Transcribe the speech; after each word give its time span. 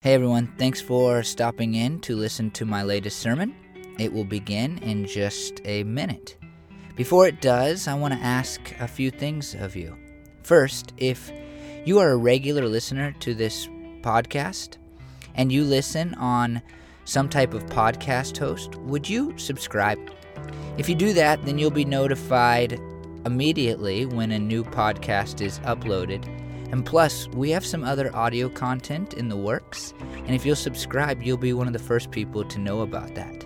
Hey 0.00 0.14
everyone, 0.14 0.54
thanks 0.58 0.80
for 0.80 1.24
stopping 1.24 1.74
in 1.74 1.98
to 2.02 2.14
listen 2.14 2.52
to 2.52 2.64
my 2.64 2.84
latest 2.84 3.18
sermon. 3.18 3.52
It 3.98 4.12
will 4.12 4.24
begin 4.24 4.78
in 4.78 5.06
just 5.06 5.60
a 5.64 5.82
minute. 5.82 6.36
Before 6.94 7.26
it 7.26 7.40
does, 7.40 7.88
I 7.88 7.94
want 7.94 8.14
to 8.14 8.20
ask 8.20 8.60
a 8.78 8.86
few 8.86 9.10
things 9.10 9.56
of 9.56 9.74
you. 9.74 9.98
First, 10.44 10.94
if 10.98 11.32
you 11.84 11.98
are 11.98 12.12
a 12.12 12.16
regular 12.16 12.68
listener 12.68 13.10
to 13.18 13.34
this 13.34 13.66
podcast 14.00 14.76
and 15.34 15.50
you 15.50 15.64
listen 15.64 16.14
on 16.14 16.62
some 17.04 17.28
type 17.28 17.52
of 17.52 17.66
podcast 17.66 18.38
host, 18.38 18.76
would 18.76 19.08
you 19.08 19.36
subscribe? 19.36 19.98
If 20.76 20.88
you 20.88 20.94
do 20.94 21.12
that, 21.14 21.44
then 21.44 21.58
you'll 21.58 21.72
be 21.72 21.84
notified 21.84 22.80
immediately 23.26 24.06
when 24.06 24.30
a 24.30 24.38
new 24.38 24.62
podcast 24.62 25.40
is 25.40 25.58
uploaded 25.60 26.24
and 26.70 26.84
plus, 26.84 27.28
we 27.28 27.50
have 27.50 27.64
some 27.64 27.82
other 27.82 28.14
audio 28.14 28.48
content 28.48 29.14
in 29.14 29.28
the 29.28 29.36
works, 29.36 29.94
and 30.14 30.34
if 30.34 30.44
you'll 30.44 30.56
subscribe, 30.56 31.22
you'll 31.22 31.36
be 31.36 31.52
one 31.52 31.66
of 31.66 31.72
the 31.72 31.78
first 31.78 32.10
people 32.10 32.44
to 32.44 32.58
know 32.58 32.80
about 32.80 33.14
that. 33.14 33.44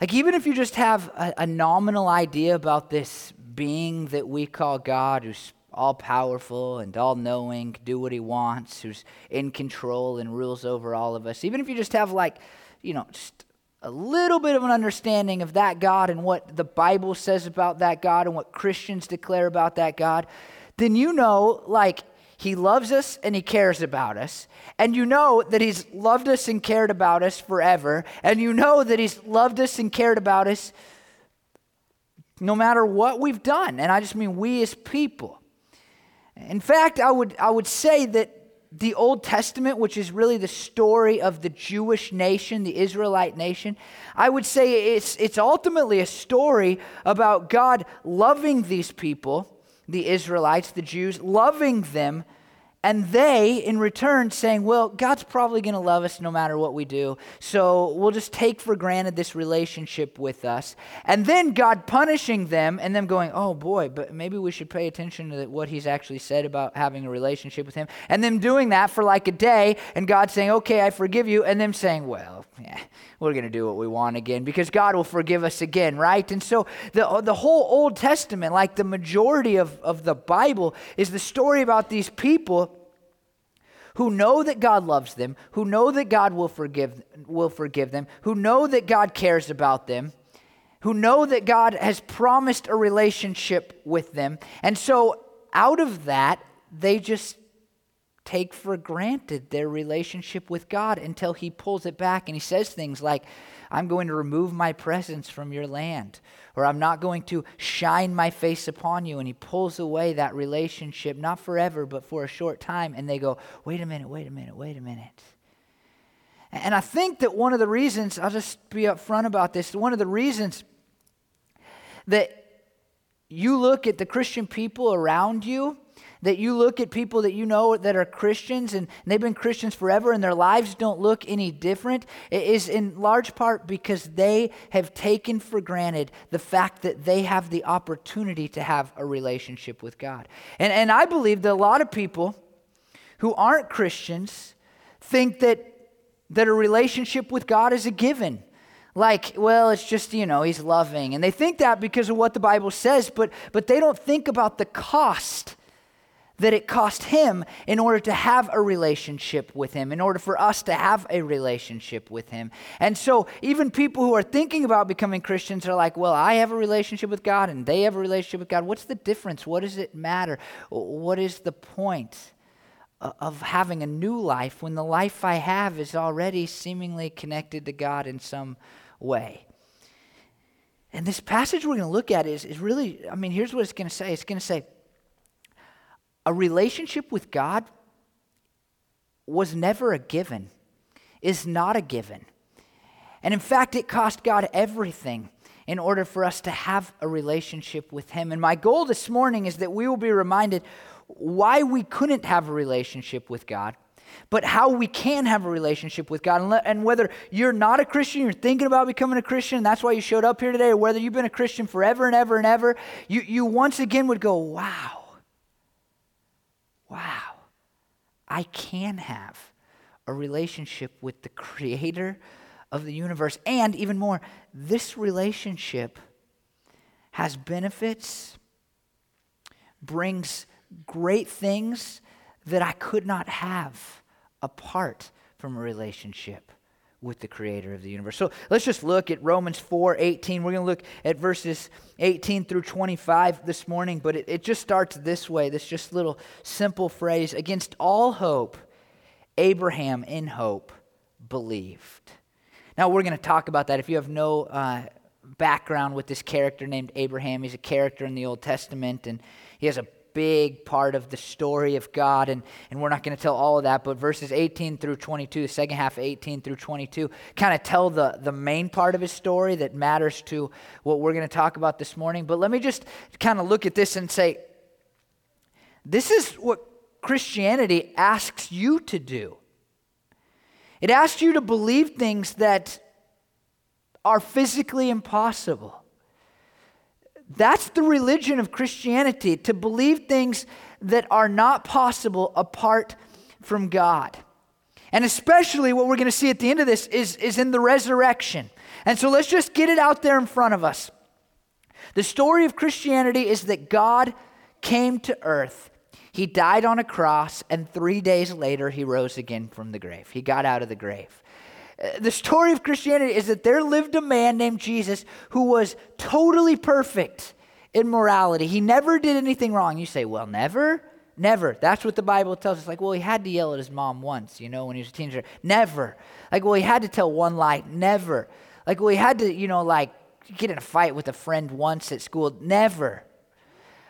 Like, 0.00 0.12
even 0.12 0.34
if 0.34 0.46
you 0.46 0.54
just 0.54 0.74
have 0.76 1.08
a, 1.16 1.34
a 1.38 1.46
nominal 1.46 2.08
idea 2.08 2.54
about 2.54 2.90
this 2.90 3.32
being 3.32 4.06
that 4.08 4.28
we 4.28 4.46
call 4.46 4.78
God, 4.78 5.24
who's 5.24 5.54
all 5.72 5.94
powerful 5.94 6.78
and 6.78 6.96
all 6.96 7.16
knowing, 7.16 7.76
do 7.84 7.98
what 7.98 8.12
he 8.12 8.20
wants, 8.20 8.82
who's 8.82 9.04
in 9.30 9.50
control 9.50 10.18
and 10.18 10.36
rules 10.36 10.64
over 10.64 10.94
all 10.94 11.16
of 11.16 11.26
us, 11.26 11.44
even 11.44 11.60
if 11.60 11.68
you 11.68 11.74
just 11.74 11.94
have, 11.94 12.12
like, 12.12 12.36
you 12.82 12.92
know, 12.92 13.06
just 13.10 13.45
a 13.86 13.90
little 13.90 14.40
bit 14.40 14.56
of 14.56 14.64
an 14.64 14.72
understanding 14.72 15.42
of 15.42 15.52
that 15.52 15.78
God 15.78 16.10
and 16.10 16.24
what 16.24 16.56
the 16.56 16.64
Bible 16.64 17.14
says 17.14 17.46
about 17.46 17.78
that 17.78 18.02
God 18.02 18.26
and 18.26 18.34
what 18.34 18.50
Christians 18.50 19.06
declare 19.06 19.46
about 19.46 19.76
that 19.76 19.96
God, 19.96 20.26
then 20.76 20.96
you 20.96 21.12
know, 21.12 21.62
like, 21.68 22.00
he 22.36 22.54
loves 22.54 22.92
us 22.92 23.18
and 23.22 23.34
He 23.34 23.40
cares 23.40 23.80
about 23.80 24.18
us. 24.18 24.46
And 24.78 24.94
you 24.94 25.06
know 25.06 25.42
that 25.48 25.60
He's 25.60 25.86
loved 25.92 26.28
us 26.28 26.48
and 26.48 26.62
cared 26.62 26.90
about 26.90 27.22
us 27.22 27.40
forever. 27.40 28.04
And 28.22 28.40
you 28.40 28.52
know 28.52 28.84
that 28.84 28.98
He's 28.98 29.22
loved 29.24 29.58
us 29.58 29.78
and 29.78 29.90
cared 29.90 30.18
about 30.18 30.46
us 30.46 30.72
no 32.38 32.54
matter 32.54 32.84
what 32.84 33.20
we've 33.20 33.42
done. 33.42 33.80
And 33.80 33.90
I 33.90 34.00
just 34.00 34.14
mean 34.14 34.36
we 34.36 34.62
as 34.62 34.74
people. 34.74 35.40
In 36.36 36.60
fact, 36.60 37.00
I 37.00 37.10
would, 37.10 37.34
I 37.38 37.48
would 37.48 37.66
say 37.66 38.04
that 38.04 38.35
the 38.78 38.94
Old 38.94 39.22
Testament, 39.22 39.78
which 39.78 39.96
is 39.96 40.10
really 40.12 40.36
the 40.36 40.48
story 40.48 41.20
of 41.20 41.40
the 41.40 41.48
Jewish 41.48 42.12
nation, 42.12 42.62
the 42.62 42.76
Israelite 42.76 43.36
nation, 43.36 43.76
I 44.14 44.28
would 44.28 44.44
say 44.44 44.94
it's, 44.94 45.16
it's 45.16 45.38
ultimately 45.38 46.00
a 46.00 46.06
story 46.06 46.78
about 47.04 47.48
God 47.48 47.84
loving 48.04 48.62
these 48.62 48.92
people 48.92 49.52
the 49.88 50.08
Israelites, 50.08 50.72
the 50.72 50.82
Jews, 50.82 51.20
loving 51.20 51.82
them 51.82 52.24
and 52.86 53.08
they, 53.08 53.56
in 53.56 53.80
return, 53.80 54.30
saying, 54.30 54.62
Well, 54.62 54.88
God's 54.88 55.24
probably 55.24 55.60
going 55.60 55.74
to 55.74 55.80
love 55.80 56.04
us 56.04 56.20
no 56.20 56.30
matter 56.30 56.56
what 56.56 56.72
we 56.72 56.84
do. 56.84 57.18
So 57.40 57.92
we'll 57.94 58.12
just 58.12 58.32
take 58.32 58.60
for 58.60 58.76
granted 58.76 59.16
this 59.16 59.34
relationship 59.34 60.20
with 60.20 60.44
us. 60.44 60.76
And 61.04 61.26
then 61.26 61.52
God 61.52 61.88
punishing 61.88 62.46
them 62.46 62.78
and 62.80 62.94
them 62.94 63.06
going, 63.06 63.32
Oh 63.34 63.54
boy, 63.54 63.88
but 63.88 64.14
maybe 64.14 64.38
we 64.38 64.52
should 64.52 64.70
pay 64.70 64.86
attention 64.86 65.30
to 65.30 65.46
what 65.46 65.68
he's 65.68 65.88
actually 65.88 66.20
said 66.20 66.44
about 66.44 66.76
having 66.76 67.04
a 67.04 67.10
relationship 67.10 67.66
with 67.66 67.74
him. 67.74 67.88
And 68.08 68.22
them 68.22 68.38
doing 68.38 68.68
that 68.68 68.90
for 68.90 69.02
like 69.02 69.26
a 69.26 69.32
day 69.32 69.78
and 69.96 70.06
God 70.06 70.30
saying, 70.30 70.50
Okay, 70.52 70.80
I 70.82 70.90
forgive 70.90 71.26
you. 71.26 71.42
And 71.42 71.60
them 71.60 71.72
saying, 71.72 72.06
Well, 72.06 72.44
yeah, 72.60 72.78
we're 73.18 73.32
going 73.32 73.44
to 73.44 73.50
do 73.50 73.66
what 73.66 73.78
we 73.78 73.88
want 73.88 74.16
again 74.16 74.44
because 74.44 74.70
God 74.70 74.94
will 74.94 75.02
forgive 75.02 75.42
us 75.42 75.60
again, 75.60 75.96
right? 75.96 76.30
And 76.30 76.40
so 76.40 76.66
the, 76.92 77.20
the 77.20 77.34
whole 77.34 77.66
Old 77.68 77.96
Testament, 77.96 78.52
like 78.52 78.76
the 78.76 78.84
majority 78.84 79.56
of, 79.56 79.76
of 79.80 80.04
the 80.04 80.14
Bible, 80.14 80.76
is 80.96 81.10
the 81.10 81.18
story 81.18 81.62
about 81.62 81.90
these 81.90 82.10
people 82.10 82.75
who 83.96 84.10
know 84.10 84.42
that 84.42 84.60
God 84.60 84.86
loves 84.86 85.14
them, 85.14 85.36
who 85.52 85.64
know 85.64 85.90
that 85.90 86.08
God 86.08 86.32
will 86.32 86.48
forgive, 86.48 87.02
will 87.26 87.48
forgive 87.48 87.90
them, 87.90 88.06
who 88.22 88.34
know 88.34 88.66
that 88.66 88.86
God 88.86 89.14
cares 89.14 89.50
about 89.50 89.86
them, 89.86 90.12
who 90.80 90.94
know 90.94 91.26
that 91.26 91.44
God 91.44 91.74
has 91.74 92.00
promised 92.00 92.68
a 92.68 92.74
relationship 92.74 93.80
with 93.84 94.12
them. 94.12 94.38
And 94.62 94.76
so 94.76 95.24
out 95.52 95.80
of 95.80 96.04
that, 96.04 96.44
they 96.70 96.98
just 96.98 97.38
take 98.24 98.52
for 98.52 98.76
granted 98.76 99.50
their 99.50 99.68
relationship 99.68 100.50
with 100.50 100.68
God 100.68 100.98
until 100.98 101.32
He 101.32 101.48
pulls 101.48 101.86
it 101.86 101.96
back 101.96 102.28
and 102.28 102.36
He 102.36 102.40
says 102.40 102.68
things 102.68 103.00
like, 103.00 103.24
I'm 103.70 103.88
going 103.88 104.08
to 104.08 104.14
remove 104.14 104.52
my 104.52 104.72
presence 104.72 105.28
from 105.28 105.52
your 105.52 105.66
land, 105.66 106.20
or 106.54 106.64
I'm 106.64 106.78
not 106.78 107.00
going 107.00 107.22
to 107.24 107.44
shine 107.56 108.14
my 108.14 108.30
face 108.30 108.68
upon 108.68 109.06
you. 109.06 109.18
And 109.18 109.26
He 109.26 109.32
pulls 109.32 109.78
away 109.78 110.14
that 110.14 110.34
relationship, 110.34 111.16
not 111.16 111.40
forever, 111.40 111.86
but 111.86 112.04
for 112.04 112.24
a 112.24 112.28
short 112.28 112.60
time. 112.60 112.94
And 112.96 113.08
they 113.08 113.18
go, 113.18 113.38
Wait 113.64 113.80
a 113.80 113.86
minute, 113.86 114.08
wait 114.08 114.26
a 114.26 114.30
minute, 114.30 114.56
wait 114.56 114.76
a 114.76 114.80
minute. 114.80 115.22
And 116.52 116.74
I 116.74 116.80
think 116.80 117.20
that 117.20 117.34
one 117.34 117.52
of 117.52 117.58
the 117.58 117.68
reasons, 117.68 118.18
I'll 118.18 118.30
just 118.30 118.70
be 118.70 118.82
upfront 118.82 119.26
about 119.26 119.52
this, 119.52 119.74
one 119.74 119.92
of 119.92 119.98
the 119.98 120.06
reasons 120.06 120.64
that 122.06 122.44
you 123.28 123.58
look 123.58 123.86
at 123.86 123.98
the 123.98 124.06
Christian 124.06 124.46
people 124.46 124.94
around 124.94 125.44
you 125.44 125.76
that 126.26 126.38
you 126.38 126.56
look 126.56 126.80
at 126.80 126.90
people 126.90 127.22
that 127.22 127.32
you 127.32 127.46
know 127.46 127.76
that 127.76 127.94
are 127.94 128.04
Christians 128.04 128.74
and 128.74 128.88
they've 129.06 129.20
been 129.20 129.32
Christians 129.32 129.76
forever 129.76 130.12
and 130.12 130.22
their 130.22 130.34
lives 130.34 130.74
don't 130.74 130.98
look 130.98 131.24
any 131.28 131.52
different 131.52 132.04
is 132.32 132.68
in 132.68 133.00
large 133.00 133.36
part 133.36 133.66
because 133.66 134.04
they 134.04 134.50
have 134.70 134.92
taken 134.92 135.38
for 135.38 135.60
granted 135.60 136.10
the 136.30 136.38
fact 136.40 136.82
that 136.82 137.04
they 137.04 137.22
have 137.22 137.50
the 137.50 137.64
opportunity 137.64 138.48
to 138.48 138.60
have 138.60 138.92
a 138.96 139.04
relationship 139.04 139.84
with 139.84 139.98
God. 139.98 140.26
And, 140.58 140.72
and 140.72 140.90
I 140.90 141.04
believe 141.04 141.42
that 141.42 141.52
a 141.52 141.54
lot 141.54 141.80
of 141.80 141.92
people 141.92 142.36
who 143.18 143.32
aren't 143.34 143.70
Christians 143.70 144.54
think 145.00 145.38
that, 145.40 145.64
that 146.30 146.48
a 146.48 146.52
relationship 146.52 147.30
with 147.30 147.46
God 147.46 147.72
is 147.72 147.86
a 147.86 147.92
given 147.92 148.42
like 148.96 149.34
well 149.36 149.68
it's 149.68 149.86
just 149.86 150.14
you 150.14 150.24
know 150.24 150.40
he's 150.40 150.60
loving 150.60 151.14
and 151.14 151.22
they 151.22 151.30
think 151.30 151.58
that 151.58 151.80
because 151.80 152.08
of 152.08 152.16
what 152.16 152.32
the 152.32 152.40
bible 152.40 152.70
says 152.70 153.10
but 153.10 153.30
but 153.52 153.66
they 153.66 153.78
don't 153.78 153.98
think 153.98 154.26
about 154.26 154.56
the 154.56 154.64
cost 154.64 155.54
that 156.38 156.52
it 156.52 156.66
cost 156.66 157.04
him 157.04 157.44
in 157.66 157.78
order 157.78 157.98
to 158.00 158.12
have 158.12 158.50
a 158.52 158.60
relationship 158.60 159.54
with 159.54 159.72
him, 159.72 159.92
in 159.92 160.00
order 160.00 160.18
for 160.18 160.40
us 160.40 160.62
to 160.64 160.74
have 160.74 161.06
a 161.10 161.22
relationship 161.22 162.10
with 162.10 162.30
him. 162.30 162.50
And 162.78 162.96
so, 162.96 163.26
even 163.42 163.70
people 163.70 164.04
who 164.04 164.14
are 164.14 164.22
thinking 164.22 164.64
about 164.64 164.88
becoming 164.88 165.20
Christians 165.20 165.66
are 165.66 165.74
like, 165.74 165.96
well, 165.96 166.12
I 166.12 166.34
have 166.34 166.52
a 166.52 166.56
relationship 166.56 167.10
with 167.10 167.22
God 167.22 167.48
and 167.48 167.64
they 167.64 167.82
have 167.82 167.96
a 167.96 168.00
relationship 168.00 168.40
with 168.40 168.48
God. 168.48 168.64
What's 168.64 168.84
the 168.84 168.94
difference? 168.94 169.46
What 169.46 169.60
does 169.60 169.78
it 169.78 169.94
matter? 169.94 170.38
What 170.68 171.18
is 171.18 171.40
the 171.40 171.52
point 171.52 172.32
of 173.00 173.42
having 173.42 173.82
a 173.82 173.86
new 173.86 174.18
life 174.20 174.62
when 174.62 174.74
the 174.74 174.84
life 174.84 175.24
I 175.24 175.34
have 175.34 175.78
is 175.78 175.94
already 175.94 176.46
seemingly 176.46 177.10
connected 177.10 177.66
to 177.66 177.72
God 177.72 178.06
in 178.06 178.18
some 178.18 178.56
way? 179.00 179.46
And 180.92 181.04
this 181.04 181.20
passage 181.20 181.66
we're 181.66 181.76
going 181.76 181.80
to 181.80 181.92
look 181.92 182.10
at 182.10 182.26
is, 182.26 182.44
is 182.44 182.58
really, 182.58 183.00
I 183.10 183.16
mean, 183.16 183.30
here's 183.30 183.52
what 183.52 183.60
it's 183.60 183.72
going 183.72 183.88
to 183.88 183.94
say 183.94 184.12
it's 184.12 184.24
going 184.24 184.38
to 184.38 184.44
say, 184.44 184.64
a 186.26 186.34
relationship 186.34 187.12
with 187.12 187.30
God 187.30 187.64
was 189.26 189.54
never 189.54 189.92
a 189.92 189.98
given, 189.98 190.50
is 191.22 191.46
not 191.46 191.76
a 191.76 191.80
given. 191.80 192.26
And 193.22 193.32
in 193.32 193.40
fact, 193.40 193.76
it 193.76 193.88
cost 193.88 194.24
God 194.24 194.48
everything 194.52 195.30
in 195.66 195.78
order 195.78 196.04
for 196.04 196.24
us 196.24 196.40
to 196.42 196.50
have 196.50 196.92
a 197.00 197.08
relationship 197.08 197.92
with 197.92 198.10
Him. 198.10 198.32
And 198.32 198.40
my 198.40 198.56
goal 198.56 198.84
this 198.84 199.08
morning 199.08 199.46
is 199.46 199.56
that 199.58 199.72
we 199.72 199.88
will 199.88 199.96
be 199.96 200.10
reminded 200.10 200.62
why 201.06 201.62
we 201.62 201.84
couldn't 201.84 202.24
have 202.24 202.48
a 202.48 202.52
relationship 202.52 203.30
with 203.30 203.46
God, 203.46 203.76
but 204.30 204.44
how 204.44 204.70
we 204.70 204.86
can 204.86 205.26
have 205.26 205.44
a 205.44 205.50
relationship 205.50 206.10
with 206.10 206.22
God. 206.22 206.60
And 206.64 206.84
whether 206.84 207.10
you're 207.30 207.52
not 207.52 207.80
a 207.80 207.84
Christian, 207.84 208.22
you're 208.22 208.32
thinking 208.32 208.66
about 208.66 208.86
becoming 208.86 209.18
a 209.18 209.22
Christian, 209.22 209.62
that's 209.62 209.82
why 209.82 209.92
you 209.92 210.00
showed 210.00 210.24
up 210.24 210.40
here 210.40 210.52
today, 210.52 210.70
or 210.70 210.76
whether 210.76 210.98
you've 210.98 211.12
been 211.12 211.24
a 211.24 211.30
Christian 211.30 211.66
forever 211.66 212.06
and 212.06 212.14
ever 212.14 212.36
and 212.36 212.46
ever, 212.46 212.76
you, 213.08 213.22
you 213.22 213.44
once 213.44 213.80
again 213.80 214.08
would 214.08 214.20
go, 214.20 214.36
wow 214.36 214.95
wow, 216.88 217.34
I 218.28 218.44
can 218.44 218.98
have 218.98 219.52
a 220.06 220.12
relationship 220.12 220.92
with 221.00 221.22
the 221.22 221.28
creator 221.28 222.18
of 222.70 222.84
the 222.84 222.92
universe. 222.92 223.38
And 223.46 223.74
even 223.74 223.98
more, 223.98 224.20
this 224.52 224.96
relationship 224.96 225.98
has 227.12 227.36
benefits, 227.36 228.38
brings 229.82 230.46
great 230.86 231.28
things 231.28 232.00
that 232.46 232.62
I 232.62 232.72
could 232.72 233.06
not 233.06 233.28
have 233.28 234.02
apart 234.42 235.10
from 235.38 235.56
a 235.56 235.60
relationship 235.60 236.52
with 237.02 237.20
the 237.20 237.28
creator 237.28 237.74
of 237.74 237.82
the 237.82 237.90
universe. 237.90 238.16
So 238.16 238.30
let's 238.50 238.64
just 238.64 238.82
look 238.82 239.10
at 239.10 239.22
Romans 239.22 239.58
4 239.58 239.96
18. 239.98 240.42
We're 240.42 240.52
going 240.52 240.62
to 240.62 240.66
look 240.66 240.82
at 241.04 241.18
verses 241.18 241.70
18 241.98 242.44
through 242.44 242.62
25 242.62 243.44
this 243.44 243.68
morning, 243.68 243.98
but 243.98 244.16
it, 244.16 244.24
it 244.28 244.42
just 244.42 244.60
starts 244.60 244.96
this 244.96 245.28
way 245.28 245.50
this 245.50 245.66
just 245.66 245.92
little 245.92 246.18
simple 246.42 246.88
phrase 246.88 247.34
against 247.34 247.76
all 247.78 248.12
hope, 248.12 248.56
Abraham 249.38 250.04
in 250.04 250.26
hope 250.26 250.72
believed. 251.28 252.12
Now 252.78 252.88
we're 252.88 253.02
going 253.02 253.12
to 253.12 253.18
talk 253.18 253.48
about 253.48 253.68
that. 253.68 253.80
If 253.80 253.88
you 253.88 253.96
have 253.96 254.08
no 254.08 254.44
uh, 254.44 254.86
background 255.38 255.94
with 255.94 256.06
this 256.06 256.22
character 256.22 256.66
named 256.66 256.92
Abraham, 256.94 257.42
he's 257.42 257.54
a 257.54 257.58
character 257.58 258.04
in 258.04 258.14
the 258.14 258.26
Old 258.26 258.42
Testament 258.42 259.06
and 259.06 259.20
he 259.58 259.66
has 259.66 259.78
a 259.78 259.86
big 260.16 260.64
part 260.64 260.94
of 260.94 261.10
the 261.10 261.16
story 261.18 261.76
of 261.76 261.92
God, 261.92 262.30
and, 262.30 262.42
and 262.70 262.80
we're 262.80 262.88
not 262.88 263.02
going 263.02 263.14
to 263.14 263.22
tell 263.22 263.36
all 263.36 263.58
of 263.58 263.64
that, 263.64 263.84
but 263.84 263.98
verses 263.98 264.32
18 264.32 264.78
through 264.78 264.96
22, 264.96 265.42
the 265.42 265.46
second 265.46 265.76
half 265.76 265.98
of 265.98 266.04
18 266.04 266.40
through 266.40 266.56
22, 266.56 267.10
kind 267.36 267.52
of 267.52 267.62
tell 267.62 267.90
the, 267.90 268.18
the 268.22 268.32
main 268.32 268.70
part 268.70 268.94
of 268.94 269.02
his 269.02 269.12
story 269.12 269.56
that 269.56 269.74
matters 269.74 270.22
to 270.22 270.50
what 270.84 271.00
we're 271.00 271.12
going 271.12 271.28
to 271.28 271.28
talk 271.28 271.58
about 271.58 271.78
this 271.78 271.98
morning. 271.98 272.24
But 272.24 272.38
let 272.38 272.50
me 272.50 272.60
just 272.60 272.86
kind 273.20 273.38
of 273.38 273.46
look 273.46 273.66
at 273.66 273.74
this 273.74 273.94
and 273.94 274.10
say, 274.10 274.38
this 275.84 276.10
is 276.10 276.32
what 276.36 276.60
Christianity 277.02 277.92
asks 277.98 278.50
you 278.50 278.80
to 278.80 278.98
do. 278.98 279.36
It 280.80 280.90
asks 280.90 281.20
you 281.20 281.34
to 281.34 281.42
believe 281.42 281.90
things 281.90 282.36
that 282.36 282.82
are 284.02 284.18
physically 284.18 284.88
impossible. 284.88 285.82
That's 287.28 287.68
the 287.70 287.82
religion 287.82 288.38
of 288.38 288.52
Christianity, 288.52 289.36
to 289.38 289.54
believe 289.54 290.06
things 290.06 290.46
that 290.82 291.06
are 291.10 291.28
not 291.28 291.64
possible 291.64 292.32
apart 292.36 292.94
from 293.42 293.68
God. 293.68 294.16
And 294.92 295.04
especially 295.04 295.72
what 295.72 295.88
we're 295.88 295.96
going 295.96 296.06
to 296.06 296.12
see 296.12 296.30
at 296.30 296.38
the 296.38 296.50
end 296.50 296.60
of 296.60 296.66
this 296.66 296.86
is, 296.86 297.16
is 297.16 297.38
in 297.38 297.50
the 297.50 297.60
resurrection. 297.60 298.50
And 298.84 298.98
so 298.98 299.10
let's 299.10 299.28
just 299.28 299.52
get 299.52 299.68
it 299.68 299.78
out 299.78 300.02
there 300.02 300.18
in 300.18 300.26
front 300.26 300.54
of 300.54 300.62
us. 300.62 300.90
The 301.94 302.02
story 302.02 302.44
of 302.44 302.56
Christianity 302.56 303.28
is 303.28 303.42
that 303.42 303.68
God 303.68 304.14
came 304.60 305.00
to 305.00 305.18
earth. 305.22 305.70
He 306.12 306.26
died 306.26 306.64
on 306.64 306.78
a 306.78 306.84
cross, 306.84 307.42
and 307.50 307.70
three 307.70 308.00
days 308.00 308.32
later, 308.32 308.70
he 308.70 308.84
rose 308.84 309.18
again 309.18 309.48
from 309.48 309.72
the 309.72 309.78
grave. 309.78 310.08
He 310.10 310.22
got 310.22 310.46
out 310.46 310.62
of 310.62 310.68
the 310.68 310.76
grave. 310.76 311.22
Uh, 311.82 311.98
the 311.98 312.10
story 312.10 312.52
of 312.52 312.62
Christianity 312.62 313.14
is 313.14 313.26
that 313.26 313.42
there 313.42 313.62
lived 313.62 313.94
a 313.94 314.00
man 314.00 314.36
named 314.36 314.60
Jesus 314.60 315.04
who 315.30 315.44
was 315.44 315.76
totally 315.98 316.56
perfect 316.56 317.34
in 317.74 317.88
morality. 317.88 318.46
He 318.46 318.60
never 318.60 318.98
did 318.98 319.16
anything 319.16 319.52
wrong. 319.52 319.76
You 319.76 319.86
say, 319.86 320.04
well, 320.04 320.26
never? 320.26 320.82
Never. 321.18 321.56
That's 321.60 321.84
what 321.84 321.96
the 321.96 322.02
Bible 322.02 322.36
tells 322.36 322.58
us. 322.58 322.68
Like, 322.68 322.80
well, 322.80 322.92
he 322.92 323.00
had 323.00 323.24
to 323.24 323.30
yell 323.30 323.52
at 323.52 323.58
his 323.58 323.70
mom 323.70 324.02
once, 324.02 324.40
you 324.40 324.48
know, 324.48 324.66
when 324.66 324.76
he 324.76 324.80
was 324.80 324.88
a 324.88 324.92
teenager. 324.92 325.22
Never. 325.42 325.96
Like, 326.32 326.44
well, 326.44 326.54
he 326.54 326.62
had 326.62 326.82
to 326.82 326.88
tell 326.88 327.10
one 327.10 327.36
lie. 327.36 327.62
Never. 327.68 328.28
Like, 328.66 328.80
well, 328.80 328.88
he 328.88 328.96
had 328.96 329.18
to, 329.20 329.32
you 329.32 329.48
know, 329.48 329.62
like 329.62 329.92
get 330.36 330.50
in 330.50 330.58
a 330.58 330.62
fight 330.62 330.94
with 330.94 331.08
a 331.08 331.12
friend 331.12 331.50
once 331.50 331.92
at 331.92 332.02
school. 332.02 332.36
Never. 332.40 333.04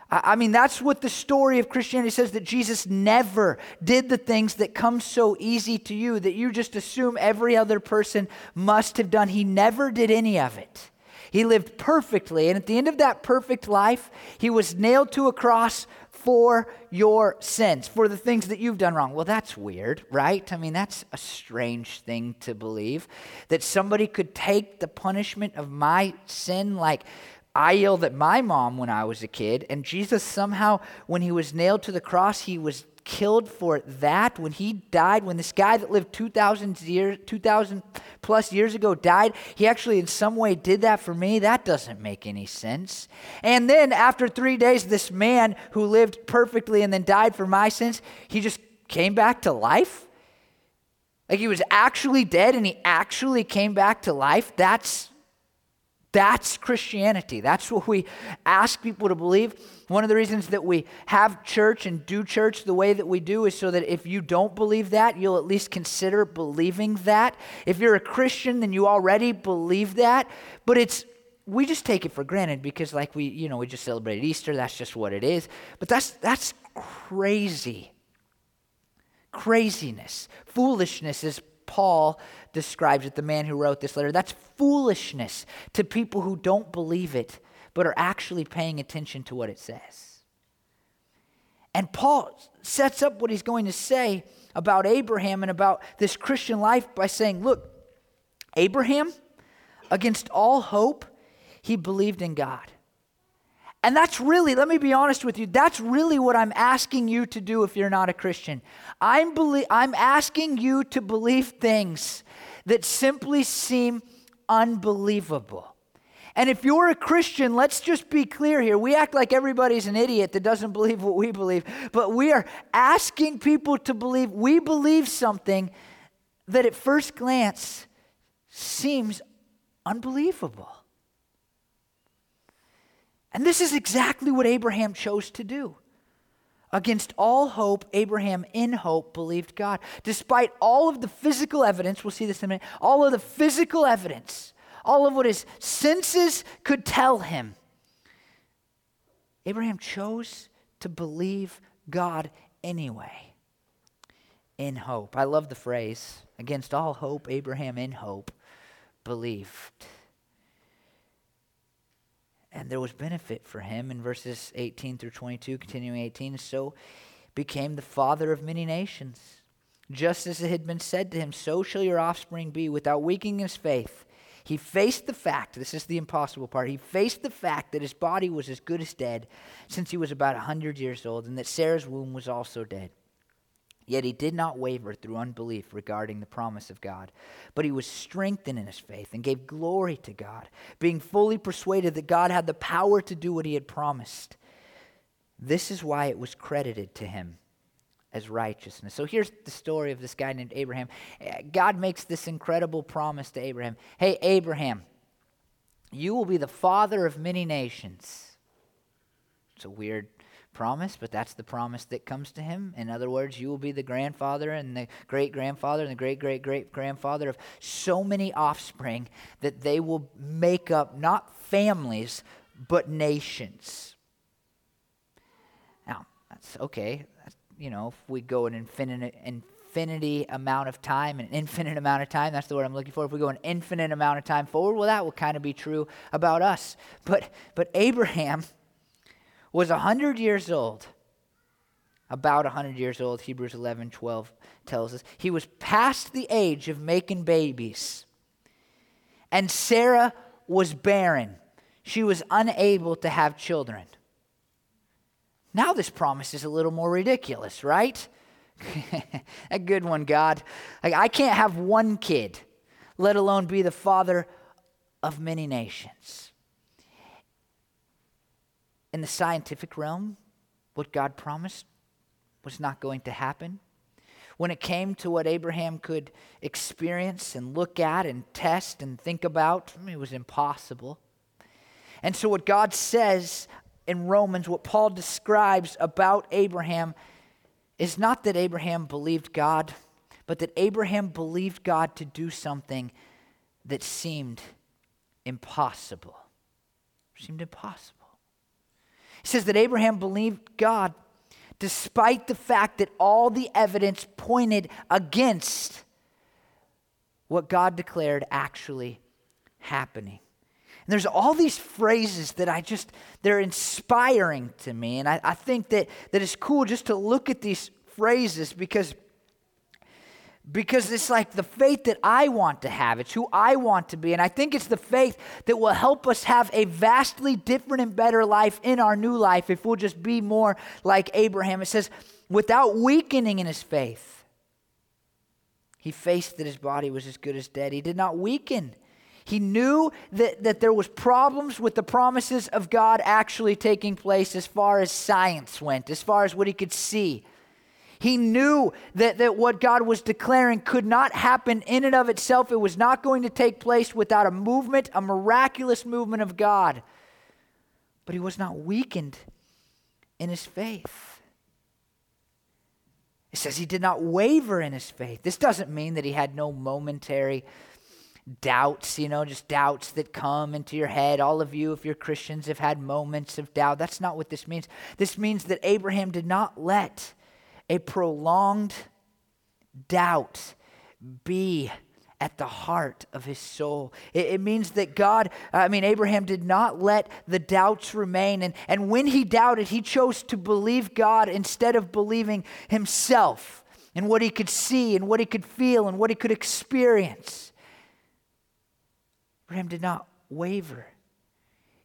I 0.08 0.36
mean, 0.36 0.52
that's 0.52 0.80
what 0.80 1.00
the 1.00 1.08
story 1.08 1.58
of 1.58 1.68
Christianity 1.68 2.10
says 2.10 2.30
that 2.32 2.44
Jesus 2.44 2.86
never 2.86 3.58
did 3.82 4.08
the 4.08 4.16
things 4.16 4.54
that 4.54 4.72
come 4.72 5.00
so 5.00 5.36
easy 5.40 5.78
to 5.78 5.94
you 5.94 6.20
that 6.20 6.34
you 6.34 6.52
just 6.52 6.76
assume 6.76 7.18
every 7.20 7.56
other 7.56 7.80
person 7.80 8.28
must 8.54 8.98
have 8.98 9.10
done. 9.10 9.28
He 9.28 9.42
never 9.42 9.90
did 9.90 10.12
any 10.12 10.38
of 10.38 10.58
it. 10.58 10.90
He 11.32 11.44
lived 11.44 11.76
perfectly. 11.76 12.48
And 12.48 12.56
at 12.56 12.66
the 12.66 12.78
end 12.78 12.86
of 12.86 12.98
that 12.98 13.24
perfect 13.24 13.66
life, 13.66 14.10
he 14.38 14.48
was 14.48 14.76
nailed 14.76 15.10
to 15.12 15.26
a 15.26 15.32
cross 15.32 15.88
for 16.08 16.72
your 16.90 17.36
sins, 17.40 17.86
for 17.86 18.08
the 18.08 18.16
things 18.16 18.48
that 18.48 18.58
you've 18.58 18.78
done 18.78 18.94
wrong. 18.94 19.12
Well, 19.12 19.24
that's 19.24 19.56
weird, 19.56 20.04
right? 20.10 20.52
I 20.52 20.56
mean, 20.56 20.72
that's 20.72 21.04
a 21.12 21.16
strange 21.16 22.00
thing 22.00 22.34
to 22.40 22.54
believe 22.54 23.06
that 23.48 23.62
somebody 23.62 24.06
could 24.06 24.34
take 24.34 24.80
the 24.80 24.88
punishment 24.88 25.56
of 25.56 25.70
my 25.70 26.14
sin 26.26 26.76
like 26.76 27.02
I 27.56 27.72
yelled 27.72 28.04
at 28.04 28.14
my 28.14 28.42
mom 28.42 28.76
when 28.76 28.90
I 28.90 29.04
was 29.04 29.22
a 29.22 29.28
kid, 29.28 29.64
and 29.70 29.82
Jesus 29.82 30.22
somehow, 30.22 30.80
when 31.06 31.22
he 31.22 31.32
was 31.32 31.54
nailed 31.54 31.82
to 31.84 31.92
the 31.92 32.02
cross, 32.02 32.42
he 32.42 32.58
was 32.58 32.84
killed 33.04 33.48
for 33.48 33.80
that. 33.80 34.38
When 34.38 34.52
he 34.52 34.74
died, 34.74 35.24
when 35.24 35.38
this 35.38 35.52
guy 35.52 35.78
that 35.78 35.90
lived 35.90 36.12
2,000 36.12 36.82
years, 36.82 37.18
2,000 37.24 37.82
plus 38.20 38.52
years 38.52 38.74
ago 38.74 38.94
died, 38.94 39.32
he 39.54 39.66
actually 39.66 39.98
in 39.98 40.06
some 40.06 40.36
way 40.36 40.54
did 40.54 40.82
that 40.82 41.00
for 41.00 41.14
me. 41.14 41.38
That 41.38 41.64
doesn't 41.64 41.98
make 41.98 42.26
any 42.26 42.44
sense. 42.44 43.08
And 43.42 43.70
then 43.70 43.90
after 43.90 44.28
three 44.28 44.58
days, 44.58 44.84
this 44.84 45.10
man 45.10 45.56
who 45.70 45.86
lived 45.86 46.26
perfectly 46.26 46.82
and 46.82 46.92
then 46.92 47.04
died 47.04 47.34
for 47.34 47.46
my 47.46 47.70
sins, 47.70 48.02
he 48.28 48.40
just 48.40 48.60
came 48.86 49.14
back 49.14 49.42
to 49.42 49.52
life. 49.52 50.06
Like 51.30 51.38
he 51.38 51.48
was 51.48 51.62
actually 51.70 52.26
dead 52.26 52.54
and 52.54 52.66
he 52.66 52.76
actually 52.84 53.44
came 53.44 53.72
back 53.72 54.02
to 54.02 54.12
life. 54.12 54.52
That's 54.56 55.10
that's 56.16 56.56
Christianity. 56.56 57.42
That's 57.42 57.70
what 57.70 57.86
we 57.86 58.06
ask 58.46 58.80
people 58.80 59.10
to 59.10 59.14
believe. 59.14 59.54
One 59.88 60.02
of 60.02 60.08
the 60.08 60.16
reasons 60.16 60.46
that 60.46 60.64
we 60.64 60.86
have 61.04 61.44
church 61.44 61.84
and 61.84 62.06
do 62.06 62.24
church 62.24 62.64
the 62.64 62.72
way 62.72 62.94
that 62.94 63.06
we 63.06 63.20
do 63.20 63.44
is 63.44 63.56
so 63.56 63.70
that 63.70 63.82
if 63.82 64.06
you 64.06 64.22
don't 64.22 64.54
believe 64.54 64.88
that, 64.90 65.18
you'll 65.18 65.36
at 65.36 65.44
least 65.44 65.70
consider 65.70 66.24
believing 66.24 66.94
that. 67.04 67.36
If 67.66 67.80
you're 67.80 67.96
a 67.96 68.00
Christian, 68.00 68.60
then 68.60 68.72
you 68.72 68.88
already 68.88 69.32
believe 69.32 69.96
that. 69.96 70.26
But 70.64 70.78
it's 70.78 71.04
we 71.44 71.66
just 71.66 71.84
take 71.84 72.06
it 72.06 72.12
for 72.12 72.24
granted 72.24 72.62
because 72.62 72.94
like 72.94 73.14
we, 73.14 73.24
you 73.24 73.50
know, 73.50 73.58
we 73.58 73.66
just 73.66 73.84
celebrated 73.84 74.24
Easter, 74.24 74.56
that's 74.56 74.78
just 74.78 74.96
what 74.96 75.12
it 75.12 75.22
is. 75.22 75.50
But 75.78 75.88
that's 75.88 76.12
that's 76.12 76.54
crazy. 76.74 77.92
Craziness. 79.32 80.30
Foolishness 80.46 81.22
is 81.22 81.42
Paul 81.66 82.18
describes 82.56 83.04
it, 83.04 83.14
the 83.14 83.22
man 83.22 83.44
who 83.44 83.54
wrote 83.54 83.82
this 83.82 83.98
letter. 83.98 84.10
That's 84.10 84.32
foolishness 84.56 85.44
to 85.74 85.84
people 85.84 86.22
who 86.22 86.36
don't 86.36 86.72
believe 86.72 87.14
it, 87.14 87.38
but 87.74 87.86
are 87.86 87.92
actually 87.98 88.46
paying 88.46 88.80
attention 88.80 89.22
to 89.24 89.34
what 89.34 89.50
it 89.50 89.58
says. 89.58 90.20
And 91.74 91.92
Paul 91.92 92.40
sets 92.62 93.02
up 93.02 93.20
what 93.20 93.30
he's 93.30 93.42
going 93.42 93.66
to 93.66 93.72
say 93.72 94.24
about 94.54 94.86
Abraham 94.86 95.42
and 95.42 95.50
about 95.50 95.82
this 95.98 96.16
Christian 96.16 96.58
life 96.58 96.94
by 96.94 97.08
saying, 97.08 97.44
Look, 97.44 97.70
Abraham, 98.56 99.12
against 99.90 100.30
all 100.30 100.62
hope, 100.62 101.04
he 101.60 101.76
believed 101.76 102.22
in 102.22 102.32
God. 102.32 102.72
And 103.82 103.94
that's 103.94 104.18
really, 104.18 104.54
let 104.54 104.66
me 104.66 104.78
be 104.78 104.94
honest 104.94 105.26
with 105.26 105.38
you, 105.38 105.46
that's 105.46 105.78
really 105.78 106.18
what 106.18 106.34
I'm 106.34 106.54
asking 106.56 107.08
you 107.08 107.26
to 107.26 107.40
do 107.42 107.64
if 107.64 107.76
you're 107.76 107.90
not 107.90 108.08
a 108.08 108.14
Christian. 108.14 108.62
I'm, 108.98 109.34
belie- 109.34 109.66
I'm 109.68 109.94
asking 109.94 110.56
you 110.56 110.84
to 110.84 111.02
believe 111.02 111.48
things 111.60 112.24
that 112.66 112.84
simply 112.84 113.42
seem 113.42 114.02
unbelievable. 114.48 115.74
And 116.34 116.50
if 116.50 116.64
you're 116.64 116.90
a 116.90 116.94
Christian, 116.94 117.54
let's 117.54 117.80
just 117.80 118.10
be 118.10 118.26
clear 118.26 118.60
here. 118.60 118.76
We 118.76 118.94
act 118.94 119.14
like 119.14 119.32
everybody's 119.32 119.86
an 119.86 119.96
idiot 119.96 120.32
that 120.32 120.42
doesn't 120.42 120.72
believe 120.74 121.02
what 121.02 121.16
we 121.16 121.32
believe, 121.32 121.64
but 121.92 122.12
we 122.12 122.30
are 122.32 122.44
asking 122.74 123.38
people 123.38 123.78
to 123.78 123.94
believe 123.94 124.30
we 124.30 124.58
believe 124.58 125.08
something 125.08 125.70
that 126.48 126.66
at 126.66 126.74
first 126.74 127.16
glance 127.16 127.86
seems 128.48 129.22
unbelievable. 129.84 130.70
And 133.32 133.44
this 133.44 133.60
is 133.60 133.74
exactly 133.74 134.30
what 134.30 134.46
Abraham 134.46 134.94
chose 134.94 135.30
to 135.32 135.44
do. 135.44 135.76
Against 136.72 137.14
all 137.16 137.48
hope, 137.48 137.84
Abraham, 137.92 138.44
in 138.52 138.72
hope, 138.72 139.14
believed 139.14 139.54
God. 139.54 139.80
Despite 140.02 140.52
all 140.60 140.88
of 140.88 141.00
the 141.00 141.08
physical 141.08 141.64
evidence, 141.64 142.02
we'll 142.02 142.10
see 142.10 142.26
this 142.26 142.42
in 142.42 142.46
a 142.46 142.48
minute, 142.48 142.62
all 142.80 143.04
of 143.04 143.12
the 143.12 143.18
physical 143.18 143.86
evidence, 143.86 144.52
all 144.84 145.06
of 145.06 145.14
what 145.14 145.26
his 145.26 145.46
senses 145.58 146.44
could 146.64 146.84
tell 146.84 147.18
him, 147.18 147.54
Abraham 149.46 149.78
chose 149.78 150.48
to 150.80 150.88
believe 150.88 151.60
God 151.88 152.30
anyway. 152.64 153.32
In 154.58 154.74
hope. 154.74 155.16
I 155.16 155.24
love 155.24 155.48
the 155.48 155.54
phrase, 155.54 156.22
against 156.38 156.74
all 156.74 156.94
hope, 156.94 157.28
Abraham, 157.30 157.78
in 157.78 157.92
hope, 157.92 158.32
believed. 159.04 159.86
And 162.56 162.70
there 162.70 162.80
was 162.80 162.92
benefit 162.92 163.46
for 163.46 163.60
him 163.60 163.90
in 163.90 164.00
verses 164.00 164.50
18 164.54 164.96
through 164.96 165.10
22, 165.10 165.58
continuing 165.58 166.00
18. 166.00 166.38
So 166.38 166.72
became 167.34 167.76
the 167.76 167.82
father 167.82 168.32
of 168.32 168.42
many 168.42 168.64
nations. 168.64 169.42
Just 169.90 170.26
as 170.26 170.42
it 170.42 170.50
had 170.50 170.66
been 170.66 170.80
said 170.80 171.12
to 171.12 171.18
him, 171.18 171.32
so 171.32 171.62
shall 171.62 171.82
your 171.82 172.00
offspring 172.00 172.50
be, 172.50 172.70
without 172.70 173.02
weakening 173.02 173.40
his 173.40 173.56
faith. 173.56 174.06
He 174.42 174.56
faced 174.56 175.06
the 175.06 175.12
fact, 175.12 175.56
this 175.56 175.74
is 175.74 175.84
the 175.84 175.98
impossible 175.98 176.48
part, 176.48 176.70
he 176.70 176.78
faced 176.78 177.22
the 177.22 177.30
fact 177.30 177.72
that 177.72 177.82
his 177.82 177.92
body 177.92 178.30
was 178.30 178.48
as 178.48 178.58
good 178.58 178.80
as 178.80 178.94
dead 178.94 179.26
since 179.68 179.90
he 179.90 179.96
was 179.96 180.10
about 180.10 180.34
a 180.34 180.38
100 180.38 180.78
years 180.78 181.04
old, 181.04 181.26
and 181.26 181.36
that 181.36 181.46
Sarah's 181.46 181.86
womb 181.86 182.14
was 182.14 182.26
also 182.26 182.64
dead. 182.64 182.90
Yet 183.86 184.02
he 184.02 184.12
did 184.12 184.34
not 184.34 184.58
waver 184.58 184.94
through 184.94 185.16
unbelief 185.16 185.72
regarding 185.72 186.18
the 186.18 186.26
promise 186.26 186.70
of 186.70 186.80
God, 186.80 187.12
but 187.54 187.64
he 187.64 187.70
was 187.70 187.86
strengthened 187.86 188.58
in 188.58 188.66
his 188.66 188.80
faith 188.80 189.10
and 189.12 189.22
gave 189.22 189.46
glory 189.46 189.96
to 189.98 190.12
God, 190.12 190.48
being 190.80 190.98
fully 190.98 191.38
persuaded 191.38 191.94
that 191.94 192.08
God 192.08 192.32
had 192.32 192.48
the 192.48 192.54
power 192.54 193.00
to 193.02 193.14
do 193.14 193.32
what 193.32 193.46
he 193.46 193.54
had 193.54 193.68
promised. 193.68 194.36
This 195.38 195.70
is 195.70 195.84
why 195.84 196.06
it 196.06 196.18
was 196.18 196.34
credited 196.34 196.96
to 196.96 197.06
him 197.06 197.38
as 198.12 198.28
righteousness. 198.28 198.94
So 198.94 199.04
here's 199.04 199.30
the 199.44 199.50
story 199.52 199.92
of 199.92 200.00
this 200.00 200.14
guy 200.14 200.32
named 200.32 200.52
Abraham. 200.56 200.88
God 201.52 201.78
makes 201.78 202.02
this 202.02 202.26
incredible 202.26 202.82
promise 202.82 203.30
to 203.32 203.40
Abraham 203.40 203.76
Hey, 203.98 204.18
Abraham, 204.20 204.82
you 205.92 206.14
will 206.14 206.24
be 206.24 206.38
the 206.38 206.48
father 206.48 207.06
of 207.06 207.18
many 207.18 207.44
nations. 207.44 208.36
It's 209.54 209.64
a 209.64 209.70
weird 209.70 210.08
promise, 210.56 210.96
but 210.98 211.12
that's 211.12 211.34
the 211.34 211.44
promise 211.44 211.84
that 211.84 212.06
comes 212.06 212.32
to 212.32 212.40
him. 212.40 212.72
In 212.78 212.88
other 212.88 213.10
words, 213.10 213.38
you 213.38 213.48
will 213.48 213.58
be 213.58 213.72
the 213.72 213.82
grandfather 213.82 214.52
and 214.52 214.74
the 214.74 214.88
great 215.06 215.30
grandfather 215.30 215.82
and 215.82 215.92
the 215.92 215.96
great 215.96 216.18
great 216.18 216.40
great 216.40 216.72
grandfather 216.72 217.28
of 217.28 217.36
so 217.60 218.02
many 218.02 218.32
offspring 218.32 219.06
that 219.42 219.60
they 219.60 219.80
will 219.80 220.08
make 220.18 220.70
up 220.70 220.98
not 220.98 221.38
families, 221.38 222.24
but 222.68 222.88
nations. 222.88 223.96
Now, 225.86 226.06
that's 226.30 226.56
okay. 226.58 227.04
That's, 227.22 227.36
you 227.58 227.68
know, 227.68 227.88
if 227.88 228.08
we 228.08 228.22
go 228.22 228.46
an 228.46 228.54
infinite, 228.54 229.14
infinity 229.24 230.24
amount 230.30 230.70
of 230.70 230.80
time, 230.80 231.20
an 231.20 231.28
infinite 231.32 231.76
amount 231.76 232.02
of 232.02 232.08
time, 232.08 232.32
that's 232.32 232.46
the 232.46 232.56
word 232.56 232.64
I'm 232.64 232.72
looking 232.72 232.92
for. 232.92 233.04
If 233.04 233.12
we 233.12 233.18
go 233.18 233.28
an 233.28 233.38
infinite 233.42 233.92
amount 233.92 234.16
of 234.16 234.24
time 234.24 234.46
forward, 234.46 234.74
well, 234.76 234.86
that 234.86 235.04
will 235.04 235.12
kind 235.12 235.36
of 235.36 235.42
be 235.42 235.52
true 235.52 235.86
about 236.14 236.40
us. 236.40 236.78
But, 237.04 237.30
but 237.54 237.70
Abraham 237.74 238.42
was 239.56 239.70
100 239.70 240.18
years 240.18 240.50
old. 240.50 240.86
About 242.10 242.44
100 242.44 242.76
years 242.76 243.00
old, 243.00 243.22
Hebrews 243.22 243.54
11 243.54 243.88
12 243.88 244.30
tells 244.66 244.92
us. 244.92 245.02
He 245.16 245.30
was 245.30 245.46
past 245.58 246.12
the 246.12 246.26
age 246.28 246.68
of 246.68 246.78
making 246.78 247.22
babies. 247.22 248.04
And 249.32 249.50
Sarah 249.50 250.12
was 250.46 250.74
barren. 250.74 251.36
She 251.82 252.02
was 252.02 252.22
unable 252.30 252.96
to 252.96 253.08
have 253.08 253.38
children. 253.38 253.84
Now, 255.54 255.72
this 255.72 255.88
promise 255.88 256.34
is 256.34 256.44
a 256.44 256.50
little 256.50 256.70
more 256.70 256.90
ridiculous, 256.90 257.64
right? 257.64 258.06
a 259.50 259.58
good 259.58 259.86
one, 259.86 260.04
God. 260.04 260.42
Like, 260.84 260.92
I 260.92 261.08
can't 261.08 261.34
have 261.34 261.56
one 261.56 261.96
kid, 261.96 262.38
let 262.98 263.16
alone 263.16 263.46
be 263.46 263.62
the 263.62 263.70
father 263.70 264.26
of 265.02 265.18
many 265.18 265.46
nations. 265.46 266.32
In 268.96 269.02
the 269.02 269.06
scientific 269.06 269.76
realm, 269.76 270.16
what 270.72 270.90
God 270.90 271.18
promised 271.18 271.66
was 272.46 272.58
not 272.58 272.80
going 272.80 273.02
to 273.02 273.10
happen. 273.10 273.60
When 274.38 274.50
it 274.50 274.58
came 274.58 274.94
to 274.94 275.10
what 275.10 275.26
Abraham 275.26 275.78
could 275.78 276.10
experience 276.40 277.34
and 277.34 277.54
look 277.54 277.78
at 277.78 278.06
and 278.06 278.24
test 278.32 278.80
and 278.80 278.98
think 278.98 279.22
about, 279.22 279.74
it 279.86 279.98
was 279.98 280.14
impossible. 280.14 280.98
And 282.02 282.16
so, 282.16 282.30
what 282.30 282.46
God 282.46 282.72
says 282.72 283.48
in 283.86 284.06
Romans, 284.06 284.48
what 284.48 284.64
Paul 284.64 284.88
describes 284.88 285.76
about 285.78 286.26
Abraham, 286.30 286.94
is 287.78 287.98
not 287.98 288.24
that 288.24 288.34
Abraham 288.34 288.86
believed 288.86 289.34
God, 289.34 289.74
but 290.24 290.38
that 290.38 290.54
Abraham 290.56 291.08
believed 291.08 291.62
God 291.62 291.96
to 291.96 292.06
do 292.06 292.30
something 292.30 292.90
that 293.66 293.82
seemed 293.82 294.40
impossible. 295.26 296.16
Seemed 297.18 297.42
impossible. 297.42 297.95
Says 299.26 299.44
that 299.46 299.56
Abraham 299.56 299.98
believed 299.98 300.56
God 300.56 300.94
despite 301.58 302.26
the 302.26 302.34
fact 302.34 302.78
that 302.78 302.90
all 302.98 303.30
the 303.30 303.50
evidence 303.54 304.06
pointed 304.16 304.68
against 304.90 305.82
what 307.28 307.48
God 307.48 307.76
declared 307.76 308.24
actually 308.30 309.00
happening. 309.58 310.20
And 310.86 310.92
there's 310.92 311.06
all 311.06 311.34
these 311.34 311.58
phrases 311.58 312.32
that 312.32 312.48
I 312.48 312.60
just, 312.60 312.92
they're 313.22 313.40
inspiring 313.40 314.52
to 314.58 314.72
me. 314.72 315.00
And 315.00 315.08
I, 315.08 315.20
I 315.24 315.34
think 315.34 315.70
that, 315.70 315.88
that 316.12 316.22
it's 316.22 316.36
cool 316.36 316.64
just 316.64 316.86
to 316.86 316.94
look 316.94 317.28
at 317.28 317.40
these 317.40 317.70
phrases 317.96 318.52
because 318.52 318.94
because 320.50 320.92
it's 320.92 321.10
like 321.10 321.32
the 321.32 321.42
faith 321.42 321.84
that 321.84 321.98
I 322.02 322.28
want 322.28 322.62
to 322.62 322.68
have. 322.68 323.00
It's 323.00 323.12
who 323.12 323.28
I 323.32 323.56
want 323.56 323.88
to 323.90 323.96
be. 323.96 324.12
And 324.12 324.22
I 324.22 324.28
think 324.28 324.54
it's 324.54 324.68
the 324.68 324.76
faith 324.76 325.16
that 325.46 325.58
will 325.58 325.72
help 325.72 326.06
us 326.06 326.24
have 326.24 326.50
a 326.52 326.66
vastly 326.66 327.34
different 327.34 327.82
and 327.82 327.96
better 327.96 328.24
life 328.24 328.60
in 328.62 328.78
our 328.78 328.94
new 328.94 329.16
life 329.16 329.50
if 329.50 329.64
we'll 329.64 329.76
just 329.76 330.02
be 330.02 330.20
more 330.20 330.56
like 330.84 331.10
Abraham. 331.14 331.62
It 331.62 331.66
says, 331.66 331.90
without 332.28 332.76
weakening 332.76 333.40
in 333.40 333.46
his 333.46 333.62
faith, 333.62 334.24
he 335.78 335.90
faced 335.90 336.36
that 336.36 336.46
his 336.46 336.56
body 336.56 336.90
was 336.90 337.06
as 337.06 337.16
good 337.16 337.36
as 337.36 337.48
dead. 337.48 337.72
He 337.72 337.80
did 337.80 337.96
not 337.96 338.16
weaken. 338.16 338.74
He 339.24 339.40
knew 339.40 339.90
that, 340.12 340.44
that 340.44 340.60
there 340.60 340.72
was 340.72 340.86
problems 340.86 341.58
with 341.58 341.74
the 341.74 341.82
promises 341.82 342.46
of 342.48 342.70
God 342.70 343.00
actually 343.04 343.56
taking 343.56 343.96
place 343.96 344.36
as 344.36 344.46
far 344.46 344.78
as 344.78 344.92
science 344.92 345.60
went, 345.60 345.90
as 345.90 346.02
far 346.02 346.24
as 346.24 346.34
what 346.34 346.46
he 346.46 346.52
could 346.52 346.72
see. 346.72 347.24
He 347.98 348.16
knew 348.16 348.72
that, 348.94 349.18
that 349.18 349.36
what 349.36 349.60
God 349.60 349.82
was 349.82 350.02
declaring 350.02 350.60
could 350.60 350.84
not 350.84 351.12
happen 351.12 351.62
in 351.62 351.84
and 351.84 351.94
of 351.94 352.08
itself. 352.08 352.52
It 352.52 352.60
was 352.60 352.76
not 352.76 353.02
going 353.02 353.22
to 353.22 353.30
take 353.30 353.60
place 353.60 353.94
without 353.94 354.26
a 354.26 354.30
movement, 354.30 354.90
a 354.94 355.00
miraculous 355.00 355.86
movement 355.86 356.22
of 356.22 356.36
God. 356.36 356.82
But 358.04 358.14
he 358.14 358.20
was 358.20 358.38
not 358.38 358.58
weakened 358.58 359.18
in 360.18 360.28
his 360.28 360.44
faith. 360.44 361.20
It 363.32 363.38
says 363.38 363.56
he 363.56 363.66
did 363.66 363.82
not 363.82 364.02
waver 364.02 364.60
in 364.60 364.72
his 364.72 364.90
faith. 364.90 365.22
This 365.22 365.36
doesn't 365.36 365.70
mean 365.70 365.94
that 365.94 366.04
he 366.04 366.12
had 366.12 366.34
no 366.34 366.52
momentary 366.52 367.44
doubts, 368.40 368.98
you 368.98 369.08
know, 369.08 369.24
just 369.24 369.46
doubts 369.46 369.92
that 369.92 370.12
come 370.12 370.54
into 370.54 370.76
your 370.76 370.86
head. 370.86 371.20
All 371.20 371.40
of 371.40 371.54
you, 371.54 371.72
if 371.72 371.84
you're 371.84 371.94
Christians, 371.94 372.46
have 372.46 372.58
had 372.58 372.80
moments 372.80 373.38
of 373.38 373.52
doubt. 373.54 373.78
That's 373.78 374.00
not 374.00 374.16
what 374.16 374.30
this 374.30 374.48
means. 374.48 374.68
This 374.96 375.16
means 375.16 375.44
that 375.44 375.60
Abraham 375.62 376.10
did 376.10 376.26
not 376.26 376.60
let 376.60 377.12
a 377.68 377.78
prolonged 377.78 378.74
doubt 379.88 380.54
be 381.24 381.70
at 382.20 382.38
the 382.38 382.46
heart 382.46 383.04
of 383.12 383.24
his 383.24 383.38
soul. 383.38 383.92
It, 384.14 384.26
it, 384.26 384.40
means 384.40 384.72
that 384.72 384.96
God, 384.96 385.30
I 385.52 385.68
mean, 385.68 385.84
Abraham 385.84 386.24
did 386.24 386.44
not 386.44 386.80
let 386.80 387.08
the 387.28 387.38
doubts 387.38 387.94
remain. 387.94 388.42
And, 388.42 388.54
and 388.68 388.88
when 388.88 389.06
he 389.06 389.24
doubted, 389.24 389.68
he 389.68 389.82
chose 389.82 390.22
to 390.24 390.36
believe 390.36 390.94
God 390.94 391.28
instead 391.28 391.76
of 391.76 391.92
believing 391.92 392.44
himself 392.68 393.62
and 393.94 394.08
what 394.08 394.22
he 394.22 394.30
could 394.30 394.48
see 394.48 394.96
and 394.96 395.06
what 395.06 395.20
he 395.20 395.26
could 395.26 395.44
feel 395.44 395.88
and 395.88 395.98
what 395.98 396.10
he 396.10 396.16
could 396.16 396.30
experience. 396.30 397.52
Abraham 399.46 399.68
did 399.68 399.82
not 399.82 400.08
waver. 400.30 400.86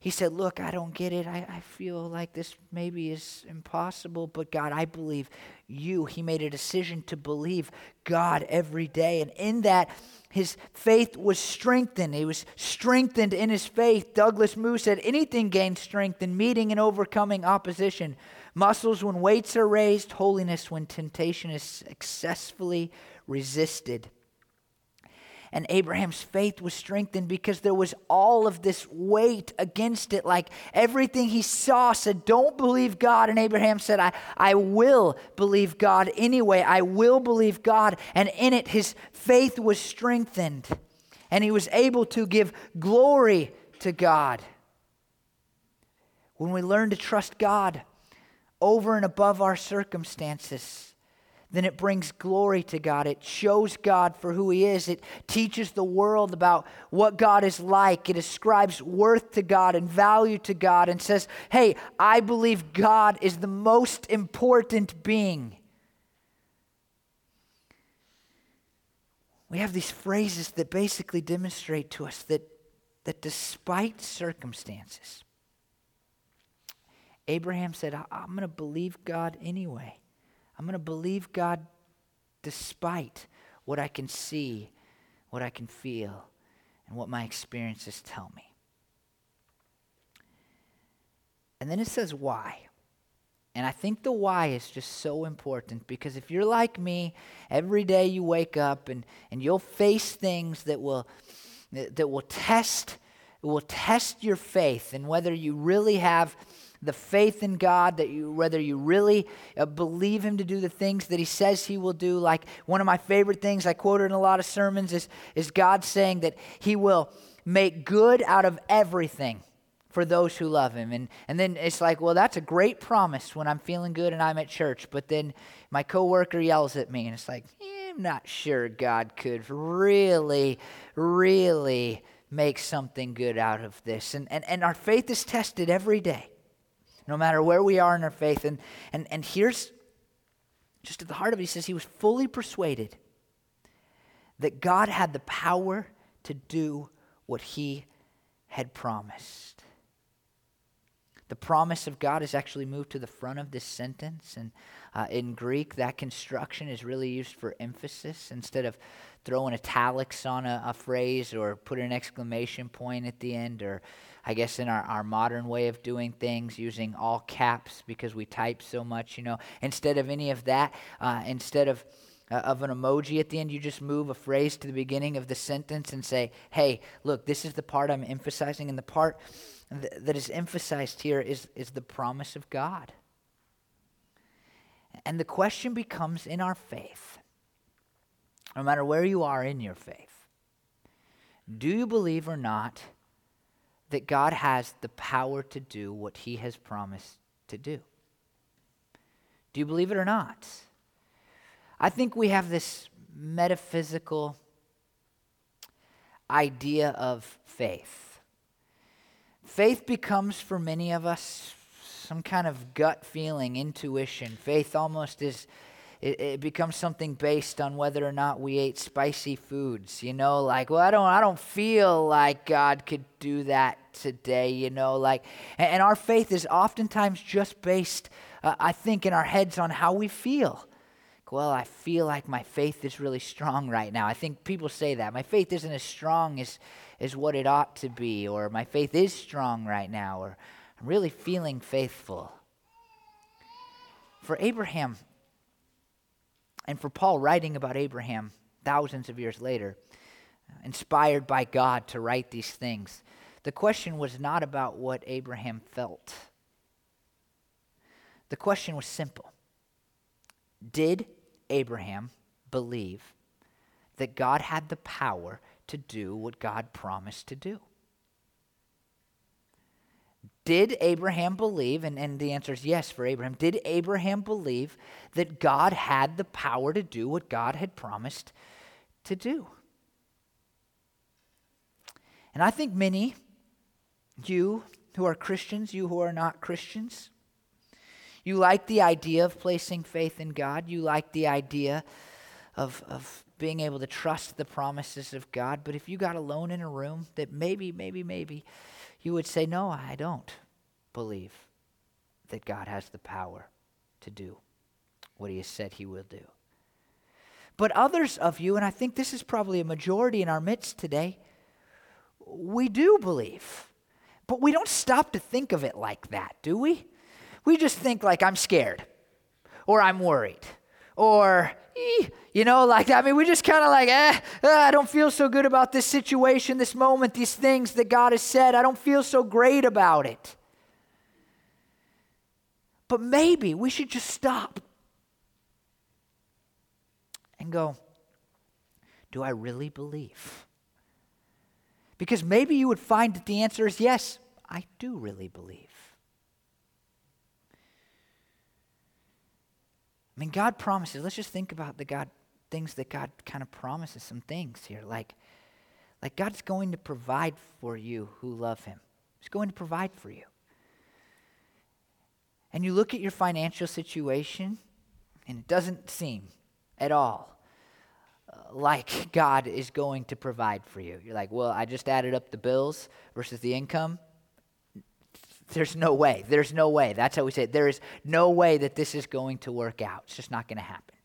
He 0.02 0.10
said, 0.10 0.34
Look, 0.34 0.60
I 0.60 0.72
don't 0.72 0.96
get 0.96 1.14
it. 1.14 1.28
I, 1.28 1.46
I 1.48 1.60
feel 1.60 2.10
like 2.10 2.34
this 2.34 2.56
maybe 2.72 3.12
is 3.12 3.46
impossible, 3.48 4.26
but 4.26 4.52
God, 4.52 4.72
I 4.74 4.86
believe 4.86 5.30
you. 5.68 6.06
He 6.06 6.24
made 6.24 6.42
a 6.42 6.50
decision 6.50 7.04
to 7.04 7.16
believe 7.16 7.70
God 8.04 8.44
every 8.50 8.88
day. 8.88 9.22
And 9.22 9.32
in 9.36 9.62
that, 9.62 9.92
his 10.32 10.58
faith 10.74 11.16
was 11.16 11.38
strengthened. 11.38 12.16
He 12.16 12.26
was 12.26 12.48
strengthened 12.56 13.32
in 13.32 13.52
his 13.52 13.68
faith. 13.68 14.16
Douglas 14.16 14.58
Moo 14.58 14.80
said, 14.80 15.00
Anything 15.04 15.50
gains 15.50 15.80
strength 15.80 16.24
in 16.24 16.36
meeting 16.36 16.72
and 16.72 16.80
overcoming 16.80 17.46
opposition. 17.46 18.18
Muscles 18.56 19.04
when 19.04 19.22
weights 19.22 19.56
are 19.56 19.68
raised, 19.68 20.14
holiness 20.14 20.72
when 20.72 20.88
temptation 20.88 21.52
is 21.52 21.62
successfully 21.62 22.92
resisted. 23.28 24.10
And 25.54 25.66
Abraham's 25.68 26.22
faith 26.22 26.62
was 26.62 26.74
strengthened 26.74 27.28
because 27.28 27.60
there 27.60 27.74
was 27.74 27.94
all 28.08 28.48
of 28.48 28.62
this 28.62 28.88
weight 28.90 29.52
against 29.60 30.14
it. 30.14 30.26
Like 30.26 30.50
everything 30.74 31.28
he 31.28 31.42
saw 31.42 31.92
said, 31.92 32.24
Don't 32.24 32.58
believe 32.58 33.00
God. 33.00 33.30
And 33.30 33.38
Abraham 33.38 33.78
said, 33.78 34.00
I, 34.00 34.14
I 34.38 34.54
will 34.54 35.18
believe 35.36 35.78
God 35.78 36.10
anyway. 36.16 36.62
I 36.62 36.82
will 36.82 37.20
believe 37.20 37.64
God. 37.64 37.98
And 38.16 38.30
in 38.38 38.54
it, 38.54 38.70
his 38.70 38.96
faith 39.12 39.60
was 39.60 39.78
strengthened. 39.78 40.68
And 41.30 41.44
he 41.44 41.52
was 41.52 41.68
able 41.74 42.06
to 42.08 42.26
give 42.26 42.54
glory 42.80 43.54
to 43.80 43.92
God. 43.92 44.42
When 46.36 46.52
we 46.52 46.62
learn 46.62 46.92
to 46.92 46.96
trust 46.96 47.38
God 47.38 47.82
over 48.62 48.96
and 48.96 49.04
above 49.04 49.42
our 49.42 49.58
circumstances, 49.58 50.91
then 51.52 51.66
it 51.66 51.78
brings 51.78 52.12
glory 52.14 52.64
to 52.64 52.80
God. 52.80 53.08
It 53.08 53.24
shows 53.24 53.76
God 53.76 54.16
for 54.16 54.34
who 54.34 54.50
He 54.50 54.66
is. 54.66 54.88
It 54.88 55.04
teaches 55.28 55.72
the 55.72 55.84
world 55.84 56.34
about 56.34 56.66
what 56.90 57.18
God 57.18 57.44
is 57.44 57.60
like. 57.60 58.10
It 58.10 58.18
ascribes 58.18 58.82
worth 58.82 59.32
to 59.32 59.42
God 59.42 59.76
and 59.76 59.90
value 59.90 60.38
to 60.40 60.54
God 60.54 60.88
and 60.88 61.02
says, 61.02 61.28
hey, 61.50 61.76
I 62.00 62.22
believe 62.22 62.72
God 62.74 63.18
is 63.22 63.38
the 63.38 63.48
most 63.48 64.10
important 64.10 65.04
being. 65.04 65.58
We 69.50 69.58
have 69.58 69.74
these 69.74 69.92
phrases 69.92 70.52
that 70.52 70.70
basically 70.70 71.20
demonstrate 71.20 71.92
to 71.92 72.06
us 72.06 72.24
that, 72.24 72.48
that 73.04 73.22
despite 73.22 74.00
circumstances, 74.00 75.26
Abraham 77.28 77.74
said, 77.74 77.94
I'm 77.94 78.28
going 78.28 78.40
to 78.42 78.48
believe 78.48 79.04
God 79.04 79.38
anyway. 79.42 80.01
I'm 80.62 80.68
going 80.68 80.74
to 80.74 80.80
believe 80.80 81.34
God 81.34 81.66
despite 82.44 83.26
what 83.66 83.80
I 83.80 83.88
can 83.88 84.08
see, 84.08 84.70
what 85.32 85.42
I 85.42 85.50
can 85.50 85.66
feel, 85.66 86.26
and 86.88 86.96
what 86.96 87.10
my 87.10 87.24
experiences 87.24 88.00
tell 88.04 88.32
me. 88.36 88.44
And 91.60 91.68
then 91.68 91.80
it 91.80 91.88
says 91.88 92.14
why. 92.14 92.60
And 93.56 93.66
I 93.66 93.72
think 93.72 94.04
the 94.04 94.12
why 94.12 94.50
is 94.50 94.70
just 94.70 94.98
so 94.98 95.26
important 95.26 95.88
because 95.88 96.16
if 96.16 96.30
you're 96.30 96.46
like 96.46 96.78
me, 96.78 97.16
every 97.50 97.84
day 97.84 98.06
you 98.06 98.22
wake 98.22 98.56
up 98.56 98.88
and, 98.88 99.04
and 99.32 99.42
you'll 99.42 99.58
face 99.58 100.12
things 100.12 100.66
that 100.66 100.80
will 100.80 101.08
that 101.72 102.08
will 102.08 102.22
test 102.22 103.00
will 103.42 103.62
test 103.62 104.24
your 104.24 104.36
faith 104.36 104.94
and 104.94 105.08
whether 105.08 105.34
you 105.34 105.56
really 105.56 105.96
have 105.96 106.36
the 106.82 106.94
faith 106.94 107.44
in 107.44 107.56
God, 107.58 107.98
that 107.98 108.10
you, 108.10 108.32
whether 108.32 108.60
you 108.60 108.78
really 108.78 109.28
uh, 109.58 109.66
believe 109.66 110.24
Him 110.24 110.38
to 110.38 110.44
do 110.44 110.60
the 110.60 110.70
things 110.70 111.08
that 111.08 111.20
He 111.20 111.26
says 111.26 111.66
He 111.66 111.78
will 111.78 111.94
do. 111.94 112.18
Like 112.18 112.46
one 112.66 112.82
of 112.82 112.86
my 112.86 112.98
favorite 112.98 113.42
things 113.42 113.66
I 113.66 113.74
quoted 113.74 114.06
in 114.06 114.12
a 114.12 114.20
lot 114.20 114.40
of 114.40 114.46
sermons 114.46 114.94
is, 114.94 115.08
is 115.36 115.52
God 115.52 115.84
saying 115.84 116.22
that 116.22 116.36
He 116.60 116.76
will 116.76 117.12
make 117.46 117.86
good 117.86 118.24
out 118.26 118.46
of 118.46 118.60
everything 118.70 119.44
for 119.92 120.06
those 120.06 120.38
who 120.38 120.48
love 120.48 120.74
him. 120.74 120.92
And, 120.92 121.10
and 121.28 121.40
then 121.40 121.58
it's 121.58 121.82
like, 121.82 122.02
well, 122.02 122.14
that's 122.14 122.38
a 122.38 122.42
great 122.42 122.80
promise 122.80 123.36
when 123.36 123.48
I'm 123.48 123.60
feeling 123.60 123.94
good 123.94 124.14
and 124.14 124.22
I'm 124.22 124.38
at 124.38 124.48
church. 124.48 124.88
But 124.90 125.08
then 125.08 125.34
my 125.70 125.84
coworker 125.84 126.40
yells 126.40 126.76
at 126.76 126.92
me, 126.92 127.06
and 127.06 127.14
it's 127.14 127.28
like, 127.28 127.46
eh, 127.62 127.92
I'm 127.92 128.02
not 128.02 128.28
sure 128.28 128.70
God 128.70 129.16
could 129.16 129.50
really, 129.50 130.60
really 130.96 132.04
make 132.30 132.58
something 132.58 133.14
good 133.14 133.38
out 133.38 133.64
of 133.64 133.82
this. 133.84 134.14
And, 134.14 134.32
and, 134.32 134.48
and 134.48 134.64
our 134.64 134.74
faith 134.74 135.10
is 135.10 135.24
tested 135.24 135.70
every 135.70 136.00
day 136.00 136.31
no 137.08 137.18
matter 137.18 137.42
where 137.42 137.64
we 137.64 137.80
are 137.80 137.96
in 137.96 138.04
our 138.04 138.12
faith. 138.12 138.46
And, 138.46 138.60
and, 138.94 139.08
and 139.12 139.24
here's 139.26 139.72
just 140.84 141.02
at 141.02 141.08
the 141.08 141.14
heart 141.14 141.34
of 141.34 141.40
it, 141.40 141.44
he 141.44 141.48
says 141.48 141.66
he 141.66 141.74
was 141.74 141.84
fully 141.84 142.28
persuaded 142.28 142.96
that 144.40 144.62
God 144.62 144.90
had 144.90 145.14
the 145.14 145.20
power 145.20 145.88
to 146.24 146.34
do 146.34 146.90
what 147.26 147.42
he 147.42 147.86
had 148.48 148.74
promised. 148.74 149.64
The 151.30 151.36
promise 151.36 151.88
of 151.88 152.00
God 152.00 152.24
is 152.24 152.34
actually 152.34 152.66
moved 152.66 152.90
to 152.92 153.00
the 153.00 153.08
front 153.08 153.40
of 153.40 153.52
this 153.52 153.64
sentence. 153.64 154.36
And 154.36 154.52
uh, 154.94 155.08
in 155.10 155.34
Greek, 155.34 155.76
that 155.76 155.98
construction 155.98 156.68
is 156.68 156.84
really 156.84 157.08
used 157.08 157.36
for 157.36 157.56
emphasis 157.60 158.32
instead 158.32 158.66
of 158.66 158.78
throwing 159.24 159.54
italics 159.54 160.26
on 160.26 160.46
a, 160.46 160.64
a 160.68 160.74
phrase 160.74 161.34
or 161.34 161.56
putting 161.56 161.86
an 161.86 161.92
exclamation 161.92 162.70
point 162.70 163.06
at 163.06 163.20
the 163.20 163.36
end, 163.36 163.62
or 163.62 163.82
I 164.26 164.34
guess 164.34 164.60
in 164.60 164.68
our, 164.68 164.84
our 164.84 165.04
modern 165.04 165.48
way 165.48 165.68
of 165.68 165.84
doing 165.84 166.12
things, 166.12 166.58
using 166.58 166.96
all 166.96 167.20
caps 167.22 167.84
because 167.86 168.16
we 168.16 168.26
type 168.26 168.62
so 168.62 168.84
much, 168.84 169.18
you 169.18 169.24
know. 169.24 169.38
Instead 169.62 169.98
of 169.98 170.10
any 170.10 170.32
of 170.32 170.46
that, 170.46 170.74
uh, 171.00 171.24
instead 171.26 171.68
of 171.68 171.84
uh, 172.32 172.36
of 172.36 172.64
an 172.64 172.70
emoji 172.70 173.20
at 173.20 173.30
the 173.30 173.40
end, 173.40 173.52
you 173.52 173.60
just 173.60 173.82
move 173.82 174.10
a 174.10 174.14
phrase 174.14 174.56
to 174.56 174.66
the 174.66 174.74
beginning 174.74 175.18
of 175.18 175.28
the 175.28 175.36
sentence 175.36 175.92
and 175.92 176.06
say, 176.06 176.32
hey, 176.52 176.80
look, 177.04 177.26
this 177.26 177.44
is 177.44 177.54
the 177.54 177.62
part 177.62 177.92
I'm 177.92 178.06
emphasizing. 178.06 178.70
And 178.70 178.78
the 178.78 178.84
part 178.84 179.20
th- 179.70 179.92
that 179.98 180.16
is 180.16 180.30
emphasized 180.30 181.02
here 181.02 181.20
is, 181.20 181.50
is 181.56 181.72
the 181.72 181.82
promise 181.82 182.38
of 182.38 182.50
God. 182.50 182.94
And 185.06 185.20
the 185.20 185.26
question 185.26 185.74
becomes 185.74 186.26
in 186.26 186.40
our 186.40 186.56
faith, 186.56 187.20
no 188.56 188.64
matter 188.64 188.84
where 188.84 189.04
you 189.04 189.24
are 189.24 189.44
in 189.44 189.60
your 189.60 189.76
faith, 189.76 190.28
do 191.58 191.68
you 191.68 191.88
believe 191.88 192.28
or 192.28 192.38
not 192.38 192.82
that 193.90 194.08
God 194.08 194.34
has 194.34 194.74
the 194.82 194.90
power 194.90 195.44
to 195.44 195.60
do 195.60 195.92
what 195.92 196.18
he 196.18 196.38
has 196.38 196.56
promised 196.56 197.18
to 197.48 197.58
do? 197.58 197.80
Do 199.54 199.60
you 199.60 199.66
believe 199.66 199.92
it 199.92 199.98
or 199.98 200.06
not? 200.06 200.48
I 201.80 201.90
think 201.90 202.16
we 202.16 202.30
have 202.30 202.50
this 202.50 202.90
metaphysical 203.16 204.38
idea 206.30 206.90
of 206.92 207.38
faith. 207.46 208.20
Faith 209.46 209.86
becomes 209.86 210.40
for 210.40 210.58
many 210.58 210.94
of 210.94 211.06
us 211.06 211.54
some 211.84 212.24
kind 212.24 212.48
of 212.48 212.74
gut 212.74 213.06
feeling, 213.06 213.58
intuition. 213.58 214.38
Faith 214.42 214.76
almost 214.76 215.22
is 215.22 215.48
it, 216.02 216.20
it, 216.20 216.40
becomes 216.40 216.76
something 216.76 217.14
based 217.14 217.62
on 217.62 217.78
whether 217.78 218.06
or 218.06 218.12
not 218.12 218.40
we 218.40 218.58
ate 218.58 218.78
spicy 218.78 219.36
foods 219.36 220.02
you 220.02 220.14
know 220.14 220.44
like 220.44 220.70
well 220.70 220.80
i 220.80 220.92
don't 220.92 221.06
i 221.06 221.20
don't 221.20 221.40
feel 221.40 222.08
like 222.08 222.46
god 222.46 222.86
could 222.86 223.06
do 223.20 223.44
that 223.44 223.78
today 223.94 224.50
you 224.50 224.70
know 224.70 224.98
like 224.98 225.24
and, 225.58 225.70
and 225.74 225.82
our 225.82 225.96
faith 225.96 226.32
is 226.32 226.48
oftentimes 226.50 227.22
just 227.22 227.62
based 227.62 228.10
uh, 228.44 228.56
i 228.60 228.72
think 228.72 229.06
in 229.06 229.14
our 229.14 229.24
heads 229.24 229.58
on 229.58 229.70
how 229.70 229.94
we 229.94 230.08
feel 230.08 230.66
well, 231.32 231.50
I 231.50 231.64
feel 231.64 232.06
like 232.06 232.28
my 232.28 232.44
faith 232.44 232.84
is 232.84 233.00
really 233.00 233.20
strong 233.20 233.70
right 233.70 233.94
now. 233.94 234.06
I 234.06 234.14
think 234.14 234.44
people 234.44 234.68
say 234.68 234.96
that. 234.96 235.14
My 235.14 235.24
faith 235.24 235.54
isn't 235.54 235.72
as 235.72 235.82
strong 235.82 236.42
as, 236.42 236.60
as 237.00 237.16
what 237.16 237.36
it 237.36 237.48
ought 237.48 237.78
to 237.78 237.90
be, 237.90 238.28
or 238.28 238.50
my 238.50 238.66
faith 238.66 238.94
is 238.94 239.14
strong 239.14 239.66
right 239.66 239.90
now, 239.90 240.22
or 240.22 240.38
I'm 240.80 240.88
really 240.88 241.10
feeling 241.10 241.62
faithful. 241.62 242.34
For 244.24 244.36
Abraham, 244.42 244.98
and 246.66 246.80
for 246.80 246.90
Paul 246.90 247.20
writing 247.20 247.56
about 247.56 247.78
Abraham 247.78 248.32
thousands 248.64 249.10
of 249.10 249.20
years 249.20 249.42
later, 249.42 249.78
uh, 250.50 250.54
inspired 250.64 251.26
by 251.28 251.44
God 251.46 251.88
to 251.88 252.00
write 252.00 252.32
these 252.32 252.52
things, 252.52 253.04
the 253.44 253.52
question 253.52 253.98
was 253.98 254.20
not 254.20 254.44
about 254.44 254.78
what 254.78 255.04
Abraham 255.08 255.62
felt. 255.72 256.14
The 258.30 258.38
question 258.38 258.76
was 258.76 258.86
simple 258.86 259.32
Did 260.72 261.06
Abraham 261.50 262.12
believe 262.50 263.14
that 263.98 264.16
God 264.16 264.42
had 264.42 264.70
the 264.70 264.78
power 264.78 265.42
to 265.68 265.78
do 265.78 266.16
what 266.16 266.40
God 266.40 266.74
promised 266.74 267.28
to 267.28 267.36
do? 267.36 267.60
Did 270.52 270.76
Abraham 270.82 271.38
believe, 271.38 271.86
and, 271.86 271.98
and 271.98 272.20
the 272.20 272.34
answer 272.34 272.52
is 272.52 272.66
yes 272.66 272.92
for 272.92 273.06
Abraham, 273.06 273.36
did 273.40 273.62
Abraham 273.64 274.20
believe 274.20 274.76
that 275.14 275.40
God 275.40 275.72
had 275.72 276.18
the 276.18 276.26
power 276.26 276.74
to 276.74 276.84
do 276.84 277.08
what 277.08 277.30
God 277.30 277.56
had 277.56 277.78
promised 277.78 278.34
to 279.06 279.16
do? 279.16 279.48
And 282.34 282.44
I 282.44 282.52
think 282.52 282.74
many, 282.74 283.16
you 284.26 284.64
who 284.98 285.06
are 285.06 285.16
Christians, 285.16 285.74
you 285.74 285.88
who 285.88 286.02
are 286.02 286.12
not 286.12 286.42
Christians, 286.42 287.12
you 288.26 288.36
like 288.36 288.68
the 288.68 288.82
idea 288.82 289.24
of 289.24 289.40
placing 289.40 289.84
faith 289.84 290.20
in 290.20 290.32
God. 290.32 290.68
You 290.68 290.82
like 290.82 291.14
the 291.14 291.28
idea 291.28 291.86
of, 292.58 292.84
of 292.90 293.24
being 293.38 293.62
able 293.62 293.80
to 293.80 293.88
trust 293.88 294.36
the 294.36 294.44
promises 294.44 295.14
of 295.14 295.32
God. 295.32 295.62
But 295.64 295.76
if 295.76 295.88
you 295.88 295.98
got 295.98 296.18
alone 296.18 296.52
in 296.52 296.60
a 296.60 296.68
room, 296.68 297.08
that 297.16 297.32
maybe, 297.32 297.72
maybe, 297.72 298.04
maybe 298.04 298.44
you 299.02 299.14
would 299.14 299.28
say, 299.28 299.46
No, 299.46 299.70
I 299.70 299.96
don't 299.98 300.32
believe 300.94 301.34
that 302.30 302.46
God 302.46 302.68
has 302.68 302.90
the 302.90 303.00
power 303.00 303.50
to 304.02 304.10
do 304.10 304.38
what 305.18 305.32
he 305.32 305.38
has 305.38 305.48
said 305.48 305.74
he 305.74 305.86
will 305.86 306.06
do. 306.10 306.26
But 307.58 307.72
others 307.72 308.18
of 308.18 308.40
you, 308.40 308.56
and 308.56 308.66
I 308.66 308.72
think 308.72 308.96
this 308.96 309.14
is 309.14 309.22
probably 309.22 309.60
a 309.60 309.66
majority 309.66 310.22
in 310.22 310.30
our 310.30 310.42
midst 310.42 310.78
today, 310.78 311.20
we 312.26 312.70
do 312.70 312.98
believe. 313.00 313.70
But 314.26 314.42
we 314.42 314.52
don't 314.52 314.68
stop 314.68 315.12
to 315.12 315.20
think 315.20 315.52
of 315.52 315.64
it 315.64 315.76
like 315.76 316.08
that, 316.08 316.38
do 316.42 316.58
we? 316.58 316.88
we 317.46 317.58
just 317.58 317.78
think 317.78 318.04
like 318.04 318.24
I'm 318.24 318.36
scared 318.36 318.86
or 319.66 319.82
I'm 319.82 320.00
worried 320.00 320.46
or 320.96 321.52
you 322.34 322.46
know 322.46 322.66
like 322.66 322.90
i 322.90 323.02
mean 323.02 323.16
we 323.16 323.26
just 323.26 323.44
kind 323.44 323.64
of 323.64 323.70
like 323.70 323.90
eh, 323.90 324.20
eh, 324.44 324.48
i 324.48 324.72
don't 324.72 324.90
feel 324.90 325.12
so 325.12 325.28
good 325.30 325.46
about 325.46 325.72
this 325.72 325.86
situation 325.86 326.58
this 326.58 326.76
moment 326.76 327.14
these 327.14 327.34
things 327.34 327.74
that 327.74 327.90
god 327.90 328.12
has 328.12 328.22
said. 328.22 328.56
I 328.56 328.62
don't 328.62 328.78
feel 328.78 329.04
so 329.04 329.24
great 329.24 329.66
about 329.66 330.06
it. 330.06 330.36
But 332.88 333.02
maybe 333.02 333.54
we 333.54 333.70
should 333.70 333.90
just 333.90 334.10
stop 334.10 334.60
and 337.40 337.52
go 337.52 337.76
do 339.12 339.22
i 339.24 339.30
really 339.30 339.70
believe? 339.70 340.46
Because 341.98 342.24
maybe 342.24 342.56
you 342.56 342.68
would 342.68 342.80
find 342.80 343.14
that 343.14 343.26
the 343.26 343.44
answer 343.44 343.68
is 343.68 343.80
yes 343.80 344.20
i 344.50 344.66
do 344.80 344.98
really 344.98 345.28
believe 345.28 345.72
I 350.11 350.11
mean, 350.22 350.30
God 350.30 350.58
promises. 350.60 351.04
Let's 351.04 351.16
just 351.16 351.32
think 351.32 351.52
about 351.52 351.78
the 351.78 351.86
God 351.86 352.08
things 352.52 352.76
that 352.76 352.90
God 352.90 353.10
kind 353.26 353.42
of 353.42 353.50
promises. 353.50 354.04
Some 354.04 354.22
things 354.22 354.66
here, 354.66 354.82
like, 354.86 355.16
like 356.02 356.16
God's 356.16 356.42
going 356.42 356.72
to 356.72 356.78
provide 356.78 357.34
for 357.60 357.76
you 357.76 358.10
who 358.20 358.36
love 358.36 358.64
Him. 358.66 358.80
He's 359.20 359.30
going 359.30 359.50
to 359.50 359.54
provide 359.54 359.92
for 359.94 360.12
you. 360.12 360.24
And 362.54 362.64
you 362.64 362.74
look 362.74 362.94
at 362.94 363.00
your 363.00 363.12
financial 363.12 363.66
situation, 363.66 364.60
and 365.28 365.40
it 365.40 365.48
doesn't 365.48 365.90
seem 365.90 366.28
at 366.78 366.92
all 366.92 367.40
uh, 368.32 368.38
like 368.52 369.12
God 369.12 369.48
is 369.48 369.72
going 369.72 370.06
to 370.06 370.16
provide 370.16 370.66
for 370.66 370.82
you. 370.82 371.00
You're 371.04 371.16
like, 371.16 371.32
well, 371.32 371.52
I 371.52 371.66
just 371.66 371.90
added 371.90 372.14
up 372.14 372.32
the 372.32 372.38
bills 372.38 372.90
versus 373.16 373.40
the 373.40 373.54
income. 373.54 374.00
There's 375.52 375.76
no 375.76 375.94
way. 375.94 376.24
There's 376.28 376.54
no 376.54 376.70
way. 376.70 376.94
That's 376.94 377.16
how 377.16 377.24
we 377.24 377.32
say 377.32 377.44
it. 377.44 377.54
There 377.54 377.68
is 377.68 377.80
no 378.04 378.30
way 378.30 378.58
that 378.58 378.76
this 378.76 378.96
is 378.96 379.06
going 379.06 379.40
to 379.40 379.52
work 379.52 379.82
out. 379.82 380.04
It's 380.06 380.16
just 380.16 380.32
not 380.32 380.48
going 380.48 380.58
to 380.58 380.64
happen. 380.64 380.96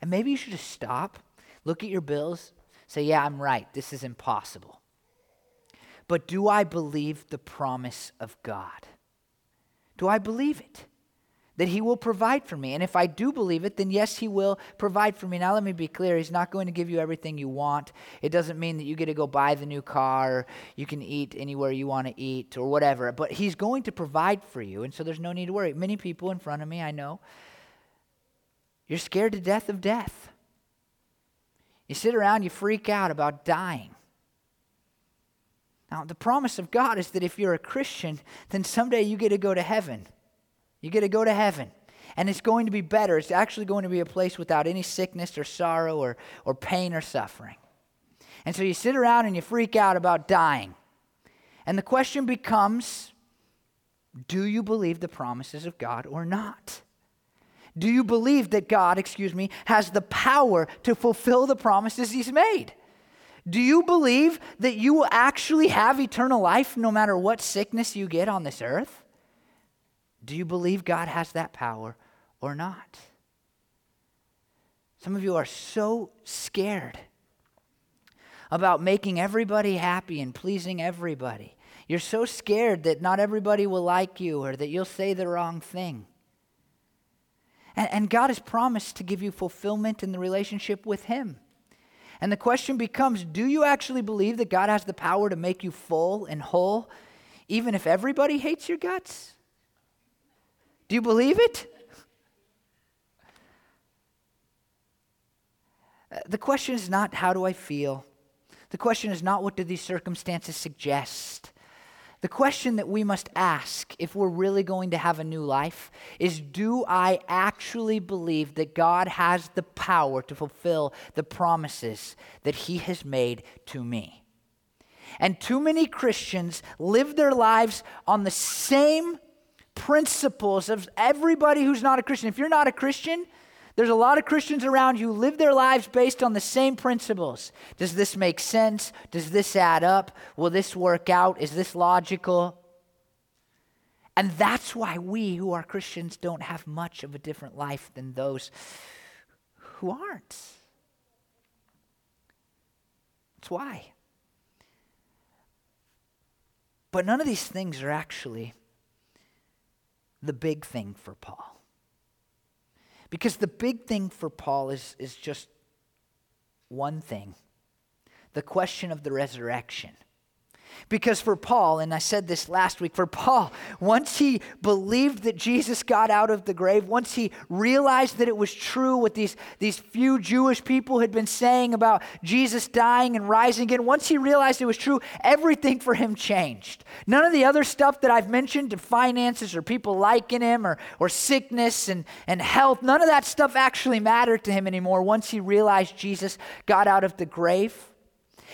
And 0.00 0.10
maybe 0.10 0.30
you 0.30 0.36
should 0.36 0.52
just 0.52 0.70
stop, 0.70 1.18
look 1.64 1.82
at 1.82 1.90
your 1.90 2.00
bills, 2.00 2.52
say, 2.86 3.02
yeah, 3.02 3.24
I'm 3.24 3.40
right. 3.40 3.66
This 3.72 3.92
is 3.92 4.04
impossible. 4.04 4.80
But 6.08 6.28
do 6.28 6.48
I 6.48 6.64
believe 6.64 7.26
the 7.28 7.38
promise 7.38 8.12
of 8.20 8.36
God? 8.42 8.86
Do 9.96 10.08
I 10.08 10.18
believe 10.18 10.60
it? 10.60 10.84
That 11.56 11.68
He 11.68 11.80
will 11.80 11.96
provide 11.96 12.44
for 12.44 12.56
me. 12.56 12.74
And 12.74 12.82
if 12.82 12.96
I 12.96 13.06
do 13.06 13.32
believe 13.32 13.64
it, 13.64 13.76
then 13.76 13.90
yes, 13.90 14.16
He 14.16 14.28
will 14.28 14.58
provide 14.78 15.16
for 15.16 15.26
me. 15.26 15.38
Now, 15.38 15.54
let 15.54 15.62
me 15.62 15.72
be 15.72 15.88
clear 15.88 16.16
He's 16.16 16.30
not 16.30 16.50
going 16.50 16.66
to 16.66 16.72
give 16.72 16.90
you 16.90 16.98
everything 16.98 17.38
you 17.38 17.48
want. 17.48 17.92
It 18.22 18.30
doesn't 18.30 18.58
mean 18.58 18.76
that 18.76 18.84
you 18.84 18.96
get 18.96 19.06
to 19.06 19.14
go 19.14 19.26
buy 19.26 19.54
the 19.54 19.66
new 19.66 19.82
car, 19.82 20.46
you 20.74 20.86
can 20.86 21.02
eat 21.02 21.34
anywhere 21.36 21.72
you 21.72 21.86
want 21.86 22.06
to 22.06 22.20
eat, 22.20 22.56
or 22.56 22.68
whatever. 22.68 23.10
But 23.12 23.32
He's 23.32 23.54
going 23.54 23.84
to 23.84 23.92
provide 23.92 24.44
for 24.44 24.62
you. 24.62 24.82
And 24.82 24.92
so 24.92 25.02
there's 25.02 25.20
no 25.20 25.32
need 25.32 25.46
to 25.46 25.52
worry. 25.52 25.72
Many 25.72 25.96
people 25.96 26.30
in 26.30 26.38
front 26.38 26.62
of 26.62 26.68
me, 26.68 26.82
I 26.82 26.90
know, 26.90 27.20
you're 28.88 28.98
scared 28.98 29.32
to 29.32 29.40
death 29.40 29.68
of 29.68 29.80
death. 29.80 30.28
You 31.88 31.94
sit 31.94 32.14
around, 32.14 32.42
you 32.42 32.50
freak 32.50 32.88
out 32.88 33.10
about 33.10 33.44
dying. 33.44 33.94
Now, 35.90 36.04
the 36.04 36.14
promise 36.14 36.58
of 36.58 36.70
God 36.70 36.98
is 36.98 37.12
that 37.12 37.22
if 37.22 37.38
you're 37.38 37.54
a 37.54 37.58
Christian, 37.58 38.20
then 38.50 38.64
someday 38.64 39.02
you 39.02 39.16
get 39.16 39.28
to 39.28 39.38
go 39.38 39.54
to 39.54 39.62
heaven. 39.62 40.06
You 40.80 40.90
get 40.90 41.00
to 41.00 41.08
go 41.08 41.24
to 41.24 41.32
heaven. 41.32 41.70
And 42.16 42.30
it's 42.30 42.40
going 42.40 42.66
to 42.66 42.72
be 42.72 42.80
better. 42.80 43.18
It's 43.18 43.30
actually 43.30 43.66
going 43.66 43.82
to 43.82 43.88
be 43.88 44.00
a 44.00 44.06
place 44.06 44.38
without 44.38 44.66
any 44.66 44.82
sickness 44.82 45.36
or 45.36 45.44
sorrow 45.44 45.98
or, 45.98 46.16
or 46.44 46.54
pain 46.54 46.94
or 46.94 47.00
suffering. 47.00 47.56
And 48.44 48.54
so 48.54 48.62
you 48.62 48.74
sit 48.74 48.96
around 48.96 49.26
and 49.26 49.34
you 49.34 49.42
freak 49.42 49.76
out 49.76 49.96
about 49.96 50.28
dying. 50.28 50.74
And 51.66 51.76
the 51.76 51.82
question 51.82 52.26
becomes 52.26 53.12
do 54.28 54.44
you 54.44 54.62
believe 54.62 55.00
the 55.00 55.08
promises 55.08 55.66
of 55.66 55.76
God 55.76 56.06
or 56.06 56.24
not? 56.24 56.80
Do 57.76 57.88
you 57.88 58.02
believe 58.02 58.50
that 58.50 58.68
God, 58.68 58.98
excuse 58.98 59.34
me, 59.34 59.50
has 59.66 59.90
the 59.90 60.00
power 60.00 60.66
to 60.84 60.94
fulfill 60.94 61.46
the 61.46 61.56
promises 61.56 62.10
He's 62.10 62.32
made? 62.32 62.72
Do 63.48 63.60
you 63.60 63.82
believe 63.82 64.40
that 64.58 64.76
you 64.76 64.94
will 64.94 65.08
actually 65.10 65.68
have 65.68 66.00
eternal 66.00 66.40
life 66.40 66.76
no 66.76 66.90
matter 66.90 67.16
what 67.16 67.40
sickness 67.40 67.94
you 67.94 68.08
get 68.08 68.28
on 68.28 68.44
this 68.44 68.62
earth? 68.62 69.02
Do 70.24 70.36
you 70.36 70.44
believe 70.44 70.84
God 70.84 71.08
has 71.08 71.32
that 71.32 71.52
power 71.52 71.96
or 72.40 72.54
not? 72.54 72.98
Some 74.98 75.14
of 75.14 75.22
you 75.22 75.36
are 75.36 75.44
so 75.44 76.10
scared 76.24 76.98
about 78.50 78.82
making 78.82 79.20
everybody 79.20 79.76
happy 79.76 80.20
and 80.20 80.34
pleasing 80.34 80.82
everybody. 80.82 81.56
You're 81.88 81.98
so 82.00 82.24
scared 82.24 82.82
that 82.84 83.00
not 83.00 83.20
everybody 83.20 83.66
will 83.66 83.82
like 83.82 84.20
you 84.20 84.42
or 84.42 84.56
that 84.56 84.68
you'll 84.68 84.84
say 84.84 85.14
the 85.14 85.28
wrong 85.28 85.60
thing. 85.60 86.06
And, 87.76 87.88
and 87.92 88.10
God 88.10 88.30
has 88.30 88.38
promised 88.38 88.96
to 88.96 89.04
give 89.04 89.22
you 89.22 89.30
fulfillment 89.30 90.02
in 90.02 90.12
the 90.12 90.18
relationship 90.18 90.86
with 90.86 91.04
Him. 91.04 91.38
And 92.20 92.32
the 92.32 92.36
question 92.36 92.76
becomes 92.76 93.24
do 93.24 93.46
you 93.46 93.62
actually 93.62 94.02
believe 94.02 94.38
that 94.38 94.50
God 94.50 94.68
has 94.68 94.84
the 94.84 94.94
power 94.94 95.28
to 95.28 95.36
make 95.36 95.62
you 95.62 95.70
full 95.70 96.24
and 96.24 96.42
whole, 96.42 96.90
even 97.46 97.74
if 97.74 97.86
everybody 97.86 98.38
hates 98.38 98.68
your 98.68 98.78
guts? 98.78 99.35
Do 100.88 100.94
you 100.94 101.02
believe 101.02 101.38
it? 101.38 101.72
Uh, 106.12 106.18
the 106.28 106.38
question 106.38 106.74
is 106.74 106.88
not 106.88 107.14
how 107.14 107.32
do 107.32 107.44
I 107.44 107.52
feel? 107.52 108.04
The 108.70 108.78
question 108.78 109.10
is 109.10 109.22
not 109.22 109.42
what 109.42 109.56
do 109.56 109.64
these 109.64 109.80
circumstances 109.80 110.56
suggest? 110.56 111.52
The 112.20 112.28
question 112.28 112.76
that 112.76 112.88
we 112.88 113.04
must 113.04 113.28
ask 113.36 113.94
if 113.98 114.14
we're 114.14 114.28
really 114.28 114.62
going 114.62 114.90
to 114.90 114.98
have 114.98 115.18
a 115.18 115.24
new 115.24 115.42
life 115.42 115.90
is 116.18 116.40
Do 116.40 116.84
I 116.88 117.20
actually 117.28 117.98
believe 117.98 118.54
that 118.54 118.74
God 118.74 119.08
has 119.08 119.50
the 119.54 119.62
power 119.62 120.22
to 120.22 120.34
fulfill 120.34 120.94
the 121.14 121.22
promises 121.22 122.16
that 122.42 122.54
He 122.54 122.78
has 122.78 123.04
made 123.04 123.42
to 123.66 123.84
me? 123.84 124.24
And 125.20 125.40
too 125.40 125.60
many 125.60 125.86
Christians 125.86 126.62
live 126.78 127.16
their 127.16 127.32
lives 127.32 127.84
on 128.06 128.24
the 128.24 128.30
same 128.30 129.18
principles 129.76 130.68
of 130.68 130.88
everybody 130.96 131.62
who's 131.62 131.82
not 131.82 132.00
a 132.00 132.02
Christian. 132.02 132.28
If 132.28 132.38
you're 132.38 132.48
not 132.48 132.66
a 132.66 132.72
Christian, 132.72 133.26
there's 133.76 133.90
a 133.90 133.94
lot 133.94 134.18
of 134.18 134.24
Christians 134.24 134.64
around 134.64 134.96
who 134.96 135.12
live 135.12 135.38
their 135.38 135.52
lives 135.52 135.86
based 135.86 136.22
on 136.22 136.32
the 136.32 136.40
same 136.40 136.74
principles. 136.74 137.52
Does 137.76 137.94
this 137.94 138.16
make 138.16 138.40
sense? 138.40 138.92
Does 139.12 139.30
this 139.30 139.54
add 139.54 139.84
up? 139.84 140.16
Will 140.36 140.50
this 140.50 140.74
work 140.74 141.08
out? 141.08 141.40
Is 141.40 141.52
this 141.52 141.76
logical? 141.76 142.58
And 144.16 144.30
that's 144.32 144.74
why 144.74 144.96
we 144.96 145.36
who 145.36 145.52
are 145.52 145.62
Christians 145.62 146.16
don't 146.16 146.42
have 146.42 146.66
much 146.66 147.04
of 147.04 147.14
a 147.14 147.18
different 147.18 147.56
life 147.56 147.90
than 147.94 148.14
those 148.14 148.50
who 149.56 149.90
aren't. 149.90 150.36
That's 153.36 153.50
why. 153.50 153.92
But 156.90 157.04
none 157.04 157.20
of 157.20 157.26
these 157.26 157.44
things 157.44 157.82
are 157.82 157.90
actually 157.90 158.54
the 160.26 160.32
big 160.32 160.64
thing 160.64 160.94
for 160.94 161.14
Paul. 161.14 161.60
Because 163.10 163.36
the 163.36 163.46
big 163.46 163.86
thing 163.86 164.10
for 164.10 164.28
Paul 164.28 164.70
is, 164.70 164.96
is 164.98 165.14
just 165.14 165.48
one 166.68 167.00
thing 167.00 167.34
the 168.32 168.42
question 168.42 168.92
of 168.92 169.02
the 169.02 169.12
resurrection. 169.12 169.96
Because 170.88 171.20
for 171.20 171.36
Paul, 171.36 171.80
and 171.80 171.92
I 171.92 171.98
said 171.98 172.28
this 172.28 172.48
last 172.48 172.80
week, 172.80 172.94
for 172.94 173.06
Paul, 173.06 173.52
once 173.80 174.18
he 174.18 174.40
believed 174.62 175.24
that 175.24 175.36
Jesus 175.36 175.82
got 175.82 176.10
out 176.10 176.30
of 176.30 176.44
the 176.44 176.54
grave, 176.54 176.84
once 176.84 177.14
he 177.14 177.32
realized 177.48 178.18
that 178.18 178.28
it 178.28 178.36
was 178.36 178.54
true 178.54 178.96
what 178.96 179.14
these, 179.14 179.36
these 179.58 179.78
few 179.78 180.18
Jewish 180.18 180.62
people 180.62 181.00
had 181.00 181.10
been 181.10 181.26
saying 181.26 181.74
about 181.74 182.02
Jesus 182.22 182.68
dying 182.68 183.16
and 183.16 183.28
rising 183.28 183.64
again, 183.64 183.84
once 183.84 184.08
he 184.08 184.18
realized 184.18 184.60
it 184.60 184.66
was 184.66 184.76
true, 184.76 185.00
everything 185.22 185.80
for 185.80 185.94
him 185.94 186.14
changed. 186.14 186.84
None 187.06 187.24
of 187.24 187.32
the 187.32 187.44
other 187.44 187.64
stuff 187.64 188.00
that 188.02 188.10
I've 188.10 188.28
mentioned, 188.28 188.78
finances 188.80 189.56
or 189.56 189.62
people 189.62 189.98
liking 189.98 190.42
him 190.42 190.66
or, 190.66 190.78
or 190.98 191.08
sickness 191.08 191.88
and, 191.88 192.04
and 192.26 192.40
health, 192.40 192.82
none 192.82 193.02
of 193.02 193.08
that 193.08 193.24
stuff 193.24 193.56
actually 193.56 194.00
mattered 194.00 194.44
to 194.44 194.52
him 194.52 194.66
anymore 194.66 195.02
once 195.02 195.30
he 195.30 195.40
realized 195.40 195.96
Jesus 195.96 196.38
got 196.66 196.86
out 196.86 197.04
of 197.04 197.16
the 197.16 197.26
grave. 197.26 197.74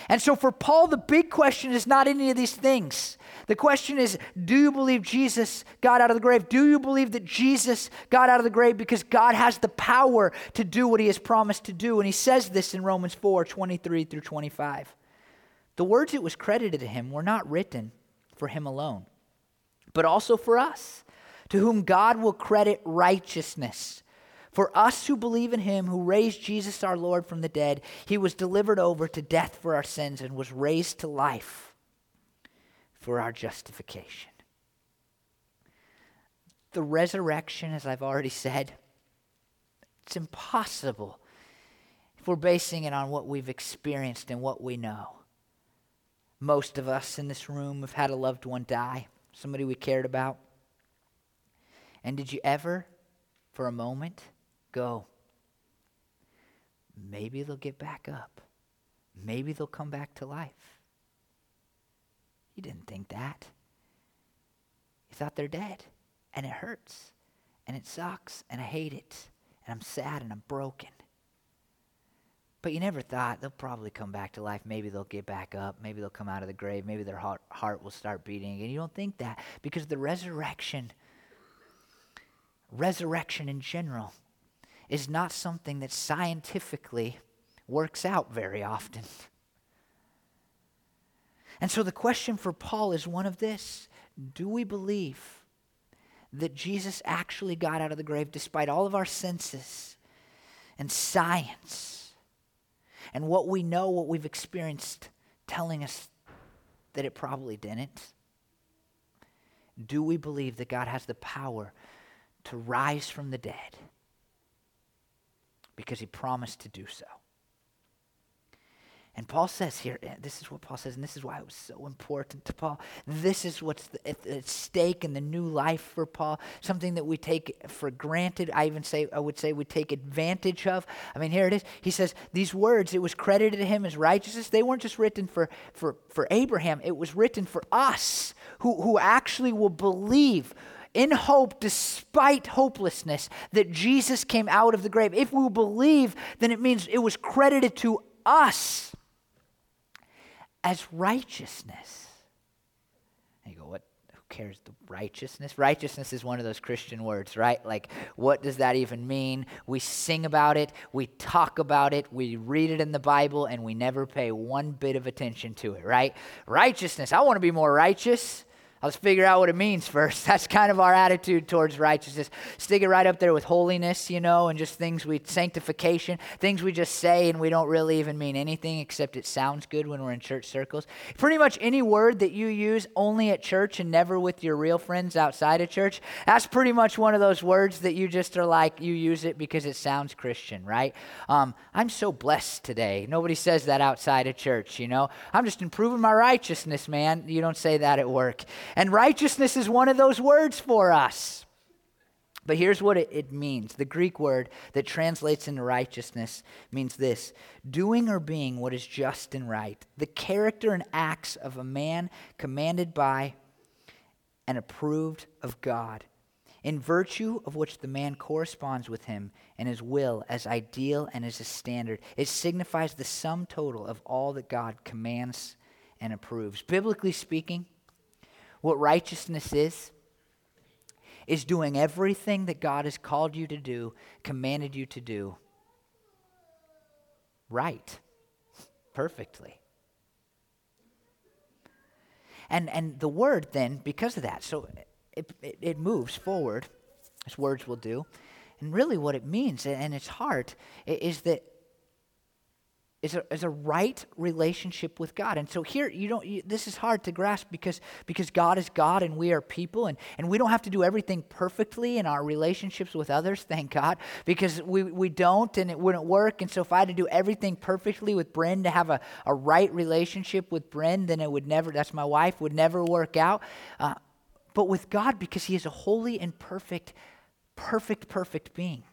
And 0.09 0.21
so 0.21 0.35
for 0.35 0.51
Paul, 0.51 0.87
the 0.87 0.97
big 0.97 1.29
question 1.29 1.71
is 1.71 1.87
not 1.87 2.07
any 2.07 2.29
of 2.29 2.37
these 2.37 2.55
things. 2.55 3.17
The 3.47 3.55
question 3.55 3.97
is 3.97 4.17
do 4.43 4.55
you 4.55 4.71
believe 4.71 5.01
Jesus 5.01 5.65
got 5.81 6.01
out 6.01 6.11
of 6.11 6.15
the 6.15 6.21
grave? 6.21 6.49
Do 6.49 6.67
you 6.67 6.79
believe 6.79 7.11
that 7.11 7.25
Jesus 7.25 7.89
got 8.09 8.29
out 8.29 8.39
of 8.39 8.43
the 8.43 8.49
grave 8.49 8.77
because 8.77 9.03
God 9.03 9.35
has 9.35 9.57
the 9.57 9.69
power 9.69 10.31
to 10.53 10.63
do 10.63 10.87
what 10.87 10.99
he 10.99 11.07
has 11.07 11.17
promised 11.17 11.65
to 11.65 11.73
do? 11.73 11.99
And 11.99 12.05
he 12.05 12.11
says 12.11 12.49
this 12.49 12.73
in 12.73 12.83
Romans 12.83 13.13
4 13.13 13.45
23 13.45 14.03
through 14.05 14.21
25. 14.21 14.95
The 15.75 15.83
words 15.83 16.11
that 16.11 16.21
was 16.21 16.35
credited 16.35 16.81
to 16.81 16.87
him 16.87 17.11
were 17.11 17.23
not 17.23 17.49
written 17.49 17.91
for 18.35 18.47
him 18.47 18.65
alone, 18.65 19.05
but 19.93 20.05
also 20.05 20.37
for 20.37 20.57
us, 20.57 21.03
to 21.49 21.59
whom 21.59 21.83
God 21.83 22.17
will 22.17 22.33
credit 22.33 22.81
righteousness. 22.85 24.02
For 24.53 24.75
us 24.77 25.07
who 25.07 25.17
believe 25.17 25.51
in 25.51 25.61
him 25.61 25.87
who 25.87 26.03
raised 26.03 26.41
Jesus 26.41 26.83
our 26.83 26.95
Lord 26.95 27.25
from 27.25 27.41
the 27.41 27.49
dead, 27.49 27.81
he 28.05 28.19
was 28.19 28.35
delivered 28.35 28.77
over 28.77 29.07
to 29.07 29.21
death 29.21 29.57
for 29.59 29.75
our 29.75 29.83
sins 29.83 30.21
and 30.21 30.35
was 30.35 30.51
raised 30.51 30.99
to 30.99 31.07
life 31.07 31.73
for 32.99 33.19
our 33.19 33.31
justification. 33.31 34.29
The 36.73 36.83
resurrection, 36.83 37.73
as 37.73 37.87
I've 37.87 38.03
already 38.03 38.29
said, 38.29 38.73
it's 40.05 40.15
impossible 40.15 41.19
if 42.19 42.27
we're 42.27 42.35
basing 42.35 42.83
it 42.83 42.93
on 42.93 43.09
what 43.09 43.27
we've 43.27 43.49
experienced 43.49 44.29
and 44.29 44.39
what 44.39 44.61
we 44.61 44.77
know. 44.77 45.17
Most 46.39 46.77
of 46.77 46.87
us 46.87 47.17
in 47.17 47.27
this 47.27 47.49
room 47.49 47.81
have 47.81 47.93
had 47.93 48.11
a 48.11 48.15
loved 48.15 48.45
one 48.45 48.65
die, 48.67 49.07
somebody 49.31 49.63
we 49.63 49.75
cared 49.75 50.05
about. 50.05 50.37
And 52.03 52.17
did 52.17 52.31
you 52.31 52.39
ever, 52.43 52.85
for 53.51 53.67
a 53.67 53.71
moment, 53.71 54.21
go. 54.73 55.05
Maybe 57.09 57.43
they'll 57.43 57.55
get 57.55 57.79
back 57.79 58.09
up. 58.11 58.41
Maybe 59.23 59.53
they'll 59.53 59.67
come 59.67 59.89
back 59.89 60.13
to 60.15 60.25
life. 60.25 60.51
You 62.55 62.61
didn't 62.61 62.87
think 62.87 63.07
that. 63.09 63.47
You 65.09 65.15
thought 65.15 65.35
they're 65.35 65.47
dead. 65.47 65.85
And 66.33 66.45
it 66.45 66.51
hurts. 66.51 67.11
And 67.65 67.77
it 67.77 67.87
sucks. 67.87 68.43
And 68.49 68.59
I 68.59 68.65
hate 68.65 68.93
it. 68.93 69.29
And 69.65 69.73
I'm 69.73 69.81
sad 69.81 70.21
and 70.21 70.31
I'm 70.31 70.43
broken. 70.47 70.89
But 72.61 72.73
you 72.73 72.79
never 72.79 73.01
thought 73.01 73.41
they'll 73.41 73.49
probably 73.49 73.89
come 73.89 74.11
back 74.11 74.33
to 74.33 74.41
life. 74.41 74.61
Maybe 74.65 74.89
they'll 74.89 75.03
get 75.03 75.25
back 75.25 75.53
up. 75.53 75.77
Maybe 75.83 75.99
they'll 75.99 76.09
come 76.09 76.29
out 76.29 76.43
of 76.43 76.47
the 76.47 76.53
grave. 76.53 76.85
Maybe 76.85 77.03
their 77.03 77.17
heart, 77.17 77.41
heart 77.49 77.83
will 77.83 77.91
start 77.91 78.23
beating 78.23 78.55
again. 78.55 78.69
You 78.69 78.79
don't 78.79 78.93
think 78.93 79.17
that 79.17 79.39
because 79.61 79.87
the 79.87 79.97
resurrection, 79.97 80.91
resurrection 82.71 83.49
in 83.49 83.59
general, 83.59 84.13
is 84.93 85.09
not 85.09 85.31
something 85.31 85.79
that 85.79 85.91
scientifically 85.91 87.17
works 87.67 88.05
out 88.05 88.31
very 88.31 88.61
often. 88.61 89.01
And 91.59 91.71
so 91.71 91.81
the 91.81 91.91
question 91.91 92.37
for 92.37 92.53
Paul 92.53 92.91
is 92.91 93.07
one 93.07 93.25
of 93.25 93.39
this 93.39 93.87
Do 94.35 94.47
we 94.47 94.63
believe 94.63 95.41
that 96.31 96.53
Jesus 96.53 97.01
actually 97.05 97.55
got 97.55 97.81
out 97.81 97.91
of 97.91 97.97
the 97.97 98.03
grave 98.03 98.29
despite 98.31 98.69
all 98.69 98.85
of 98.85 98.93
our 98.93 99.03
senses 99.03 99.97
and 100.77 100.91
science 100.91 102.13
and 103.15 103.25
what 103.25 103.47
we 103.47 103.63
know, 103.63 103.89
what 103.89 104.07
we've 104.07 104.27
experienced, 104.27 105.09
telling 105.47 105.83
us 105.83 106.07
that 106.93 107.03
it 107.03 107.15
probably 107.15 107.57
didn't? 107.57 108.13
Do 109.83 110.03
we 110.03 110.17
believe 110.17 110.57
that 110.57 110.69
God 110.69 110.87
has 110.87 111.07
the 111.07 111.15
power 111.15 111.73
to 112.43 112.57
rise 112.57 113.09
from 113.09 113.31
the 113.31 113.39
dead? 113.39 113.75
Because 115.75 115.99
he 115.99 116.05
promised 116.05 116.59
to 116.61 116.69
do 116.69 116.85
so. 116.87 117.05
And 119.15 119.27
Paul 119.27 119.47
says 119.47 119.77
here, 119.77 119.99
this 120.21 120.41
is 120.41 120.49
what 120.49 120.61
Paul 120.61 120.77
says, 120.77 120.95
and 120.95 121.03
this 121.03 121.15
is 121.15 121.23
why 121.23 121.37
it 121.37 121.45
was 121.45 121.53
so 121.53 121.85
important 121.85 122.45
to 122.45 122.53
Paul. 122.53 122.81
This 123.05 123.45
is 123.45 123.61
what's 123.61 123.87
at 124.05 124.47
stake 124.47 125.03
in 125.03 125.13
the 125.13 125.21
new 125.21 125.45
life 125.45 125.91
for 125.93 126.07
Paul, 126.07 126.39
something 126.61 126.95
that 126.95 127.05
we 127.05 127.15
take 127.17 127.55
for 127.67 127.91
granted. 127.91 128.49
I 128.55 128.65
even 128.65 128.81
say, 128.81 129.07
I 129.13 129.19
would 129.19 129.37
say 129.37 129.53
we 129.53 129.65
take 129.65 129.91
advantage 129.91 130.65
of. 130.65 130.87
I 131.15 131.19
mean, 131.19 131.29
here 131.29 131.45
it 131.45 131.53
is. 131.53 131.63
He 131.81 131.91
says, 131.91 132.15
these 132.33 132.55
words, 132.55 132.95
it 132.95 133.03
was 133.03 133.13
credited 133.13 133.59
to 133.59 133.65
him 133.67 133.85
as 133.85 133.95
righteousness. 133.95 134.49
They 134.49 134.63
weren't 134.63 134.81
just 134.81 134.97
written 134.97 135.27
for, 135.27 135.47
for, 135.73 135.95
for 136.09 136.27
Abraham, 136.31 136.81
it 136.83 136.97
was 136.97 137.15
written 137.15 137.45
for 137.45 137.61
us 137.71 138.33
who, 138.59 138.81
who 138.81 138.97
actually 138.97 139.53
will 139.53 139.69
believe 139.69 140.55
in 140.93 141.11
hope, 141.11 141.59
despite 141.59 142.47
hopelessness, 142.47 143.29
that 143.51 143.71
Jesus 143.71 144.23
came 144.23 144.47
out 144.49 144.73
of 144.73 144.83
the 144.83 144.89
grave. 144.89 145.13
If 145.13 145.33
we 145.33 145.49
believe, 145.49 146.15
then 146.39 146.51
it 146.51 146.59
means 146.59 146.87
it 146.87 146.99
was 146.99 147.17
credited 147.17 147.75
to 147.77 148.03
us 148.25 148.95
as 150.63 150.87
righteousness. 150.91 152.07
And 153.43 153.53
you 153.53 153.59
go, 153.59 153.67
what? 153.67 153.81
Who 154.13 154.21
cares? 154.29 154.59
The 154.65 154.71
righteousness? 154.87 155.57
Righteousness 155.57 156.13
is 156.13 156.23
one 156.23 156.39
of 156.39 156.45
those 156.45 156.59
Christian 156.59 157.03
words, 157.03 157.35
right? 157.35 157.63
Like, 157.65 157.89
what 158.15 158.43
does 158.43 158.57
that 158.57 158.75
even 158.75 159.07
mean? 159.07 159.47
We 159.65 159.79
sing 159.79 160.25
about 160.25 160.57
it, 160.57 160.71
we 160.91 161.07
talk 161.07 161.59
about 161.59 161.93
it, 161.93 162.11
we 162.13 162.35
read 162.35 162.69
it 162.69 162.79
in 162.79 162.91
the 162.91 162.99
Bible, 162.99 163.45
and 163.45 163.63
we 163.63 163.73
never 163.73 164.05
pay 164.05 164.31
one 164.31 164.71
bit 164.71 164.95
of 164.95 165.07
attention 165.07 165.55
to 165.55 165.73
it, 165.73 165.83
right? 165.83 166.15
Righteousness. 166.45 167.11
I 167.11 167.21
want 167.21 167.35
to 167.35 167.41
be 167.41 167.51
more 167.51 167.73
righteous. 167.73 168.45
Let's 168.83 168.97
figure 168.97 169.25
out 169.25 169.39
what 169.39 169.47
it 169.47 169.55
means 169.55 169.87
first. 169.93 170.25
That's 170.25 170.45
kind 170.45 170.69
of 170.69 170.79
our 170.79 170.93
attitude 170.93 171.47
towards 171.47 171.79
righteousness. 171.79 172.29
Stick 172.57 172.81
it 172.81 172.89
right 172.89 173.07
up 173.07 173.19
there 173.19 173.33
with 173.33 173.45
holiness, 173.45 174.09
you 174.09 174.19
know, 174.19 174.49
and 174.49 174.59
just 174.59 174.77
things 174.77 175.05
we, 175.05 175.21
sanctification, 175.23 176.19
things 176.39 176.61
we 176.61 176.73
just 176.73 176.95
say 176.95 177.29
and 177.29 177.39
we 177.39 177.49
don't 177.49 177.69
really 177.69 177.99
even 177.99 178.17
mean 178.17 178.35
anything 178.35 178.79
except 178.79 179.15
it 179.15 179.25
sounds 179.25 179.65
good 179.65 179.87
when 179.87 180.03
we're 180.03 180.11
in 180.11 180.19
church 180.19 180.45
circles. 180.45 180.85
Pretty 181.17 181.37
much 181.37 181.57
any 181.61 181.81
word 181.81 182.19
that 182.19 182.33
you 182.33 182.47
use 182.47 182.85
only 182.95 183.29
at 183.29 183.41
church 183.41 183.79
and 183.79 183.89
never 183.89 184.19
with 184.19 184.43
your 184.43 184.57
real 184.57 184.77
friends 184.77 185.15
outside 185.15 185.61
of 185.61 185.69
church, 185.69 186.01
that's 186.25 186.45
pretty 186.45 186.73
much 186.73 186.97
one 186.97 187.13
of 187.13 187.21
those 187.21 187.41
words 187.41 187.79
that 187.79 187.93
you 187.93 188.09
just 188.09 188.37
are 188.37 188.45
like, 188.45 188.81
you 188.81 188.93
use 188.93 189.23
it 189.23 189.37
because 189.37 189.65
it 189.65 189.77
sounds 189.77 190.13
Christian, 190.13 190.65
right? 190.65 190.93
Um, 191.29 191.55
I'm 191.73 191.89
so 191.89 192.11
blessed 192.11 192.65
today. 192.65 193.07
Nobody 193.09 193.35
says 193.35 193.65
that 193.65 193.79
outside 193.79 194.27
of 194.27 194.35
church, 194.35 194.79
you 194.79 194.89
know. 194.89 195.09
I'm 195.31 195.45
just 195.45 195.61
improving 195.61 196.01
my 196.01 196.13
righteousness, 196.13 196.89
man. 196.89 197.23
You 197.27 197.39
don't 197.39 197.55
say 197.55 197.77
that 197.77 197.99
at 197.99 198.09
work. 198.09 198.43
And 198.75 198.91
righteousness 198.91 199.55
is 199.55 199.69
one 199.69 199.89
of 199.89 199.97
those 199.97 200.19
words 200.19 200.59
for 200.59 200.91
us. 200.91 201.45
But 202.45 202.57
here's 202.57 202.81
what 202.81 202.97
it, 202.97 203.31
means 203.31 203.73
the 203.73 203.85
Greek 203.85 204.19
word 204.19 204.49
that 204.73 204.85
translates 204.85 205.47
into 205.47 205.63
righteousness 205.63 206.43
means 206.71 206.95
this 206.95 207.33
doing 207.69 208.09
or 208.09 208.19
being 208.19 208.59
what 208.59 208.73
is 208.73 208.85
just 208.85 209.33
and 209.33 209.49
right, 209.49 209.85
the 209.97 210.05
character 210.05 210.73
and 210.73 210.83
acts 210.91 211.37
of 211.37 211.57
a 211.57 211.63
man 211.63 212.09
commanded 212.37 212.93
by 212.93 213.35
and 214.45 214.57
approved 214.57 215.25
of 215.41 215.61
God, 215.61 216.03
in 216.63 216.81
virtue 216.81 217.39
of 217.45 217.55
which 217.55 217.79
the 217.79 217.87
man 217.87 218.15
corresponds 218.15 218.89
with 218.89 219.05
him 219.05 219.31
and 219.57 219.69
his 219.69 219.81
will 219.81 220.25
as 220.27 220.45
ideal 220.45 221.07
and 221.13 221.23
as 221.23 221.39
a 221.39 221.45
standard. 221.45 221.99
It 222.17 222.27
signifies 222.27 222.93
the 222.93 223.05
sum 223.05 223.45
total 223.45 223.87
of 223.87 224.01
all 224.05 224.33
that 224.33 224.49
God 224.49 224.83
commands 224.83 225.55
and 226.01 226.11
approves. 226.11 226.61
Biblically 226.61 227.13
speaking, 227.13 227.67
what 228.63 228.79
righteousness 228.79 229.51
is, 229.51 229.91
is 231.27 231.43
doing 231.43 231.77
everything 231.77 232.45
that 232.45 232.61
God 232.61 232.85
has 232.85 232.97
called 232.97 233.35
you 233.35 233.45
to 233.45 233.57
do, 233.57 233.93
commanded 234.23 234.73
you 234.73 234.85
to 234.85 235.01
do, 235.01 235.35
right, 237.49 237.99
perfectly. 238.93 239.59
And, 242.49 242.69
and 242.69 243.01
the 243.01 243.09
word 243.09 243.47
then, 243.51 243.81
because 243.83 244.15
of 244.15 244.23
that, 244.23 244.43
so 244.43 244.69
it, 245.11 245.33
it, 245.41 245.57
it 245.61 245.77
moves 245.77 246.15
forward, 246.15 246.67
as 247.25 247.37
words 247.37 247.67
will 247.67 247.75
do. 247.75 248.05
And 248.61 248.73
really, 248.73 248.97
what 248.97 249.13
it 249.13 249.25
means, 249.25 249.65
and 249.65 249.93
its 249.93 250.07
heart, 250.07 250.55
is 250.87 251.21
that 251.21 251.43
is 253.03 253.15
a, 253.15 253.23
is 253.29 253.43
a 253.43 253.49
right 253.49 254.03
relationship 254.15 254.97
with 254.97 255.13
God. 255.13 255.37
And 255.37 255.49
so 255.49 255.61
here, 255.61 255.89
you 255.89 256.07
don't, 256.07 256.25
you, 256.25 256.41
this 256.45 256.69
is 256.69 256.77
hard 256.77 257.03
to 257.03 257.11
grasp 257.11 257.47
because, 257.51 257.81
because 258.05 258.31
God 258.31 258.57
is 258.57 258.69
God 258.69 259.03
and 259.03 259.17
we 259.17 259.33
are 259.33 259.41
people, 259.41 259.87
and, 259.87 259.97
and 260.17 260.29
we 260.29 260.37
don't 260.37 260.51
have 260.51 260.61
to 260.61 260.69
do 260.69 260.85
everything 260.85 261.21
perfectly 261.27 261.97
in 261.97 262.05
our 262.05 262.23
relationships 262.23 262.95
with 262.95 263.09
others, 263.09 263.43
thank 263.49 263.71
God, 263.71 263.97
because 264.23 264.61
we, 264.63 264.83
we 264.83 265.09
don't 265.09 265.55
and 265.57 265.69
it 265.69 265.77
wouldn't 265.77 266.05
work. 266.05 266.41
And 266.41 266.49
so 266.49 266.61
if 266.61 266.71
I 266.71 266.79
had 266.79 266.87
to 266.87 266.93
do 266.93 267.05
everything 267.09 267.57
perfectly 267.57 268.15
with 268.15 268.31
Bryn 268.31 268.63
to 268.63 268.69
have 268.69 268.89
a, 268.89 269.01
a 269.25 269.33
right 269.33 269.71
relationship 269.73 270.49
with 270.49 270.71
Bryn, 270.71 271.05
then 271.05 271.19
it 271.19 271.29
would 271.29 271.45
never, 271.45 271.71
that's 271.71 271.93
my 271.93 272.05
wife, 272.05 272.39
would 272.39 272.53
never 272.53 272.85
work 272.85 273.17
out. 273.17 273.43
Uh, 273.81 273.95
but 274.53 274.69
with 274.69 274.89
God, 274.89 275.19
because 275.19 275.43
He 275.43 275.55
is 275.55 275.65
a 275.65 275.69
holy 275.69 276.21
and 276.21 276.39
perfect, 276.39 276.93
perfect, 277.57 278.07
perfect 278.07 278.53
being, 278.53 278.83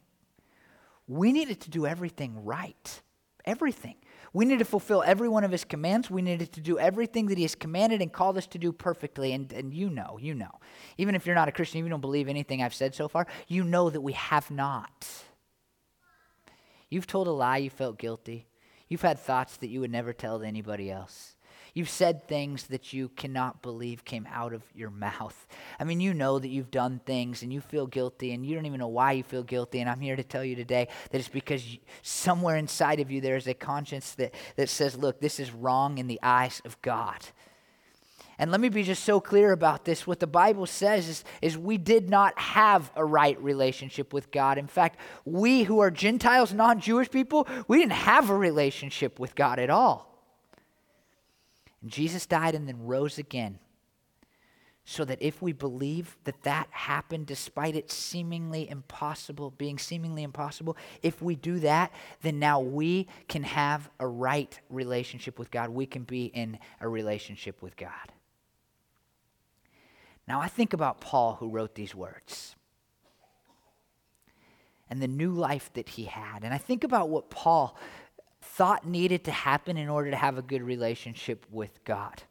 we 1.06 1.32
needed 1.32 1.60
to 1.60 1.70
do 1.70 1.86
everything 1.86 2.44
right 2.44 3.02
everything. 3.44 3.96
We 4.32 4.44
need 4.44 4.60
to 4.60 4.64
fulfill 4.64 5.02
every 5.02 5.28
one 5.28 5.42
of 5.42 5.50
his 5.50 5.64
commands. 5.64 6.10
We 6.10 6.22
needed 6.22 6.52
to 6.52 6.60
do 6.60 6.78
everything 6.78 7.26
that 7.26 7.38
he 7.38 7.42
has 7.42 7.54
commanded 7.54 8.00
and 8.00 8.12
called 8.12 8.38
us 8.38 8.46
to 8.48 8.58
do 8.58 8.72
perfectly. 8.72 9.32
And, 9.32 9.52
and 9.52 9.74
you 9.74 9.90
know, 9.90 10.18
you 10.20 10.34
know. 10.34 10.52
Even 10.98 11.14
if 11.14 11.26
you're 11.26 11.34
not 11.34 11.48
a 11.48 11.52
Christian, 11.52 11.78
even 11.78 11.90
don't 11.90 12.00
believe 12.00 12.28
anything 12.28 12.62
I've 12.62 12.74
said 12.74 12.94
so 12.94 13.08
far, 13.08 13.26
you 13.48 13.64
know 13.64 13.90
that 13.90 14.00
we 14.00 14.12
have 14.12 14.50
not. 14.50 15.08
You've 16.90 17.06
told 17.06 17.26
a 17.26 17.32
lie, 17.32 17.58
you 17.58 17.70
felt 17.70 17.98
guilty. 17.98 18.46
You've 18.88 19.02
had 19.02 19.18
thoughts 19.18 19.56
that 19.58 19.68
you 19.68 19.80
would 19.80 19.92
never 19.92 20.12
tell 20.12 20.40
to 20.40 20.46
anybody 20.46 20.90
else. 20.90 21.36
You've 21.74 21.88
said 21.88 22.26
things 22.26 22.66
that 22.68 22.92
you 22.92 23.08
cannot 23.10 23.62
believe 23.62 24.04
came 24.04 24.26
out 24.30 24.52
of 24.52 24.62
your 24.74 24.90
mouth. 24.90 25.46
I 25.78 25.84
mean, 25.84 26.00
you 26.00 26.14
know 26.14 26.38
that 26.38 26.48
you've 26.48 26.70
done 26.70 27.00
things 27.04 27.42
and 27.42 27.52
you 27.52 27.60
feel 27.60 27.86
guilty 27.86 28.32
and 28.32 28.44
you 28.44 28.54
don't 28.54 28.66
even 28.66 28.80
know 28.80 28.88
why 28.88 29.12
you 29.12 29.22
feel 29.22 29.42
guilty. 29.42 29.80
And 29.80 29.88
I'm 29.88 30.00
here 30.00 30.16
to 30.16 30.24
tell 30.24 30.44
you 30.44 30.56
today 30.56 30.88
that 31.10 31.18
it's 31.18 31.28
because 31.28 31.74
you, 31.74 31.78
somewhere 32.02 32.56
inside 32.56 33.00
of 33.00 33.10
you 33.10 33.20
there 33.20 33.36
is 33.36 33.46
a 33.46 33.54
conscience 33.54 34.12
that, 34.14 34.34
that 34.56 34.68
says, 34.68 34.96
look, 34.96 35.20
this 35.20 35.38
is 35.38 35.52
wrong 35.52 35.98
in 35.98 36.06
the 36.06 36.20
eyes 36.22 36.60
of 36.64 36.80
God. 36.82 37.26
And 38.40 38.50
let 38.50 38.58
me 38.58 38.70
be 38.70 38.82
just 38.82 39.04
so 39.04 39.20
clear 39.20 39.52
about 39.52 39.84
this. 39.84 40.06
What 40.06 40.18
the 40.18 40.26
Bible 40.26 40.64
says 40.64 41.08
is, 41.10 41.24
is 41.42 41.58
we 41.58 41.76
did 41.76 42.08
not 42.08 42.38
have 42.38 42.90
a 42.96 43.04
right 43.04 43.38
relationship 43.42 44.14
with 44.14 44.30
God. 44.30 44.56
In 44.56 44.66
fact, 44.66 44.98
we 45.26 45.64
who 45.64 45.80
are 45.80 45.90
Gentiles, 45.90 46.54
non 46.54 46.80
Jewish 46.80 47.10
people, 47.10 47.46
we 47.68 47.76
didn't 47.76 47.92
have 47.92 48.30
a 48.30 48.34
relationship 48.34 49.20
with 49.20 49.34
God 49.34 49.58
at 49.58 49.68
all. 49.68 50.09
And 51.82 51.90
Jesus 51.90 52.26
died 52.26 52.54
and 52.54 52.68
then 52.68 52.84
rose 52.84 53.18
again. 53.18 53.58
So 54.84 55.04
that 55.04 55.18
if 55.20 55.40
we 55.40 55.52
believe 55.52 56.16
that 56.24 56.42
that 56.42 56.66
happened 56.70 57.26
despite 57.26 57.76
it 57.76 57.92
seemingly 57.92 58.68
impossible, 58.68 59.50
being 59.52 59.78
seemingly 59.78 60.22
impossible, 60.22 60.76
if 61.02 61.22
we 61.22 61.36
do 61.36 61.60
that, 61.60 61.92
then 62.22 62.38
now 62.38 62.60
we 62.60 63.06
can 63.28 63.44
have 63.44 63.88
a 64.00 64.06
right 64.06 64.58
relationship 64.68 65.38
with 65.38 65.50
God. 65.50 65.70
We 65.70 65.86
can 65.86 66.02
be 66.02 66.26
in 66.26 66.58
a 66.80 66.88
relationship 66.88 67.62
with 67.62 67.76
God. 67.76 67.90
Now, 70.26 70.40
I 70.40 70.48
think 70.48 70.72
about 70.72 71.00
Paul 71.00 71.36
who 71.38 71.48
wrote 71.50 71.74
these 71.74 71.94
words 71.94 72.56
and 74.88 75.00
the 75.00 75.08
new 75.08 75.30
life 75.30 75.72
that 75.74 75.88
he 75.90 76.04
had. 76.04 76.42
And 76.42 76.52
I 76.52 76.58
think 76.58 76.84
about 76.84 77.08
what 77.08 77.30
Paul 77.30 77.76
thought 78.40 78.86
needed 78.86 79.24
to 79.24 79.32
happen 79.32 79.76
in 79.76 79.88
order 79.88 80.10
to 80.10 80.16
have 80.16 80.38
a 80.38 80.42
good 80.42 80.62
relationship 80.62 81.46
with 81.50 81.84
God. 81.84 82.22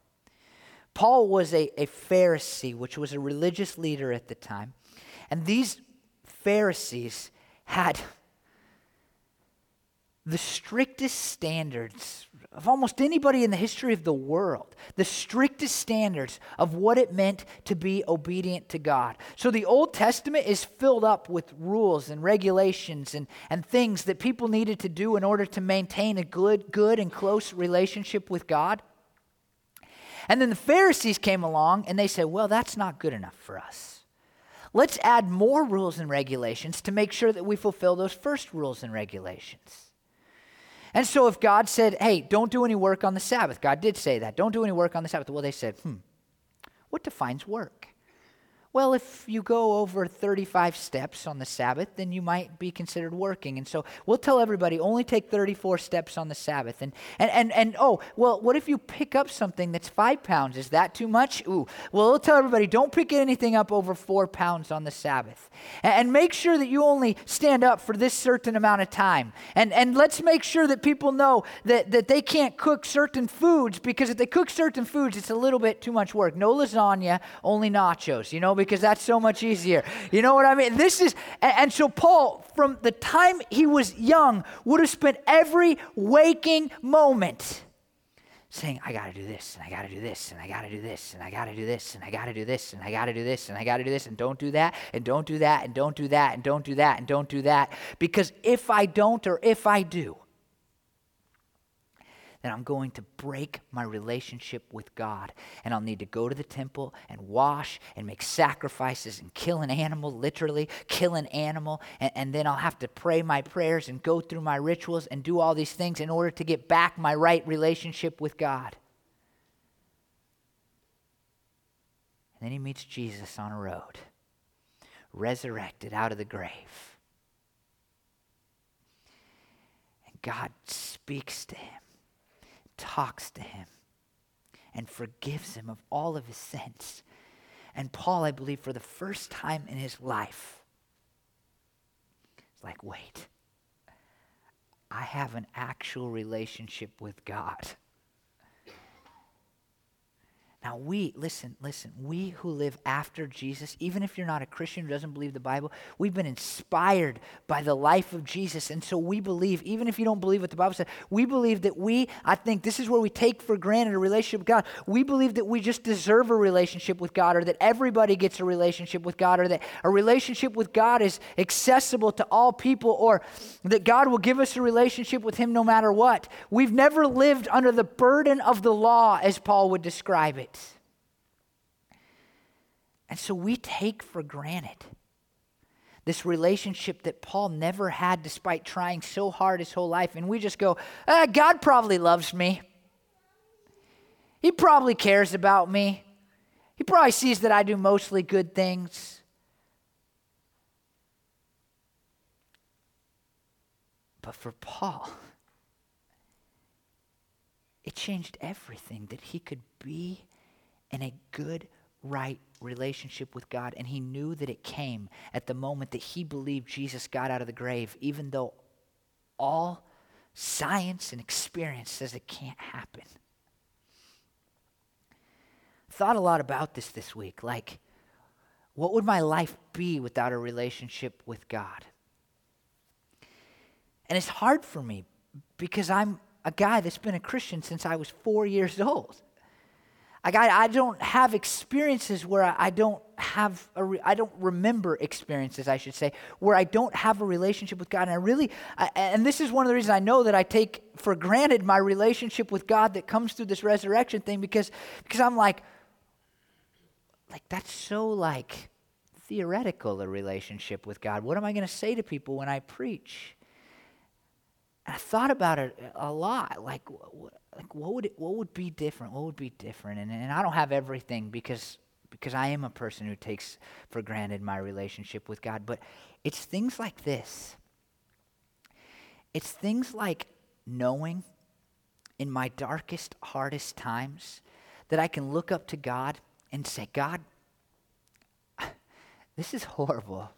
Paul 0.94 1.28
was 1.28 1.54
a, 1.54 1.70
a 1.80 1.86
Pharisee, 1.86 2.74
which 2.74 2.98
was 2.98 3.12
a 3.12 3.20
religious 3.20 3.78
leader 3.78 4.12
at 4.12 4.28
the 4.28 4.34
time. 4.34 4.74
And 5.30 5.46
these 5.46 5.80
Pharisees 6.24 7.30
had 7.64 8.00
the 10.26 10.38
strictest 10.38 11.16
standards 11.16 12.26
of 12.52 12.66
almost 12.66 13.00
anybody 13.00 13.44
in 13.44 13.52
the 13.52 13.56
history 13.56 13.92
of 13.92 14.02
the 14.02 14.12
world, 14.12 14.74
the 14.96 15.04
strictest 15.04 15.76
standards 15.76 16.40
of 16.58 16.74
what 16.74 16.98
it 16.98 17.12
meant 17.12 17.44
to 17.64 17.76
be 17.76 18.02
obedient 18.08 18.68
to 18.68 18.78
God. 18.78 19.16
So 19.36 19.52
the 19.52 19.64
Old 19.64 19.94
Testament 19.94 20.46
is 20.46 20.64
filled 20.64 21.04
up 21.04 21.28
with 21.28 21.52
rules 21.56 22.10
and 22.10 22.22
regulations 22.24 23.14
and, 23.14 23.28
and 23.50 23.64
things 23.64 24.02
that 24.04 24.18
people 24.18 24.48
needed 24.48 24.80
to 24.80 24.88
do 24.88 25.14
in 25.14 25.22
order 25.22 25.46
to 25.46 25.60
maintain 25.60 26.18
a 26.18 26.24
good, 26.24 26.72
good 26.72 26.98
and 26.98 27.12
close 27.12 27.52
relationship 27.52 28.28
with 28.30 28.48
God. 28.48 28.82
And 30.28 30.40
then 30.40 30.50
the 30.50 30.56
Pharisees 30.56 31.18
came 31.18 31.44
along 31.44 31.84
and 31.86 31.96
they 31.96 32.08
said, 32.08 32.24
well, 32.24 32.48
that's 32.48 32.76
not 32.76 32.98
good 32.98 33.12
enough 33.12 33.36
for 33.36 33.58
us. 33.58 34.00
Let's 34.72 34.98
add 35.02 35.28
more 35.28 35.64
rules 35.64 36.00
and 36.00 36.10
regulations 36.10 36.80
to 36.82 36.92
make 36.92 37.12
sure 37.12 37.32
that 37.32 37.46
we 37.46 37.54
fulfill 37.54 37.94
those 37.94 38.12
first 38.12 38.52
rules 38.52 38.82
and 38.82 38.92
regulations. 38.92 39.89
And 40.92 41.06
so 41.06 41.26
if 41.26 41.38
God 41.38 41.68
said, 41.68 41.96
hey, 42.00 42.20
don't 42.20 42.50
do 42.50 42.64
any 42.64 42.74
work 42.74 43.04
on 43.04 43.14
the 43.14 43.20
Sabbath, 43.20 43.60
God 43.60 43.80
did 43.80 43.96
say 43.96 44.18
that, 44.18 44.36
don't 44.36 44.52
do 44.52 44.64
any 44.64 44.72
work 44.72 44.96
on 44.96 45.02
the 45.02 45.08
Sabbath. 45.08 45.30
Well, 45.30 45.42
they 45.42 45.52
said, 45.52 45.76
hmm, 45.82 45.96
what 46.90 47.04
defines 47.04 47.46
work? 47.46 47.89
Well, 48.72 48.94
if 48.94 49.24
you 49.26 49.42
go 49.42 49.78
over 49.78 50.06
35 50.06 50.76
steps 50.76 51.26
on 51.26 51.40
the 51.40 51.44
Sabbath, 51.44 51.88
then 51.96 52.12
you 52.12 52.22
might 52.22 52.56
be 52.60 52.70
considered 52.70 53.12
working. 53.12 53.58
And 53.58 53.66
so 53.66 53.84
we'll 54.06 54.16
tell 54.16 54.38
everybody 54.38 54.78
only 54.78 55.02
take 55.02 55.28
34 55.28 55.78
steps 55.78 56.16
on 56.16 56.28
the 56.28 56.36
Sabbath. 56.36 56.80
And, 56.80 56.92
and, 57.18 57.32
and, 57.32 57.52
and 57.52 57.76
oh, 57.80 57.98
well, 58.14 58.40
what 58.40 58.54
if 58.54 58.68
you 58.68 58.78
pick 58.78 59.16
up 59.16 59.28
something 59.28 59.72
that's 59.72 59.88
five 59.88 60.22
pounds? 60.22 60.56
Is 60.56 60.68
that 60.68 60.94
too 60.94 61.08
much? 61.08 61.42
Ooh, 61.48 61.66
well, 61.90 62.10
we'll 62.10 62.20
tell 62.20 62.36
everybody 62.36 62.68
don't 62.68 62.92
pick 62.92 63.12
anything 63.12 63.56
up 63.56 63.72
over 63.72 63.92
four 63.92 64.28
pounds 64.28 64.70
on 64.70 64.84
the 64.84 64.92
Sabbath. 64.92 65.50
And, 65.82 65.92
and 65.92 66.12
make 66.12 66.32
sure 66.32 66.56
that 66.56 66.68
you 66.68 66.84
only 66.84 67.16
stand 67.24 67.64
up 67.64 67.80
for 67.80 67.96
this 67.96 68.14
certain 68.14 68.54
amount 68.54 68.82
of 68.82 68.90
time. 68.90 69.32
And, 69.56 69.72
and 69.72 69.96
let's 69.96 70.22
make 70.22 70.44
sure 70.44 70.68
that 70.68 70.80
people 70.80 71.10
know 71.10 71.42
that, 71.64 71.90
that 71.90 72.06
they 72.06 72.22
can't 72.22 72.56
cook 72.56 72.84
certain 72.84 73.26
foods 73.26 73.80
because 73.80 74.10
if 74.10 74.16
they 74.16 74.26
cook 74.26 74.48
certain 74.48 74.84
foods, 74.84 75.16
it's 75.16 75.30
a 75.30 75.34
little 75.34 75.58
bit 75.58 75.80
too 75.80 75.90
much 75.90 76.14
work. 76.14 76.36
No 76.36 76.54
lasagna, 76.54 77.18
only 77.42 77.68
nachos, 77.68 78.32
you 78.32 78.38
know, 78.38 78.59
because 78.64 78.80
that's 78.80 79.02
so 79.02 79.18
much 79.18 79.42
easier. 79.42 79.82
You 80.10 80.22
know 80.22 80.34
what 80.34 80.46
I 80.46 80.54
mean? 80.54 80.76
This 80.76 81.00
is, 81.00 81.14
and, 81.42 81.72
so 81.72 81.88
Paul, 81.88 82.44
from 82.54 82.78
the 82.82 82.92
time 82.92 83.40
he 83.50 83.66
was 83.66 83.94
young, 83.98 84.44
would 84.64 84.80
have 84.80 84.90
spent 84.90 85.18
every 85.26 85.78
waking 85.94 86.70
moment 86.82 87.64
saying, 88.52 88.80
I 88.84 88.92
got 88.92 89.06
to 89.06 89.12
do 89.12 89.24
this, 89.24 89.56
and 89.56 89.64
I 89.64 89.70
got 89.70 89.82
to 89.82 89.88
do 89.88 90.00
this, 90.00 90.32
and 90.32 90.40
I 90.40 90.48
got 90.48 90.62
to 90.62 90.68
do 90.68 90.80
this, 90.80 91.14
and 91.14 91.22
I 91.22 91.30
got 91.30 91.44
to 91.44 91.54
do 91.54 91.64
this, 91.64 91.94
and 91.94 92.02
I 92.02 92.10
got 92.10 92.24
to 92.24 92.34
do 92.34 92.44
this, 92.44 92.72
and 92.72 92.82
I 92.82 92.90
got 92.90 93.06
to 93.06 93.14
do 93.14 93.22
this, 93.22 93.48
and 93.48 93.56
I 93.56 93.64
got 93.64 93.76
to 93.76 93.84
do 93.84 93.90
this, 93.90 94.06
and 94.06 94.16
don't 94.16 94.38
do 94.38 94.50
that, 94.50 94.74
and 94.92 95.04
don't 95.04 95.26
do 95.26 95.38
that, 95.38 95.64
and 95.64 95.72
don't 95.72 95.94
do 95.94 96.08
that, 96.08 96.34
and 96.34 96.42
don't 96.42 96.64
do 96.64 96.74
that, 96.74 96.98
and 96.98 97.06
don't 97.06 97.28
do 97.28 97.42
that. 97.42 97.72
Because 98.00 98.32
if 98.42 98.68
I 98.68 98.86
don't, 98.86 99.24
or 99.28 99.38
if 99.42 99.68
I 99.68 99.82
do, 99.82 100.16
then 102.42 102.52
I'm 102.52 102.62
going 102.62 102.90
to 102.92 103.02
break 103.18 103.60
my 103.70 103.82
relationship 103.82 104.64
with 104.72 104.94
God. 104.94 105.32
And 105.62 105.74
I'll 105.74 105.80
need 105.80 105.98
to 105.98 106.06
go 106.06 106.28
to 106.28 106.34
the 106.34 106.42
temple 106.42 106.94
and 107.08 107.28
wash 107.28 107.78
and 107.96 108.06
make 108.06 108.22
sacrifices 108.22 109.20
and 109.20 109.32
kill 109.34 109.60
an 109.60 109.70
animal, 109.70 110.16
literally, 110.16 110.68
kill 110.88 111.14
an 111.14 111.26
animal. 111.26 111.82
And, 111.98 112.12
and, 112.14 112.34
then 112.34 112.46
I'll 112.46 112.56
have 112.56 112.78
to 112.78 112.88
pray 112.88 113.22
my 113.22 113.42
prayers 113.42 113.88
and 113.88 114.02
go 114.02 114.20
through 114.20 114.40
my 114.40 114.56
rituals 114.56 115.06
and 115.08 115.22
do 115.22 115.38
all 115.38 115.54
these 115.54 115.72
things 115.72 116.00
in 116.00 116.08
order 116.08 116.30
to 116.30 116.44
get 116.44 116.66
back 116.66 116.96
my 116.96 117.14
right 117.14 117.46
relationship 117.46 118.20
with 118.20 118.38
God. 118.38 118.76
And 122.38 122.46
then 122.46 122.52
he 122.52 122.58
meets 122.58 122.84
Jesus 122.84 123.38
on 123.38 123.52
a 123.52 123.58
road, 123.58 123.98
resurrected 125.12 125.92
out 125.92 126.10
of 126.10 126.16
the 126.16 126.24
grave. 126.24 126.96
And 130.06 130.22
God 130.22 130.50
speaks 130.64 131.44
to 131.44 131.54
him 131.54 131.79
talks 132.80 133.30
to 133.32 133.42
him 133.42 133.66
and 134.74 134.88
forgives 134.88 135.54
him 135.54 135.68
of 135.68 135.82
all 135.90 136.16
of 136.16 136.26
his 136.26 136.36
sins. 136.36 137.02
And 137.76 137.92
Paul, 137.92 138.24
I 138.24 138.30
believe, 138.30 138.60
for 138.60 138.72
the 138.72 138.80
first 138.80 139.30
time 139.30 139.64
in 139.68 139.76
his 139.76 140.00
life, 140.00 140.64
is 142.56 142.64
like, 142.64 142.82
wait, 142.82 143.28
I 144.90 145.02
have 145.02 145.34
an 145.34 145.46
actual 145.54 146.10
relationship 146.10 147.00
with 147.00 147.24
God. 147.24 147.68
Now, 150.62 150.76
we, 150.76 151.14
listen, 151.16 151.56
listen, 151.62 151.90
we 151.98 152.30
who 152.30 152.50
live 152.50 152.76
after 152.84 153.26
Jesus, 153.26 153.78
even 153.80 154.02
if 154.02 154.18
you're 154.18 154.26
not 154.26 154.42
a 154.42 154.46
Christian 154.46 154.84
who 154.84 154.90
doesn't 154.90 155.12
believe 155.12 155.32
the 155.32 155.40
Bible, 155.40 155.72
we've 155.96 156.12
been 156.12 156.26
inspired 156.26 157.18
by 157.46 157.62
the 157.62 157.74
life 157.74 158.12
of 158.12 158.24
Jesus. 158.24 158.70
And 158.70 158.84
so 158.84 158.98
we 158.98 159.20
believe, 159.20 159.62
even 159.62 159.88
if 159.88 159.98
you 159.98 160.04
don't 160.04 160.20
believe 160.20 160.42
what 160.42 160.50
the 160.50 160.56
Bible 160.56 160.74
said, 160.74 160.88
we 161.08 161.24
believe 161.24 161.62
that 161.62 161.78
we, 161.78 162.08
I 162.26 162.34
think 162.34 162.62
this 162.62 162.78
is 162.78 162.90
where 162.90 163.00
we 163.00 163.08
take 163.08 163.40
for 163.40 163.56
granted 163.56 163.94
a 163.94 163.98
relationship 163.98 164.40
with 164.40 164.48
God. 164.48 164.64
We 164.86 165.02
believe 165.02 165.36
that 165.36 165.46
we 165.46 165.60
just 165.60 165.82
deserve 165.82 166.28
a 166.28 166.36
relationship 166.36 167.00
with 167.00 167.14
God, 167.14 167.36
or 167.36 167.44
that 167.44 167.56
everybody 167.58 168.14
gets 168.14 168.38
a 168.38 168.44
relationship 168.44 169.02
with 169.02 169.16
God, 169.16 169.40
or 169.40 169.48
that 169.48 169.62
a 169.82 169.88
relationship 169.88 170.52
with 170.52 170.74
God 170.74 171.00
is 171.00 171.20
accessible 171.38 172.12
to 172.12 172.26
all 172.30 172.52
people, 172.52 172.90
or 172.90 173.22
that 173.64 173.84
God 173.84 174.08
will 174.08 174.18
give 174.18 174.38
us 174.38 174.58
a 174.58 174.62
relationship 174.62 175.22
with 175.22 175.38
Him 175.38 175.54
no 175.54 175.64
matter 175.64 175.90
what. 175.90 176.28
We've 176.50 176.70
never 176.70 177.06
lived 177.06 177.48
under 177.50 177.72
the 177.72 177.84
burden 177.84 178.42
of 178.42 178.60
the 178.60 178.74
law, 178.74 179.18
as 179.22 179.38
Paul 179.38 179.70
would 179.70 179.80
describe 179.80 180.36
it. 180.36 180.50
And 183.10 183.18
so 183.18 183.34
we 183.34 183.56
take 183.56 184.02
for 184.02 184.22
granted 184.22 184.76
this 186.04 186.24
relationship 186.24 187.02
that 187.02 187.20
Paul 187.20 187.50
never 187.50 187.90
had 187.90 188.22
despite 188.22 188.64
trying 188.64 189.02
so 189.02 189.30
hard 189.30 189.60
his 189.60 189.72
whole 189.72 189.88
life. 189.88 190.14
And 190.14 190.28
we 190.28 190.38
just 190.38 190.58
go, 190.58 190.76
ah, 191.06 191.26
God 191.30 191.60
probably 191.60 191.98
loves 191.98 192.32
me. 192.32 192.62
He 194.40 194.52
probably 194.52 194.94
cares 194.94 195.34
about 195.34 195.70
me. 195.70 196.04
He 196.76 196.84
probably 196.84 197.10
sees 197.10 197.40
that 197.40 197.52
I 197.52 197.62
do 197.62 197.76
mostly 197.76 198.22
good 198.22 198.54
things. 198.54 199.20
But 204.22 204.34
for 204.34 204.52
Paul, 204.52 205.10
it 207.84 207.94
changed 207.94 208.38
everything 208.40 209.06
that 209.10 209.20
he 209.20 209.38
could 209.38 209.62
be 209.78 210.24
in 210.90 211.02
a 211.02 211.12
good, 211.32 211.68
right 212.02 212.40
relationship 212.60 213.34
with 213.34 213.48
God. 213.48 213.74
And 213.76 213.86
he 213.86 214.00
knew 214.00 214.34
that 214.34 214.50
it 214.50 214.62
came 214.62 215.08
at 215.32 215.46
the 215.46 215.54
moment 215.54 215.90
that 215.92 215.98
he 215.98 216.24
believed 216.24 216.68
Jesus 216.68 217.08
got 217.08 217.30
out 217.30 217.40
of 217.40 217.46
the 217.46 217.52
grave, 217.52 217.96
even 218.00 218.30
though 218.30 218.54
all 219.38 219.84
science 220.34 221.12
and 221.12 221.20
experience 221.20 221.90
says 221.90 222.14
it 222.14 222.26
can't 222.26 222.60
happen. 222.60 223.02
Thought 225.90 226.16
a 226.16 226.20
lot 226.20 226.40
about 226.40 226.74
this 226.74 226.88
this 226.88 227.16
week. 227.16 227.42
Like, 227.42 227.78
what 228.74 228.92
would 228.94 229.04
my 229.04 229.20
life 229.20 229.56
be 229.72 230.00
without 230.00 230.32
a 230.32 230.38
relationship 230.38 231.22
with 231.26 231.48
God? 231.48 231.84
And 234.08 234.16
it's 234.16 234.28
hard 234.28 234.64
for 234.64 234.82
me 234.82 235.04
because 235.56 235.90
I'm 235.90 236.18
a 236.44 236.50
guy 236.50 236.80
that's 236.80 236.98
been 236.98 237.14
a 237.14 237.20
Christian 237.20 237.62
since 237.62 237.84
I 237.84 237.96
was 237.96 238.08
four 238.08 238.46
years 238.46 238.80
old. 238.80 239.20
Like 240.24 240.34
I, 240.34 240.64
I 240.64 240.66
don't 240.68 241.00
have 241.00 241.34
experiences 241.34 242.26
where 242.26 242.42
I, 242.42 242.54
I 242.58 242.70
don't 242.70 243.02
have 243.16 243.68
a 243.74 243.84
re, 243.84 244.00
I 244.04 244.14
don't 244.14 244.32
remember 244.38 244.96
experiences 245.00 245.68
I 245.68 245.76
should 245.76 245.94
say 245.94 246.12
where 246.38 246.56
I 246.56 246.64
don't 246.64 246.94
have 246.94 247.20
a 247.20 247.24
relationship 247.24 247.78
with 247.78 247.90
God 247.90 248.02
and 248.02 248.10
I 248.10 248.14
really 248.14 248.50
I, 248.76 248.90
and 248.94 249.24
this 249.24 249.40
is 249.40 249.50
one 249.50 249.66
of 249.66 249.68
the 249.68 249.74
reasons 249.74 249.90
I 249.90 249.98
know 249.98 250.22
that 250.22 250.34
I 250.34 250.42
take 250.42 250.82
for 250.96 251.14
granted 251.14 251.62
my 251.62 251.76
relationship 251.76 252.50
with 252.50 252.66
God 252.66 252.94
that 252.94 253.06
comes 253.06 253.32
through 253.32 253.46
this 253.46 253.62
resurrection 253.62 254.20
thing 254.20 254.40
because 254.40 254.70
because 255.02 255.20
I'm 255.20 255.36
like 255.36 255.62
like 257.30 257.42
that's 257.48 257.72
so 257.72 258.08
like 258.08 258.70
theoretical 259.30 260.00
a 260.00 260.08
relationship 260.08 260.86
with 260.86 261.00
God. 261.00 261.22
What 261.22 261.36
am 261.36 261.44
I 261.44 261.52
going 261.52 261.66
to 261.66 261.72
say 261.72 261.94
to 261.94 262.02
people 262.02 262.36
when 262.36 262.48
I 262.48 262.60
preach? 262.60 263.36
And 264.84 264.94
I 264.96 264.98
thought 264.98 265.30
about 265.30 265.58
it 265.60 265.78
a 265.94 266.12
lot 266.12 266.62
like 266.62 266.82
like 267.56 267.74
what 267.74 267.94
would 267.94 268.06
it, 268.06 268.18
what 268.18 268.34
would 268.34 268.54
be 268.54 268.70
different? 268.70 269.12
What 269.12 269.24
would 269.24 269.36
be 269.36 269.50
different? 269.50 270.00
And, 270.00 270.10
and 270.10 270.32
I 270.32 270.42
don't 270.42 270.52
have 270.52 270.72
everything 270.72 271.30
because 271.30 271.78
because 272.10 272.34
I 272.34 272.48
am 272.48 272.64
a 272.64 272.70
person 272.70 273.06
who 273.06 273.14
takes 273.14 273.58
for 273.88 274.02
granted 274.02 274.42
my 274.42 274.56
relationship 274.56 275.28
with 275.28 275.40
God, 275.40 275.64
but 275.64 275.78
it's 276.24 276.44
things 276.44 276.78
like 276.78 277.04
this. 277.04 277.56
It's 279.32 279.52
things 279.52 279.94
like 279.94 280.26
knowing 280.66 281.22
in 282.18 282.30
my 282.30 282.48
darkest, 282.48 283.14
hardest 283.22 283.76
times 283.76 284.40
that 284.88 284.98
I 284.98 285.06
can 285.06 285.32
look 285.32 285.52
up 285.52 285.68
to 285.68 285.76
God 285.76 286.18
and 286.50 286.66
say, 286.66 286.88
God, 286.92 287.20
this 289.36 289.54
is 289.54 289.64
horrible. 289.64 290.30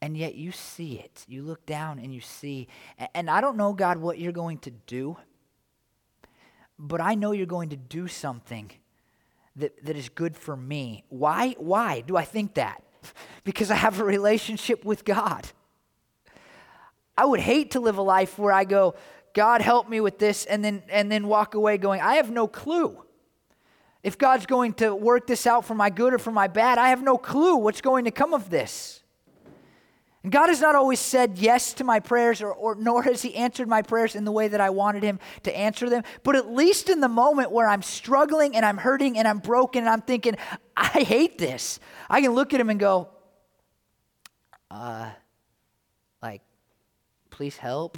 And 0.00 0.16
yet 0.16 0.34
you 0.34 0.52
see 0.52 0.94
it. 0.98 1.24
You 1.28 1.42
look 1.42 1.64
down 1.66 1.98
and 1.98 2.12
you 2.14 2.20
see. 2.20 2.68
And 3.14 3.30
I 3.30 3.40
don't 3.40 3.56
know, 3.56 3.72
God, 3.72 3.98
what 3.98 4.18
you're 4.18 4.32
going 4.32 4.58
to 4.58 4.70
do, 4.70 5.16
but 6.78 7.00
I 7.00 7.14
know 7.14 7.32
you're 7.32 7.46
going 7.46 7.70
to 7.70 7.76
do 7.76 8.06
something 8.06 8.70
that, 9.56 9.84
that 9.84 9.96
is 9.96 10.08
good 10.08 10.36
for 10.36 10.56
me. 10.56 11.04
Why? 11.08 11.54
Why 11.58 12.02
do 12.02 12.16
I 12.16 12.24
think 12.24 12.54
that? 12.54 12.82
Because 13.44 13.70
I 13.70 13.76
have 13.76 14.00
a 14.00 14.04
relationship 14.04 14.84
with 14.84 15.04
God. 15.04 15.46
I 17.16 17.24
would 17.24 17.38
hate 17.38 17.70
to 17.70 17.80
live 17.80 17.96
a 17.96 18.02
life 18.02 18.38
where 18.38 18.52
I 18.52 18.64
go, 18.64 18.96
God 19.32 19.60
help 19.60 19.88
me 19.88 20.00
with 20.00 20.18
this, 20.18 20.44
and 20.46 20.64
then 20.64 20.82
and 20.90 21.10
then 21.10 21.28
walk 21.28 21.54
away 21.54 21.78
going, 21.78 22.00
I 22.00 22.14
have 22.16 22.30
no 22.30 22.48
clue. 22.48 23.04
If 24.02 24.18
God's 24.18 24.46
going 24.46 24.72
to 24.74 24.94
work 24.94 25.26
this 25.26 25.46
out 25.46 25.64
for 25.64 25.74
my 25.74 25.90
good 25.90 26.14
or 26.14 26.18
for 26.18 26.32
my 26.32 26.48
bad, 26.48 26.78
I 26.78 26.88
have 26.88 27.02
no 27.02 27.16
clue 27.16 27.56
what's 27.56 27.80
going 27.80 28.04
to 28.06 28.10
come 28.10 28.34
of 28.34 28.50
this. 28.50 29.02
And 30.26 30.32
God 30.32 30.48
has 30.48 30.60
not 30.60 30.74
always 30.74 30.98
said 30.98 31.38
yes 31.38 31.72
to 31.74 31.84
my 31.84 32.00
prayers, 32.00 32.42
or, 32.42 32.52
or, 32.52 32.74
nor 32.74 33.04
has 33.04 33.22
He 33.22 33.36
answered 33.36 33.68
my 33.68 33.80
prayers 33.80 34.16
in 34.16 34.24
the 34.24 34.32
way 34.32 34.48
that 34.48 34.60
I 34.60 34.70
wanted 34.70 35.04
Him 35.04 35.20
to 35.44 35.56
answer 35.56 35.88
them. 35.88 36.02
But 36.24 36.34
at 36.34 36.50
least 36.50 36.88
in 36.88 37.00
the 37.00 37.08
moment 37.08 37.52
where 37.52 37.68
I'm 37.68 37.80
struggling 37.80 38.56
and 38.56 38.66
I'm 38.66 38.76
hurting 38.76 39.16
and 39.16 39.28
I'm 39.28 39.38
broken 39.38 39.84
and 39.84 39.88
I'm 39.88 40.00
thinking, 40.00 40.36
I 40.76 41.04
hate 41.04 41.38
this, 41.38 41.78
I 42.10 42.20
can 42.22 42.32
look 42.32 42.52
at 42.52 42.60
Him 42.60 42.70
and 42.70 42.80
go, 42.80 43.08
uh, 44.68 45.10
like, 46.20 46.42
please 47.30 47.58
help. 47.58 47.96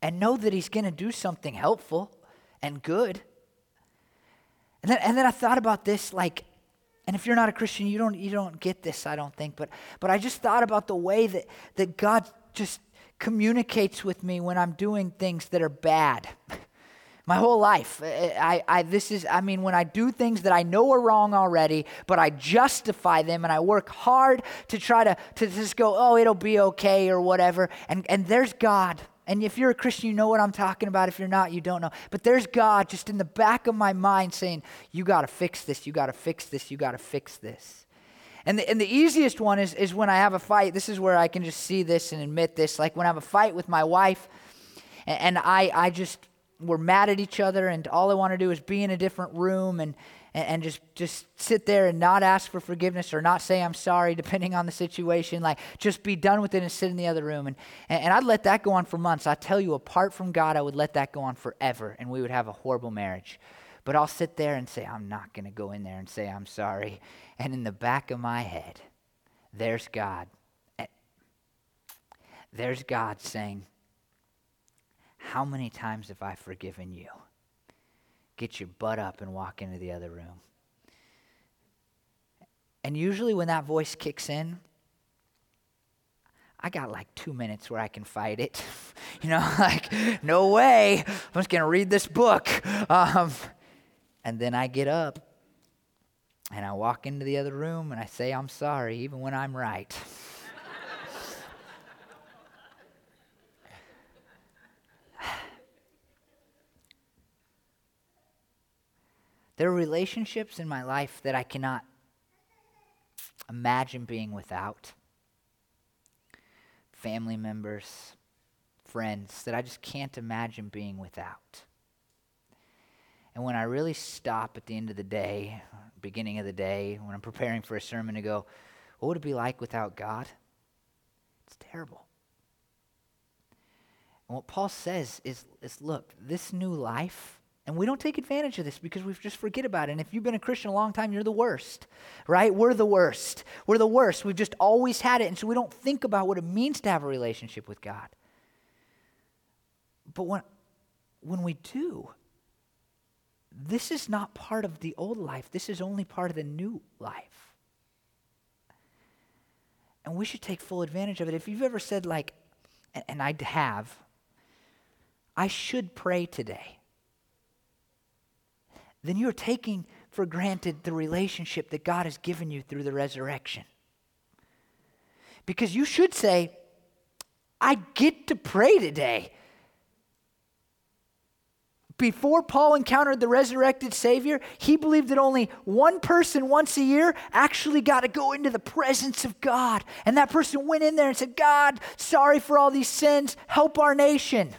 And 0.00 0.20
know 0.20 0.36
that 0.36 0.52
He's 0.52 0.68
going 0.68 0.84
to 0.84 0.92
do 0.92 1.10
something 1.10 1.54
helpful 1.54 2.16
and 2.62 2.80
good. 2.80 3.20
And 4.84 4.92
then, 4.92 4.98
and 4.98 5.18
then 5.18 5.26
I 5.26 5.32
thought 5.32 5.58
about 5.58 5.84
this 5.84 6.12
like, 6.12 6.44
and 7.08 7.16
if 7.16 7.24
you're 7.24 7.36
not 7.36 7.48
a 7.48 7.52
Christian, 7.52 7.86
you 7.86 7.96
don't, 7.96 8.14
you 8.14 8.30
don't 8.30 8.60
get 8.60 8.82
this, 8.82 9.06
I 9.06 9.16
don't 9.16 9.34
think. 9.34 9.56
But, 9.56 9.70
but 9.98 10.10
I 10.10 10.18
just 10.18 10.42
thought 10.42 10.62
about 10.62 10.88
the 10.88 10.94
way 10.94 11.26
that, 11.26 11.46
that 11.76 11.96
God 11.96 12.28
just 12.52 12.82
communicates 13.18 14.04
with 14.04 14.22
me 14.22 14.40
when 14.40 14.58
I'm 14.58 14.72
doing 14.72 15.12
things 15.12 15.48
that 15.48 15.62
are 15.62 15.70
bad. 15.70 16.28
My 17.26 17.36
whole 17.36 17.58
life, 17.58 18.02
I, 18.04 18.62
I, 18.68 18.82
this 18.82 19.10
is, 19.10 19.26
I 19.30 19.40
mean, 19.40 19.62
when 19.62 19.74
I 19.74 19.84
do 19.84 20.12
things 20.12 20.42
that 20.42 20.52
I 20.52 20.64
know 20.64 20.90
are 20.92 21.00
wrong 21.00 21.32
already, 21.32 21.86
but 22.06 22.18
I 22.18 22.28
justify 22.28 23.22
them 23.22 23.42
and 23.42 23.50
I 23.50 23.60
work 23.60 23.88
hard 23.88 24.42
to 24.68 24.78
try 24.78 25.04
to, 25.04 25.16
to 25.36 25.46
just 25.46 25.76
go, 25.76 25.94
oh, 25.96 26.18
it'll 26.18 26.34
be 26.34 26.60
okay 26.60 27.08
or 27.08 27.22
whatever. 27.22 27.70
And, 27.88 28.04
and 28.10 28.26
there's 28.26 28.52
God 28.52 29.00
and 29.28 29.44
if 29.44 29.58
you're 29.58 29.70
a 29.70 29.74
Christian, 29.74 30.08
you 30.08 30.14
know 30.14 30.28
what 30.28 30.40
I'm 30.40 30.52
talking 30.52 30.88
about. 30.88 31.08
If 31.08 31.18
you're 31.18 31.28
not, 31.28 31.52
you 31.52 31.60
don't 31.60 31.82
know. 31.82 31.90
But 32.10 32.22
there's 32.22 32.46
God 32.46 32.88
just 32.88 33.10
in 33.10 33.18
the 33.18 33.26
back 33.26 33.66
of 33.66 33.74
my 33.74 33.92
mind 33.92 34.32
saying, 34.32 34.62
You 34.90 35.04
got 35.04 35.20
to 35.20 35.26
fix 35.26 35.64
this, 35.64 35.86
you 35.86 35.92
got 35.92 36.06
to 36.06 36.14
fix 36.14 36.46
this, 36.46 36.70
you 36.70 36.78
got 36.78 36.92
to 36.92 36.98
fix 36.98 37.36
this. 37.36 37.84
And 38.46 38.58
the, 38.58 38.68
and 38.68 38.80
the 38.80 38.86
easiest 38.86 39.38
one 39.38 39.58
is, 39.58 39.74
is 39.74 39.94
when 39.94 40.08
I 40.08 40.16
have 40.16 40.32
a 40.32 40.38
fight. 40.38 40.72
This 40.72 40.88
is 40.88 40.98
where 40.98 41.16
I 41.16 41.28
can 41.28 41.44
just 41.44 41.60
see 41.60 41.82
this 41.82 42.12
and 42.12 42.22
admit 42.22 42.56
this. 42.56 42.78
Like 42.78 42.96
when 42.96 43.04
I 43.06 43.08
have 43.08 43.18
a 43.18 43.20
fight 43.20 43.54
with 43.54 43.68
my 43.68 43.84
wife, 43.84 44.28
and, 45.06 45.20
and 45.20 45.38
I, 45.38 45.70
I 45.74 45.90
just, 45.90 46.26
we're 46.58 46.78
mad 46.78 47.10
at 47.10 47.20
each 47.20 47.38
other, 47.38 47.68
and 47.68 47.86
all 47.88 48.10
I 48.10 48.14
want 48.14 48.32
to 48.32 48.38
do 48.38 48.50
is 48.50 48.60
be 48.60 48.82
in 48.82 48.90
a 48.90 48.96
different 48.96 49.34
room 49.34 49.78
and, 49.78 49.94
and, 50.38 50.46
and, 50.48 50.62
just, 50.62 50.80
just 50.94 51.26
sit 51.40 51.66
there 51.66 51.88
and 51.88 51.98
not 51.98 52.22
ask 52.22 52.50
for 52.50 52.60
forgiveness 52.60 53.12
or 53.12 53.20
not 53.20 53.42
say 53.42 53.60
I'm 53.60 53.74
sorry, 53.74 54.14
depending 54.14 54.54
on 54.54 54.66
the 54.66 54.72
situation. 54.72 55.42
Like, 55.42 55.58
just 55.78 56.04
be 56.04 56.14
done 56.14 56.40
with 56.40 56.54
it 56.54 56.62
and 56.62 56.70
sit 56.70 56.90
in 56.90 56.96
the 56.96 57.08
other 57.08 57.24
room. 57.24 57.48
And, 57.48 57.56
and, 57.88 58.04
and 58.04 58.12
I'd 58.12 58.22
let 58.22 58.44
that 58.44 58.62
go 58.62 58.72
on 58.72 58.84
for 58.84 58.98
months. 58.98 59.26
I 59.26 59.34
tell 59.34 59.60
you, 59.60 59.74
apart 59.74 60.14
from 60.14 60.30
God, 60.30 60.56
I 60.56 60.62
would 60.62 60.76
let 60.76 60.94
that 60.94 61.12
go 61.12 61.22
on 61.22 61.34
forever, 61.34 61.96
and 61.98 62.08
we 62.08 62.22
would 62.22 62.30
have 62.30 62.46
a 62.46 62.52
horrible 62.52 62.92
marriage. 62.92 63.40
But 63.84 63.96
I'll 63.96 64.06
sit 64.06 64.36
there 64.36 64.54
and 64.54 64.68
say, 64.68 64.84
I'm 64.84 65.08
not 65.08 65.32
going 65.34 65.46
to 65.46 65.50
go 65.50 65.72
in 65.72 65.82
there 65.82 65.98
and 65.98 66.08
say 66.08 66.28
I'm 66.28 66.46
sorry. 66.46 67.00
And 67.38 67.52
in 67.52 67.64
the 67.64 67.72
back 67.72 68.12
of 68.12 68.20
my 68.20 68.42
head, 68.42 68.80
there's 69.52 69.88
God. 69.88 70.28
There's 72.52 72.82
God 72.84 73.20
saying, 73.20 73.66
How 75.16 75.44
many 75.44 75.68
times 75.68 76.08
have 76.08 76.22
I 76.22 76.36
forgiven 76.36 76.94
you? 76.94 77.08
Get 78.38 78.58
your 78.58 78.68
butt 78.78 78.98
up 78.98 79.20
and 79.20 79.34
walk 79.34 79.60
into 79.60 79.78
the 79.78 79.92
other 79.92 80.10
room. 80.10 80.40
And 82.82 82.96
usually, 82.96 83.34
when 83.34 83.48
that 83.48 83.64
voice 83.64 83.94
kicks 83.94 84.30
in, 84.30 84.60
I 86.60 86.70
got 86.70 86.90
like 86.90 87.12
two 87.14 87.34
minutes 87.34 87.68
where 87.68 87.80
I 87.80 87.88
can 87.88 88.04
fight 88.04 88.40
it. 88.40 88.64
you 89.22 89.28
know, 89.28 89.46
like, 89.58 89.92
no 90.22 90.48
way. 90.48 91.04
I'm 91.06 91.34
just 91.34 91.50
going 91.50 91.60
to 91.62 91.68
read 91.68 91.90
this 91.90 92.06
book. 92.06 92.48
Um, 92.90 93.32
and 94.24 94.38
then 94.38 94.54
I 94.54 94.68
get 94.68 94.88
up 94.88 95.18
and 96.52 96.64
I 96.64 96.72
walk 96.72 97.06
into 97.06 97.24
the 97.24 97.38
other 97.38 97.52
room 97.52 97.92
and 97.92 98.00
I 98.00 98.06
say, 98.06 98.32
I'm 98.32 98.48
sorry, 98.48 98.98
even 98.98 99.20
when 99.20 99.34
I'm 99.34 99.56
right. 99.56 99.94
there 109.58 109.68
are 109.68 109.74
relationships 109.74 110.58
in 110.58 110.68
my 110.68 110.84
life 110.84 111.20
that 111.24 111.34
I 111.34 111.42
cannot 111.42 111.84
imagine 113.50 114.04
being 114.04 114.32
without. 114.32 114.92
Family 116.92 117.36
members, 117.36 118.12
friends 118.84 119.42
that 119.42 119.54
I 119.54 119.62
just 119.62 119.82
can't 119.82 120.16
imagine 120.16 120.68
being 120.68 120.96
without. 120.96 121.64
And 123.34 123.44
when 123.44 123.56
I 123.56 123.62
really 123.62 123.94
stop 123.94 124.56
at 124.56 124.66
the 124.66 124.76
end 124.76 124.90
of 124.90 124.96
the 124.96 125.02
day, 125.02 125.62
beginning 126.00 126.38
of 126.38 126.46
the 126.46 126.52
day, 126.52 126.98
when 127.02 127.14
I'm 127.14 127.20
preparing 127.20 127.62
for 127.62 127.76
a 127.76 127.80
sermon 127.80 128.14
to 128.14 128.22
go, 128.22 128.46
what 129.00 129.08
would 129.08 129.16
it 129.16 129.22
be 129.22 129.34
like 129.34 129.60
without 129.60 129.96
God? 129.96 130.28
It's 131.46 131.56
terrible. 131.58 132.04
And 134.28 134.36
what 134.36 134.46
Paul 134.46 134.68
says 134.68 135.20
is, 135.24 135.44
is 135.62 135.80
look, 135.80 136.14
this 136.20 136.52
new 136.52 136.72
life, 136.72 137.37
and 137.68 137.76
we 137.76 137.84
don't 137.84 138.00
take 138.00 138.16
advantage 138.16 138.58
of 138.58 138.64
this 138.64 138.78
because 138.78 139.04
we 139.04 139.12
just 139.12 139.36
forget 139.36 139.66
about 139.66 139.90
it. 139.90 139.92
And 139.92 140.00
if 140.00 140.14
you've 140.14 140.24
been 140.24 140.34
a 140.34 140.38
Christian 140.38 140.70
a 140.70 140.72
long 140.72 140.90
time, 140.94 141.12
you're 141.12 141.22
the 141.22 141.30
worst, 141.30 141.86
right? 142.26 142.52
We're 142.52 142.72
the 142.72 142.86
worst. 142.86 143.44
We're 143.66 143.76
the 143.76 143.86
worst. 143.86 144.24
We've 144.24 144.34
just 144.34 144.54
always 144.58 145.02
had 145.02 145.20
it. 145.20 145.26
And 145.26 145.36
so 145.36 145.46
we 145.46 145.54
don't 145.54 145.70
think 145.70 146.02
about 146.02 146.26
what 146.26 146.38
it 146.38 146.44
means 146.44 146.80
to 146.80 146.88
have 146.88 147.02
a 147.02 147.06
relationship 147.06 147.68
with 147.68 147.82
God. 147.82 148.08
But 150.14 150.22
when, 150.22 150.42
when 151.20 151.42
we 151.42 151.58
do, 151.74 152.08
this 153.52 153.90
is 153.90 154.08
not 154.08 154.32
part 154.32 154.64
of 154.64 154.80
the 154.80 154.94
old 154.96 155.18
life. 155.18 155.50
This 155.50 155.68
is 155.68 155.82
only 155.82 156.04
part 156.04 156.30
of 156.30 156.36
the 156.36 156.44
new 156.44 156.80
life. 156.98 157.52
And 160.06 160.14
we 160.14 160.24
should 160.24 160.40
take 160.40 160.62
full 160.62 160.80
advantage 160.80 161.20
of 161.20 161.28
it. 161.28 161.34
If 161.34 161.46
you've 161.46 161.60
ever 161.60 161.78
said, 161.78 162.06
like, 162.06 162.32
and 163.06 163.22
I'd 163.22 163.42
have, 163.42 163.94
I 165.36 165.48
should 165.48 165.94
pray 165.94 166.24
today, 166.24 166.77
then 169.02 169.16
you're 169.16 169.32
taking 169.32 169.86
for 170.10 170.26
granted 170.26 170.82
the 170.82 170.92
relationship 170.92 171.70
that 171.70 171.84
God 171.84 172.06
has 172.06 172.18
given 172.18 172.50
you 172.50 172.62
through 172.62 172.82
the 172.82 172.92
resurrection. 172.92 173.64
Because 175.46 175.74
you 175.74 175.84
should 175.84 176.14
say, 176.14 176.56
I 177.60 177.76
get 177.94 178.26
to 178.28 178.36
pray 178.36 178.78
today 178.78 179.32
before 181.98 182.44
Paul 182.44 182.74
encountered 182.74 183.18
the 183.18 183.28
resurrected 183.28 183.92
Savior, 183.92 184.40
he 184.58 184.76
believed 184.76 185.08
that 185.08 185.18
only 185.18 185.50
one 185.64 185.98
person 185.98 186.48
once 186.48 186.76
a 186.76 186.82
year 186.82 187.14
actually 187.32 187.80
got 187.80 188.00
to 188.00 188.08
go 188.08 188.32
into 188.32 188.50
the 188.50 188.60
presence 188.60 189.24
of 189.24 189.40
God. 189.40 189.84
And 190.06 190.16
that 190.16 190.30
person 190.30 190.66
went 190.66 190.84
in 190.84 190.94
there 190.94 191.08
and 191.08 191.16
said, 191.16 191.36
God, 191.36 191.80
sorry 191.96 192.38
for 192.38 192.56
all 192.56 192.70
these 192.70 192.88
sins, 192.88 193.36
help 193.48 193.78
our 193.80 193.96
nation. 193.96 194.54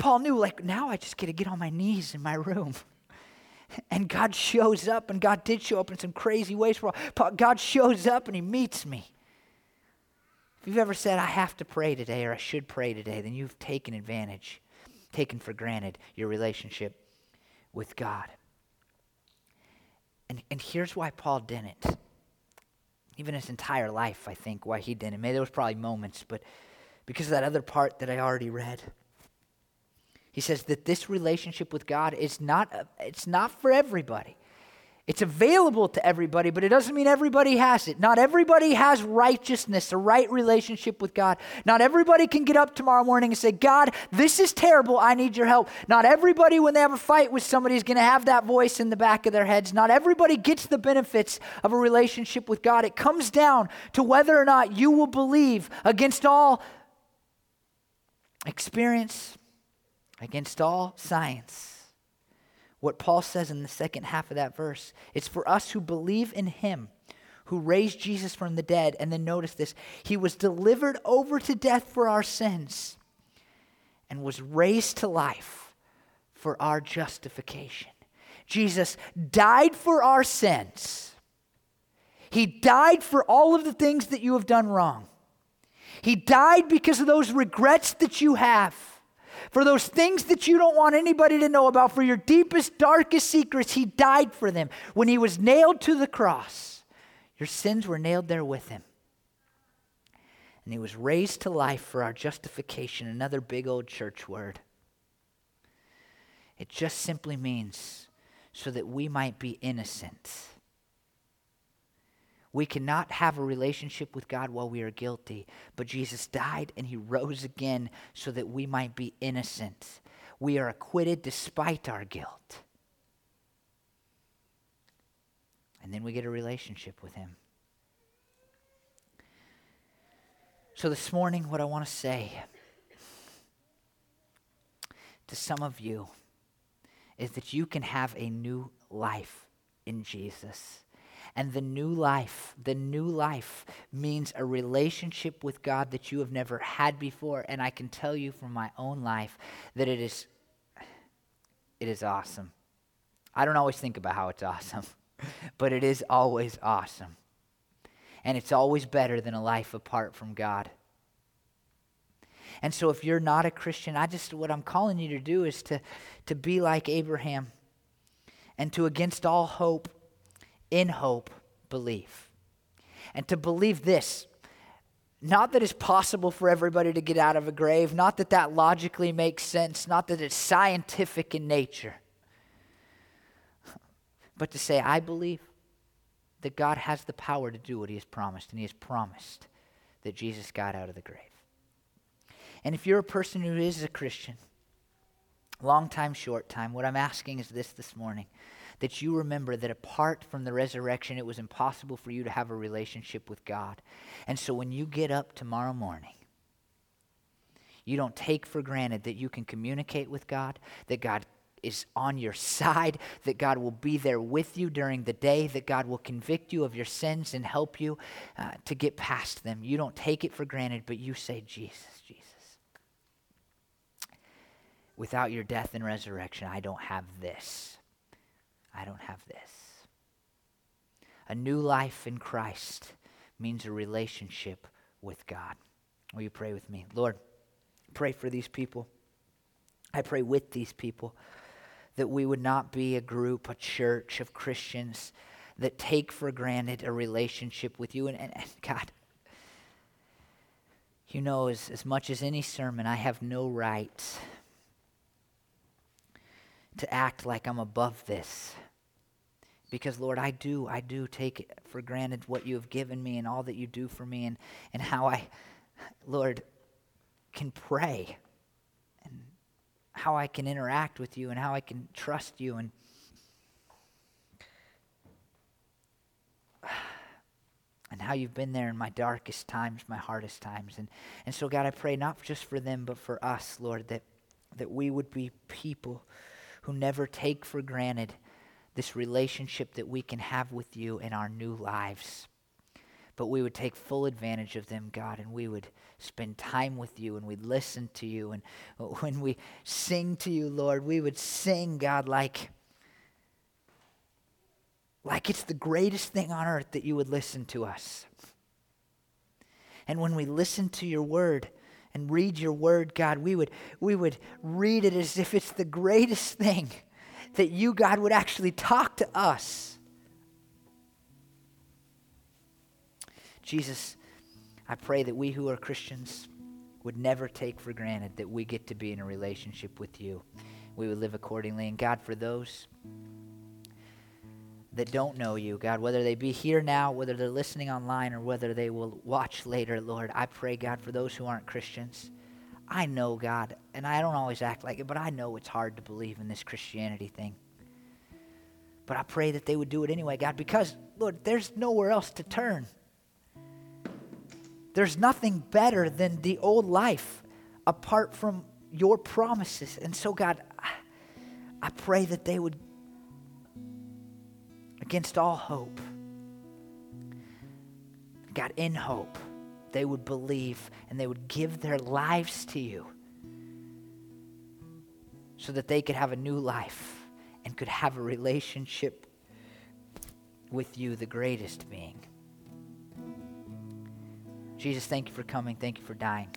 Paul 0.00 0.18
knew, 0.20 0.36
like, 0.36 0.64
now 0.64 0.88
I 0.88 0.96
just 0.96 1.16
get 1.16 1.26
to 1.26 1.32
get 1.32 1.46
on 1.46 1.58
my 1.58 1.70
knees 1.70 2.14
in 2.14 2.22
my 2.22 2.34
room. 2.34 2.74
And 3.88 4.08
God 4.08 4.34
shows 4.34 4.88
up, 4.88 5.10
and 5.10 5.20
God 5.20 5.44
did 5.44 5.62
show 5.62 5.78
up 5.78 5.92
in 5.92 5.98
some 5.98 6.12
crazy 6.12 6.56
ways. 6.56 6.76
for 6.76 6.92
Paul. 7.14 7.30
God 7.36 7.60
shows 7.60 8.04
up 8.04 8.26
and 8.26 8.34
He 8.34 8.40
meets 8.42 8.84
me. 8.84 9.12
If 10.60 10.66
you've 10.66 10.78
ever 10.78 10.92
said, 10.92 11.20
I 11.20 11.26
have 11.26 11.56
to 11.58 11.64
pray 11.64 11.94
today 11.94 12.24
or 12.26 12.32
I 12.32 12.36
should 12.36 12.66
pray 12.66 12.94
today, 12.94 13.20
then 13.20 13.32
you've 13.32 13.56
taken 13.60 13.94
advantage 13.94 14.60
taken 15.12 15.38
for 15.38 15.52
granted 15.52 15.98
your 16.16 16.28
relationship 16.28 16.96
with 17.72 17.96
God. 17.96 18.26
And, 20.28 20.42
and 20.50 20.60
here's 20.60 20.94
why 20.94 21.10
Paul 21.10 21.40
didn't. 21.40 21.84
Even 23.16 23.34
his 23.34 23.50
entire 23.50 23.90
life, 23.90 24.28
I 24.28 24.34
think, 24.34 24.64
why 24.64 24.80
he 24.80 24.94
didn't. 24.94 25.20
Maybe 25.20 25.32
there 25.32 25.42
was 25.42 25.50
probably 25.50 25.74
moments, 25.74 26.24
but 26.26 26.42
because 27.06 27.26
of 27.26 27.32
that 27.32 27.44
other 27.44 27.62
part 27.62 27.98
that 27.98 28.08
I 28.08 28.18
already 28.18 28.50
read. 28.50 28.82
He 30.32 30.40
says 30.40 30.64
that 30.64 30.84
this 30.84 31.10
relationship 31.10 31.72
with 31.72 31.86
God 31.86 32.14
is 32.14 32.40
not, 32.40 32.72
it's 32.98 33.26
not 33.26 33.50
for 33.60 33.72
everybody. 33.72 34.36
It's 35.10 35.22
available 35.22 35.88
to 35.88 36.06
everybody, 36.06 36.50
but 36.50 36.62
it 36.62 36.68
doesn't 36.68 36.94
mean 36.94 37.08
everybody 37.08 37.56
has 37.56 37.88
it. 37.88 37.98
Not 37.98 38.16
everybody 38.16 38.74
has 38.74 39.02
righteousness, 39.02 39.90
a 39.90 39.96
right 39.96 40.30
relationship 40.30 41.02
with 41.02 41.14
God. 41.14 41.38
Not 41.64 41.80
everybody 41.80 42.28
can 42.28 42.44
get 42.44 42.56
up 42.56 42.76
tomorrow 42.76 43.02
morning 43.02 43.30
and 43.30 43.38
say, 43.38 43.50
God, 43.50 43.92
this 44.12 44.38
is 44.38 44.52
terrible. 44.52 45.00
I 45.00 45.14
need 45.14 45.36
your 45.36 45.46
help. 45.46 45.68
Not 45.88 46.04
everybody, 46.04 46.60
when 46.60 46.74
they 46.74 46.80
have 46.80 46.92
a 46.92 46.96
fight 46.96 47.32
with 47.32 47.42
somebody, 47.42 47.74
is 47.74 47.82
going 47.82 47.96
to 47.96 48.04
have 48.04 48.26
that 48.26 48.44
voice 48.44 48.78
in 48.78 48.90
the 48.90 48.96
back 48.96 49.26
of 49.26 49.32
their 49.32 49.46
heads. 49.46 49.74
Not 49.74 49.90
everybody 49.90 50.36
gets 50.36 50.66
the 50.66 50.78
benefits 50.78 51.40
of 51.64 51.72
a 51.72 51.76
relationship 51.76 52.48
with 52.48 52.62
God. 52.62 52.84
It 52.84 52.94
comes 52.94 53.32
down 53.32 53.68
to 53.94 54.04
whether 54.04 54.38
or 54.38 54.44
not 54.44 54.76
you 54.76 54.92
will 54.92 55.08
believe 55.08 55.70
against 55.84 56.24
all 56.24 56.62
experience, 58.46 59.36
against 60.20 60.60
all 60.60 60.94
science 60.96 61.76
what 62.80 62.98
Paul 62.98 63.20
says 63.20 63.50
in 63.50 63.62
the 63.62 63.68
second 63.68 64.04
half 64.04 64.30
of 64.30 64.36
that 64.36 64.56
verse. 64.56 64.94
It's 65.12 65.28
for 65.28 65.46
us 65.46 65.70
who 65.70 65.80
believe 65.80 66.32
in 66.32 66.46
him 66.46 66.88
who 67.50 67.58
raised 67.58 67.98
Jesus 67.98 68.36
from 68.36 68.54
the 68.54 68.62
dead. 68.62 68.94
And 69.00 69.12
then 69.12 69.24
notice 69.24 69.54
this 69.54 69.74
he 70.04 70.16
was 70.16 70.36
delivered 70.36 70.98
over 71.04 71.40
to 71.40 71.54
death 71.56 71.92
for 71.92 72.08
our 72.08 72.22
sins 72.22 72.96
and 74.08 74.22
was 74.22 74.40
raised 74.40 74.98
to 74.98 75.08
life 75.08 75.74
for 76.32 76.56
our 76.62 76.80
justification. 76.80 77.90
Jesus 78.46 78.96
died 79.32 79.74
for 79.74 80.02
our 80.02 80.22
sins. 80.22 81.12
He 82.30 82.46
died 82.46 83.02
for 83.02 83.24
all 83.24 83.56
of 83.56 83.64
the 83.64 83.72
things 83.72 84.06
that 84.06 84.20
you 84.20 84.34
have 84.34 84.46
done 84.46 84.68
wrong. 84.68 85.08
He 86.02 86.14
died 86.14 86.68
because 86.68 87.00
of 87.00 87.08
those 87.08 87.32
regrets 87.32 87.94
that 87.94 88.20
you 88.20 88.36
have 88.36 88.99
for 89.50 89.64
those 89.64 89.86
things 89.86 90.24
that 90.24 90.46
you 90.46 90.58
don't 90.58 90.76
want 90.76 90.94
anybody 90.94 91.38
to 91.40 91.48
know 91.48 91.66
about, 91.66 91.92
for 91.92 92.02
your 92.02 92.16
deepest, 92.16 92.78
darkest 92.78 93.28
secrets, 93.28 93.72
He 93.72 93.84
died 93.84 94.32
for 94.32 94.50
them. 94.50 94.70
When 94.94 95.08
He 95.08 95.18
was 95.18 95.38
nailed 95.38 95.80
to 95.82 95.98
the 95.98 96.06
cross, 96.06 96.82
your 97.38 97.46
sins 97.46 97.86
were 97.86 97.98
nailed 97.98 98.28
there 98.28 98.44
with 98.44 98.68
Him. 98.68 98.82
And 100.64 100.72
He 100.72 100.78
was 100.78 100.96
raised 100.96 101.42
to 101.42 101.50
life 101.50 101.80
for 101.80 102.02
our 102.02 102.12
justification, 102.12 103.06
another 103.06 103.40
big 103.40 103.66
old 103.66 103.86
church 103.86 104.28
word. 104.28 104.60
It 106.58 106.68
just 106.68 106.98
simply 106.98 107.36
means 107.36 108.08
so 108.52 108.70
that 108.70 108.86
we 108.86 109.08
might 109.08 109.38
be 109.38 109.58
innocent 109.62 110.49
we 112.52 112.66
cannot 112.66 113.12
have 113.12 113.38
a 113.38 113.44
relationship 113.44 114.14
with 114.14 114.26
God 114.26 114.50
while 114.50 114.68
we 114.68 114.82
are 114.82 114.90
guilty. 114.90 115.46
But 115.76 115.86
Jesus 115.86 116.26
died 116.26 116.72
and 116.76 116.86
he 116.86 116.96
rose 116.96 117.44
again 117.44 117.90
so 118.12 118.32
that 118.32 118.48
we 118.48 118.66
might 118.66 118.96
be 118.96 119.14
innocent. 119.20 120.00
We 120.40 120.58
are 120.58 120.68
acquitted 120.68 121.22
despite 121.22 121.88
our 121.88 122.04
guilt. 122.04 122.62
And 125.82 125.94
then 125.94 126.02
we 126.02 126.12
get 126.12 126.24
a 126.24 126.30
relationship 126.30 127.02
with 127.02 127.14
him. 127.14 127.36
So, 130.74 130.88
this 130.88 131.12
morning, 131.12 131.50
what 131.50 131.60
I 131.60 131.64
want 131.64 131.84
to 131.84 131.90
say 131.90 132.32
to 135.26 135.36
some 135.36 135.62
of 135.62 135.78
you 135.78 136.08
is 137.18 137.32
that 137.32 137.52
you 137.52 137.66
can 137.66 137.82
have 137.82 138.14
a 138.16 138.30
new 138.30 138.70
life 138.88 139.46
in 139.84 140.02
Jesus. 140.02 140.80
And 141.40 141.54
the 141.54 141.62
new 141.62 141.88
life, 141.88 142.54
the 142.62 142.74
new 142.74 143.06
life 143.06 143.64
means 143.90 144.30
a 144.36 144.44
relationship 144.44 145.42
with 145.42 145.62
God 145.62 145.90
that 145.92 146.12
you 146.12 146.18
have 146.18 146.30
never 146.30 146.58
had 146.58 146.98
before. 146.98 147.46
And 147.48 147.62
I 147.62 147.70
can 147.70 147.88
tell 147.88 148.14
you 148.14 148.30
from 148.30 148.52
my 148.52 148.70
own 148.76 149.02
life 149.02 149.38
that 149.74 149.88
it 149.88 150.00
is 150.00 150.26
it 151.80 151.88
is 151.88 152.02
awesome. 152.02 152.52
I 153.34 153.46
don't 153.46 153.56
always 153.56 153.78
think 153.78 153.96
about 153.96 154.16
how 154.16 154.28
it's 154.28 154.42
awesome, 154.42 154.82
but 155.56 155.72
it 155.72 155.82
is 155.82 156.04
always 156.10 156.58
awesome. 156.62 157.16
And 158.22 158.36
it's 158.36 158.52
always 158.52 158.84
better 158.84 159.22
than 159.22 159.32
a 159.32 159.42
life 159.42 159.72
apart 159.72 160.14
from 160.14 160.34
God. 160.34 160.70
And 162.60 162.74
so 162.74 162.90
if 162.90 163.02
you're 163.02 163.18
not 163.18 163.46
a 163.46 163.50
Christian, 163.50 163.96
I 163.96 164.08
just 164.08 164.34
what 164.34 164.50
I'm 164.50 164.60
calling 164.60 164.98
you 164.98 165.08
to 165.08 165.18
do 165.18 165.44
is 165.44 165.62
to 165.62 165.80
to 166.26 166.34
be 166.34 166.60
like 166.60 166.90
Abraham 166.90 167.50
and 168.58 168.70
to 168.74 168.84
against 168.84 169.24
all 169.24 169.46
hope 169.46 169.88
in 170.70 170.88
hope 170.88 171.30
believe. 171.68 172.28
And 173.14 173.26
to 173.28 173.36
believe 173.36 173.84
this 173.84 174.26
not 175.22 175.52
that 175.52 175.62
it's 175.62 175.74
possible 175.74 176.30
for 176.30 176.48
everybody 176.48 176.92
to 176.94 177.00
get 177.02 177.18
out 177.18 177.36
of 177.36 177.46
a 177.46 177.52
grave, 177.52 177.92
not 177.92 178.16
that 178.16 178.30
that 178.30 178.54
logically 178.54 179.12
makes 179.12 179.42
sense, 179.42 179.86
not 179.86 180.08
that 180.08 180.20
it's 180.20 180.34
scientific 180.34 181.34
in 181.34 181.46
nature, 181.46 181.96
but 184.36 184.50
to 184.52 184.58
say, 184.58 184.80
I 184.80 185.00
believe 185.00 185.40
that 186.40 186.56
God 186.56 186.78
has 186.78 187.04
the 187.04 187.12
power 187.12 187.50
to 187.50 187.58
do 187.58 187.78
what 187.78 187.90
He 187.90 187.96
has 187.96 188.04
promised, 188.04 188.50
and 188.50 188.58
He 188.58 188.64
has 188.64 188.72
promised 188.72 189.46
that 190.04 190.14
Jesus 190.14 190.50
got 190.50 190.74
out 190.74 190.88
of 190.88 190.94
the 190.94 191.02
grave. 191.02 191.18
And 192.64 192.74
if 192.74 192.86
you're 192.86 192.98
a 192.98 193.04
person 193.04 193.42
who 193.42 193.58
is 193.58 193.82
a 193.82 193.88
Christian, 193.88 194.36
long 195.62 195.90
time, 195.90 196.14
short 196.14 196.48
time, 196.48 196.72
what 196.72 196.86
I'm 196.86 196.96
asking 196.96 197.40
is 197.40 197.48
this 197.48 197.72
this 197.72 197.94
morning 197.94 198.24
that 198.80 199.00
you 199.00 199.16
remember 199.16 199.56
that 199.56 199.70
apart 199.70 200.24
from 200.30 200.44
the 200.44 200.52
resurrection, 200.52 201.16
it 201.18 201.26
was 201.26 201.38
impossible 201.38 201.96
for 201.96 202.10
you 202.10 202.24
to 202.24 202.30
have 202.30 202.50
a 202.50 202.56
relationship 202.56 203.30
with 203.30 203.44
God. 203.44 203.80
And 204.26 204.38
so 204.38 204.52
when 204.52 204.72
you 204.72 204.86
get 204.86 205.10
up 205.10 205.34
tomorrow 205.34 205.72
morning, 205.72 206.14
you 207.84 207.96
don't 207.96 208.16
take 208.16 208.46
for 208.46 208.62
granted 208.62 209.04
that 209.04 209.16
you 209.16 209.28
can 209.28 209.44
communicate 209.44 210.10
with 210.10 210.26
God, 210.26 210.58
that 210.88 211.00
God 211.00 211.26
is 211.62 211.86
on 211.94 212.16
your 212.16 212.32
side, 212.32 212.98
that 213.24 213.38
God 213.38 213.58
will 213.58 213.70
be 213.70 213.98
there 213.98 214.20
with 214.20 214.56
you 214.56 214.70
during 214.70 215.04
the 215.04 215.12
day, 215.12 215.46
that 215.48 215.66
God 215.66 215.86
will 215.86 215.98
convict 215.98 216.52
you 216.52 216.64
of 216.64 216.74
your 216.74 216.84
sins 216.84 217.34
and 217.34 217.44
help 217.44 217.80
you 217.80 217.98
uh, 218.38 218.52
to 218.64 218.74
get 218.74 218.96
past 218.96 219.44
them. 219.44 219.58
You 219.62 219.76
don't 219.76 219.94
take 219.94 220.24
it 220.24 220.32
for 220.32 220.44
granted, 220.44 220.84
but 220.86 220.98
you 220.98 221.14
say, 221.14 221.42
Jesus, 221.46 222.00
Jesus. 222.06 222.24
Without 224.96 225.32
your 225.32 225.44
death 225.44 225.70
and 225.74 225.84
resurrection, 225.84 226.48
I 226.50 226.60
don't 226.60 226.80
have 226.82 227.04
this. 227.20 227.78
I 228.74 228.84
don't 228.84 229.00
have 229.00 229.24
this. 229.26 229.50
A 231.28 231.34
new 231.34 231.60
life 231.60 232.06
in 232.06 232.18
Christ 232.18 232.92
means 233.38 233.64
a 233.64 233.72
relationship 233.72 234.66
with 235.02 235.26
God. 235.26 235.54
Will 236.14 236.22
you 236.22 236.30
pray 236.30 236.52
with 236.52 236.68
me? 236.68 236.86
Lord, 236.94 237.16
pray 237.94 238.12
for 238.12 238.28
these 238.28 238.48
people. 238.48 238.86
I 239.94 240.02
pray 240.02 240.22
with 240.22 240.50
these 240.50 240.72
people 240.72 241.14
that 241.96 242.08
we 242.08 242.26
would 242.26 242.42
not 242.42 242.72
be 242.72 242.96
a 242.96 243.00
group, 243.00 243.48
a 243.48 243.54
church 243.54 244.20
of 244.20 244.32
Christians 244.32 245.12
that 245.58 245.78
take 245.78 246.10
for 246.10 246.32
granted 246.32 246.82
a 246.82 246.92
relationship 246.92 247.78
with 247.78 247.94
you. 247.94 248.08
And, 248.08 248.18
and, 248.18 248.34
and 248.36 248.50
God, 248.62 248.90
you 251.08 251.20
know, 251.20 251.48
as, 251.48 251.70
as 251.70 251.84
much 251.84 252.08
as 252.10 252.22
any 252.22 252.42
sermon, 252.42 252.86
I 252.86 252.94
have 252.94 253.20
no 253.20 253.48
right 253.48 254.18
to 256.78 256.92
act 256.92 257.26
like 257.26 257.46
I'm 257.46 257.58
above 257.58 258.04
this. 258.06 258.54
Because, 259.70 260.00
Lord, 260.00 260.18
I 260.18 260.32
do, 260.32 260.66
I 260.66 260.80
do 260.80 261.06
take 261.06 261.50
for 261.68 261.80
granted 261.80 262.24
what 262.26 262.46
you 262.46 262.56
have 262.56 262.68
given 262.70 263.02
me 263.02 263.18
and 263.18 263.26
all 263.26 263.42
that 263.44 263.54
you 263.54 263.66
do 263.66 263.88
for 263.88 264.04
me 264.04 264.26
and, 264.26 264.36
and 264.72 264.82
how 264.82 265.06
I, 265.06 265.28
Lord, 266.06 266.42
can 267.32 267.52
pray 267.52 268.16
and 269.04 269.20
how 269.92 270.16
I 270.16 270.26
can 270.26 270.48
interact 270.48 270.98
with 270.98 271.16
you 271.16 271.30
and 271.30 271.38
how 271.38 271.54
I 271.54 271.60
can 271.60 271.88
trust 271.94 272.40
you 272.40 272.56
and 272.56 272.72
and 277.92 278.02
how 278.02 278.14
you've 278.14 278.34
been 278.34 278.52
there 278.52 278.68
in 278.68 278.76
my 278.76 278.90
darkest 278.90 279.48
times, 279.48 279.82
my 279.88 279.96
hardest 279.96 280.42
times. 280.42 280.74
And, 280.78 280.88
and 281.26 281.34
so, 281.34 281.48
God, 281.48 281.66
I 281.66 281.70
pray 281.70 281.96
not 281.96 282.22
just 282.22 282.44
for 282.44 282.60
them, 282.60 282.84
but 282.84 282.98
for 282.98 283.24
us, 283.24 283.58
Lord, 283.60 283.88
that, 283.88 284.02
that 284.56 284.70
we 284.70 284.90
would 284.90 285.10
be 285.10 285.30
people 285.48 286.02
who 286.62 286.72
never 286.72 287.06
take 287.06 287.44
for 287.44 287.62
granted 287.62 288.14
this 288.74 288.96
relationship 288.96 289.74
that 289.74 289.88
we 289.88 290.02
can 290.02 290.18
have 290.18 290.52
with 290.52 290.76
you 290.76 290.98
in 290.98 291.12
our 291.12 291.28
new 291.28 291.54
lives. 291.54 292.28
But 293.16 293.26
we 293.26 293.42
would 293.42 293.54
take 293.54 293.76
full 293.76 294.06
advantage 294.06 294.56
of 294.56 294.66
them, 294.68 294.88
God, 294.92 295.18
and 295.18 295.32
we 295.32 295.48
would 295.48 295.66
spend 295.98 296.38
time 296.38 296.76
with 296.76 296.98
you 296.98 297.16
and 297.16 297.26
we'd 297.26 297.42
listen 297.42 297.90
to 297.94 298.06
you. 298.06 298.32
And 298.32 298.42
when 299.00 299.20
we 299.20 299.36
sing 299.64 300.16
to 300.16 300.30
you, 300.30 300.48
Lord, 300.48 300.84
we 300.84 301.00
would 301.00 301.18
sing, 301.18 301.78
God, 301.78 302.08
like, 302.08 302.50
like 305.04 305.28
it's 305.28 305.42
the 305.42 305.54
greatest 305.54 306.12
thing 306.12 306.32
on 306.32 306.46
earth 306.46 306.70
that 306.72 306.84
you 306.84 306.96
would 306.96 307.08
listen 307.08 307.44
to 307.46 307.64
us. 307.64 308.06
And 309.86 310.00
when 310.00 310.14
we 310.14 310.24
listen 310.24 310.68
to 310.70 310.86
your 310.86 311.02
word, 311.02 311.48
and 311.94 312.10
read 312.10 312.38
your 312.38 312.52
word, 312.52 312.94
God, 312.94 313.18
we 313.18 313.34
would, 313.34 313.50
we 313.80 313.94
would 313.94 314.16
read 314.42 314.84
it 314.84 314.94
as 314.94 315.18
if 315.18 315.34
it's 315.34 315.52
the 315.52 315.64
greatest 315.64 316.34
thing 316.38 316.70
that 317.34 317.50
you, 317.50 317.74
God, 317.74 317.98
would 317.98 318.12
actually 318.12 318.52
talk 318.52 318.96
to 318.98 319.08
us. 319.14 319.78
Jesus, 323.42 323.96
I 324.68 324.76
pray 324.76 325.02
that 325.02 325.16
we 325.16 325.32
who 325.32 325.48
are 325.48 325.56
Christians 325.56 326.28
would 326.84 326.96
never 326.96 327.28
take 327.28 327.60
for 327.60 327.72
granted 327.72 328.16
that 328.16 328.28
we 328.28 328.44
get 328.44 328.66
to 328.68 328.74
be 328.74 328.92
in 328.92 329.00
a 329.00 329.04
relationship 329.04 329.80
with 329.80 330.00
you. 330.00 330.22
We 330.76 330.88
would 330.88 330.98
live 330.98 331.14
accordingly. 331.14 331.68
And 331.68 331.76
God, 331.76 332.00
for 332.00 332.14
those 332.14 332.68
that 334.74 334.90
don't 334.92 335.18
know 335.18 335.34
you, 335.34 335.58
God, 335.58 335.80
whether 335.80 336.04
they 336.04 336.14
be 336.14 336.30
here 336.32 336.62
now, 336.62 336.92
whether 336.92 337.14
they're 337.14 337.28
listening 337.28 337.70
online, 337.70 338.12
or 338.12 338.20
whether 338.20 338.54
they 338.54 338.70
will 338.70 339.00
watch 339.04 339.44
later, 339.44 339.80
Lord, 339.80 340.10
I 340.14 340.26
pray, 340.26 340.56
God, 340.56 340.80
for 340.80 340.92
those 340.92 341.14
who 341.14 341.26
aren't 341.26 341.46
Christians. 341.46 342.10
I 342.68 342.86
know, 342.86 343.16
God, 343.16 343.56
and 343.74 343.84
I 343.84 344.00
don't 344.00 344.14
always 344.14 344.42
act 344.42 344.62
like 344.62 344.78
it, 344.78 344.86
but 344.86 344.96
I 344.96 345.10
know 345.10 345.34
it's 345.36 345.48
hard 345.48 345.76
to 345.76 345.82
believe 345.82 346.18
in 346.20 346.28
this 346.28 346.44
Christianity 346.44 347.08
thing. 347.08 347.34
But 348.86 348.96
I 348.96 349.02
pray 349.02 349.32
that 349.32 349.44
they 349.44 349.56
would 349.56 349.68
do 349.68 349.82
it 349.82 349.90
anyway, 349.90 350.16
God, 350.16 350.36
because, 350.36 350.76
Lord, 350.98 351.18
there's 351.24 351.56
nowhere 351.56 351.90
else 351.90 352.10
to 352.10 352.22
turn. 352.22 352.66
There's 354.74 354.96
nothing 354.96 355.42
better 355.50 355.90
than 355.90 356.20
the 356.22 356.38
old 356.38 356.64
life 356.64 357.24
apart 357.66 358.14
from 358.14 358.44
your 358.72 358.98
promises. 358.98 359.78
And 359.82 359.94
so, 359.94 360.12
God, 360.12 360.40
I 361.60 361.70
pray 361.70 362.04
that 362.04 362.24
they 362.24 362.38
would, 362.38 362.56
against 364.90 365.16
all 365.16 365.36
hope, 365.36 365.80
God, 368.34 368.52
in 368.56 368.74
hope, 368.74 369.18
they 369.70 369.84
would 369.84 370.04
believe 370.04 370.68
and 370.88 370.98
they 370.98 371.06
would 371.06 371.28
give 371.28 371.60
their 371.60 371.78
lives 371.78 372.44
to 372.46 372.58
you 372.58 372.84
so 375.36 375.52
that 375.52 375.68
they 375.68 375.80
could 375.80 375.94
have 375.94 376.10
a 376.10 376.16
new 376.16 376.36
life 376.36 377.06
and 377.44 377.56
could 377.56 377.68
have 377.68 377.98
a 377.98 378.02
relationship 378.02 379.06
with 380.50 380.76
you, 380.76 380.96
the 380.96 381.06
greatest 381.06 381.70
being. 381.70 382.00
Jesus, 384.56 384.86
thank 384.86 385.06
you 385.06 385.14
for 385.14 385.22
coming. 385.22 385.54
Thank 385.54 385.78
you 385.78 385.84
for 385.84 385.94
dying. 385.94 386.34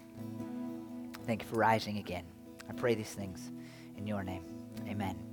Thank 1.25 1.41
you 1.41 1.47
for 1.47 1.55
rising 1.55 1.97
again. 1.97 2.25
I 2.69 2.73
pray 2.73 2.93
these 2.93 3.13
things 3.13 3.49
in 3.97 4.05
your 4.05 4.23
name. 4.23 4.45
Amen. 4.87 5.32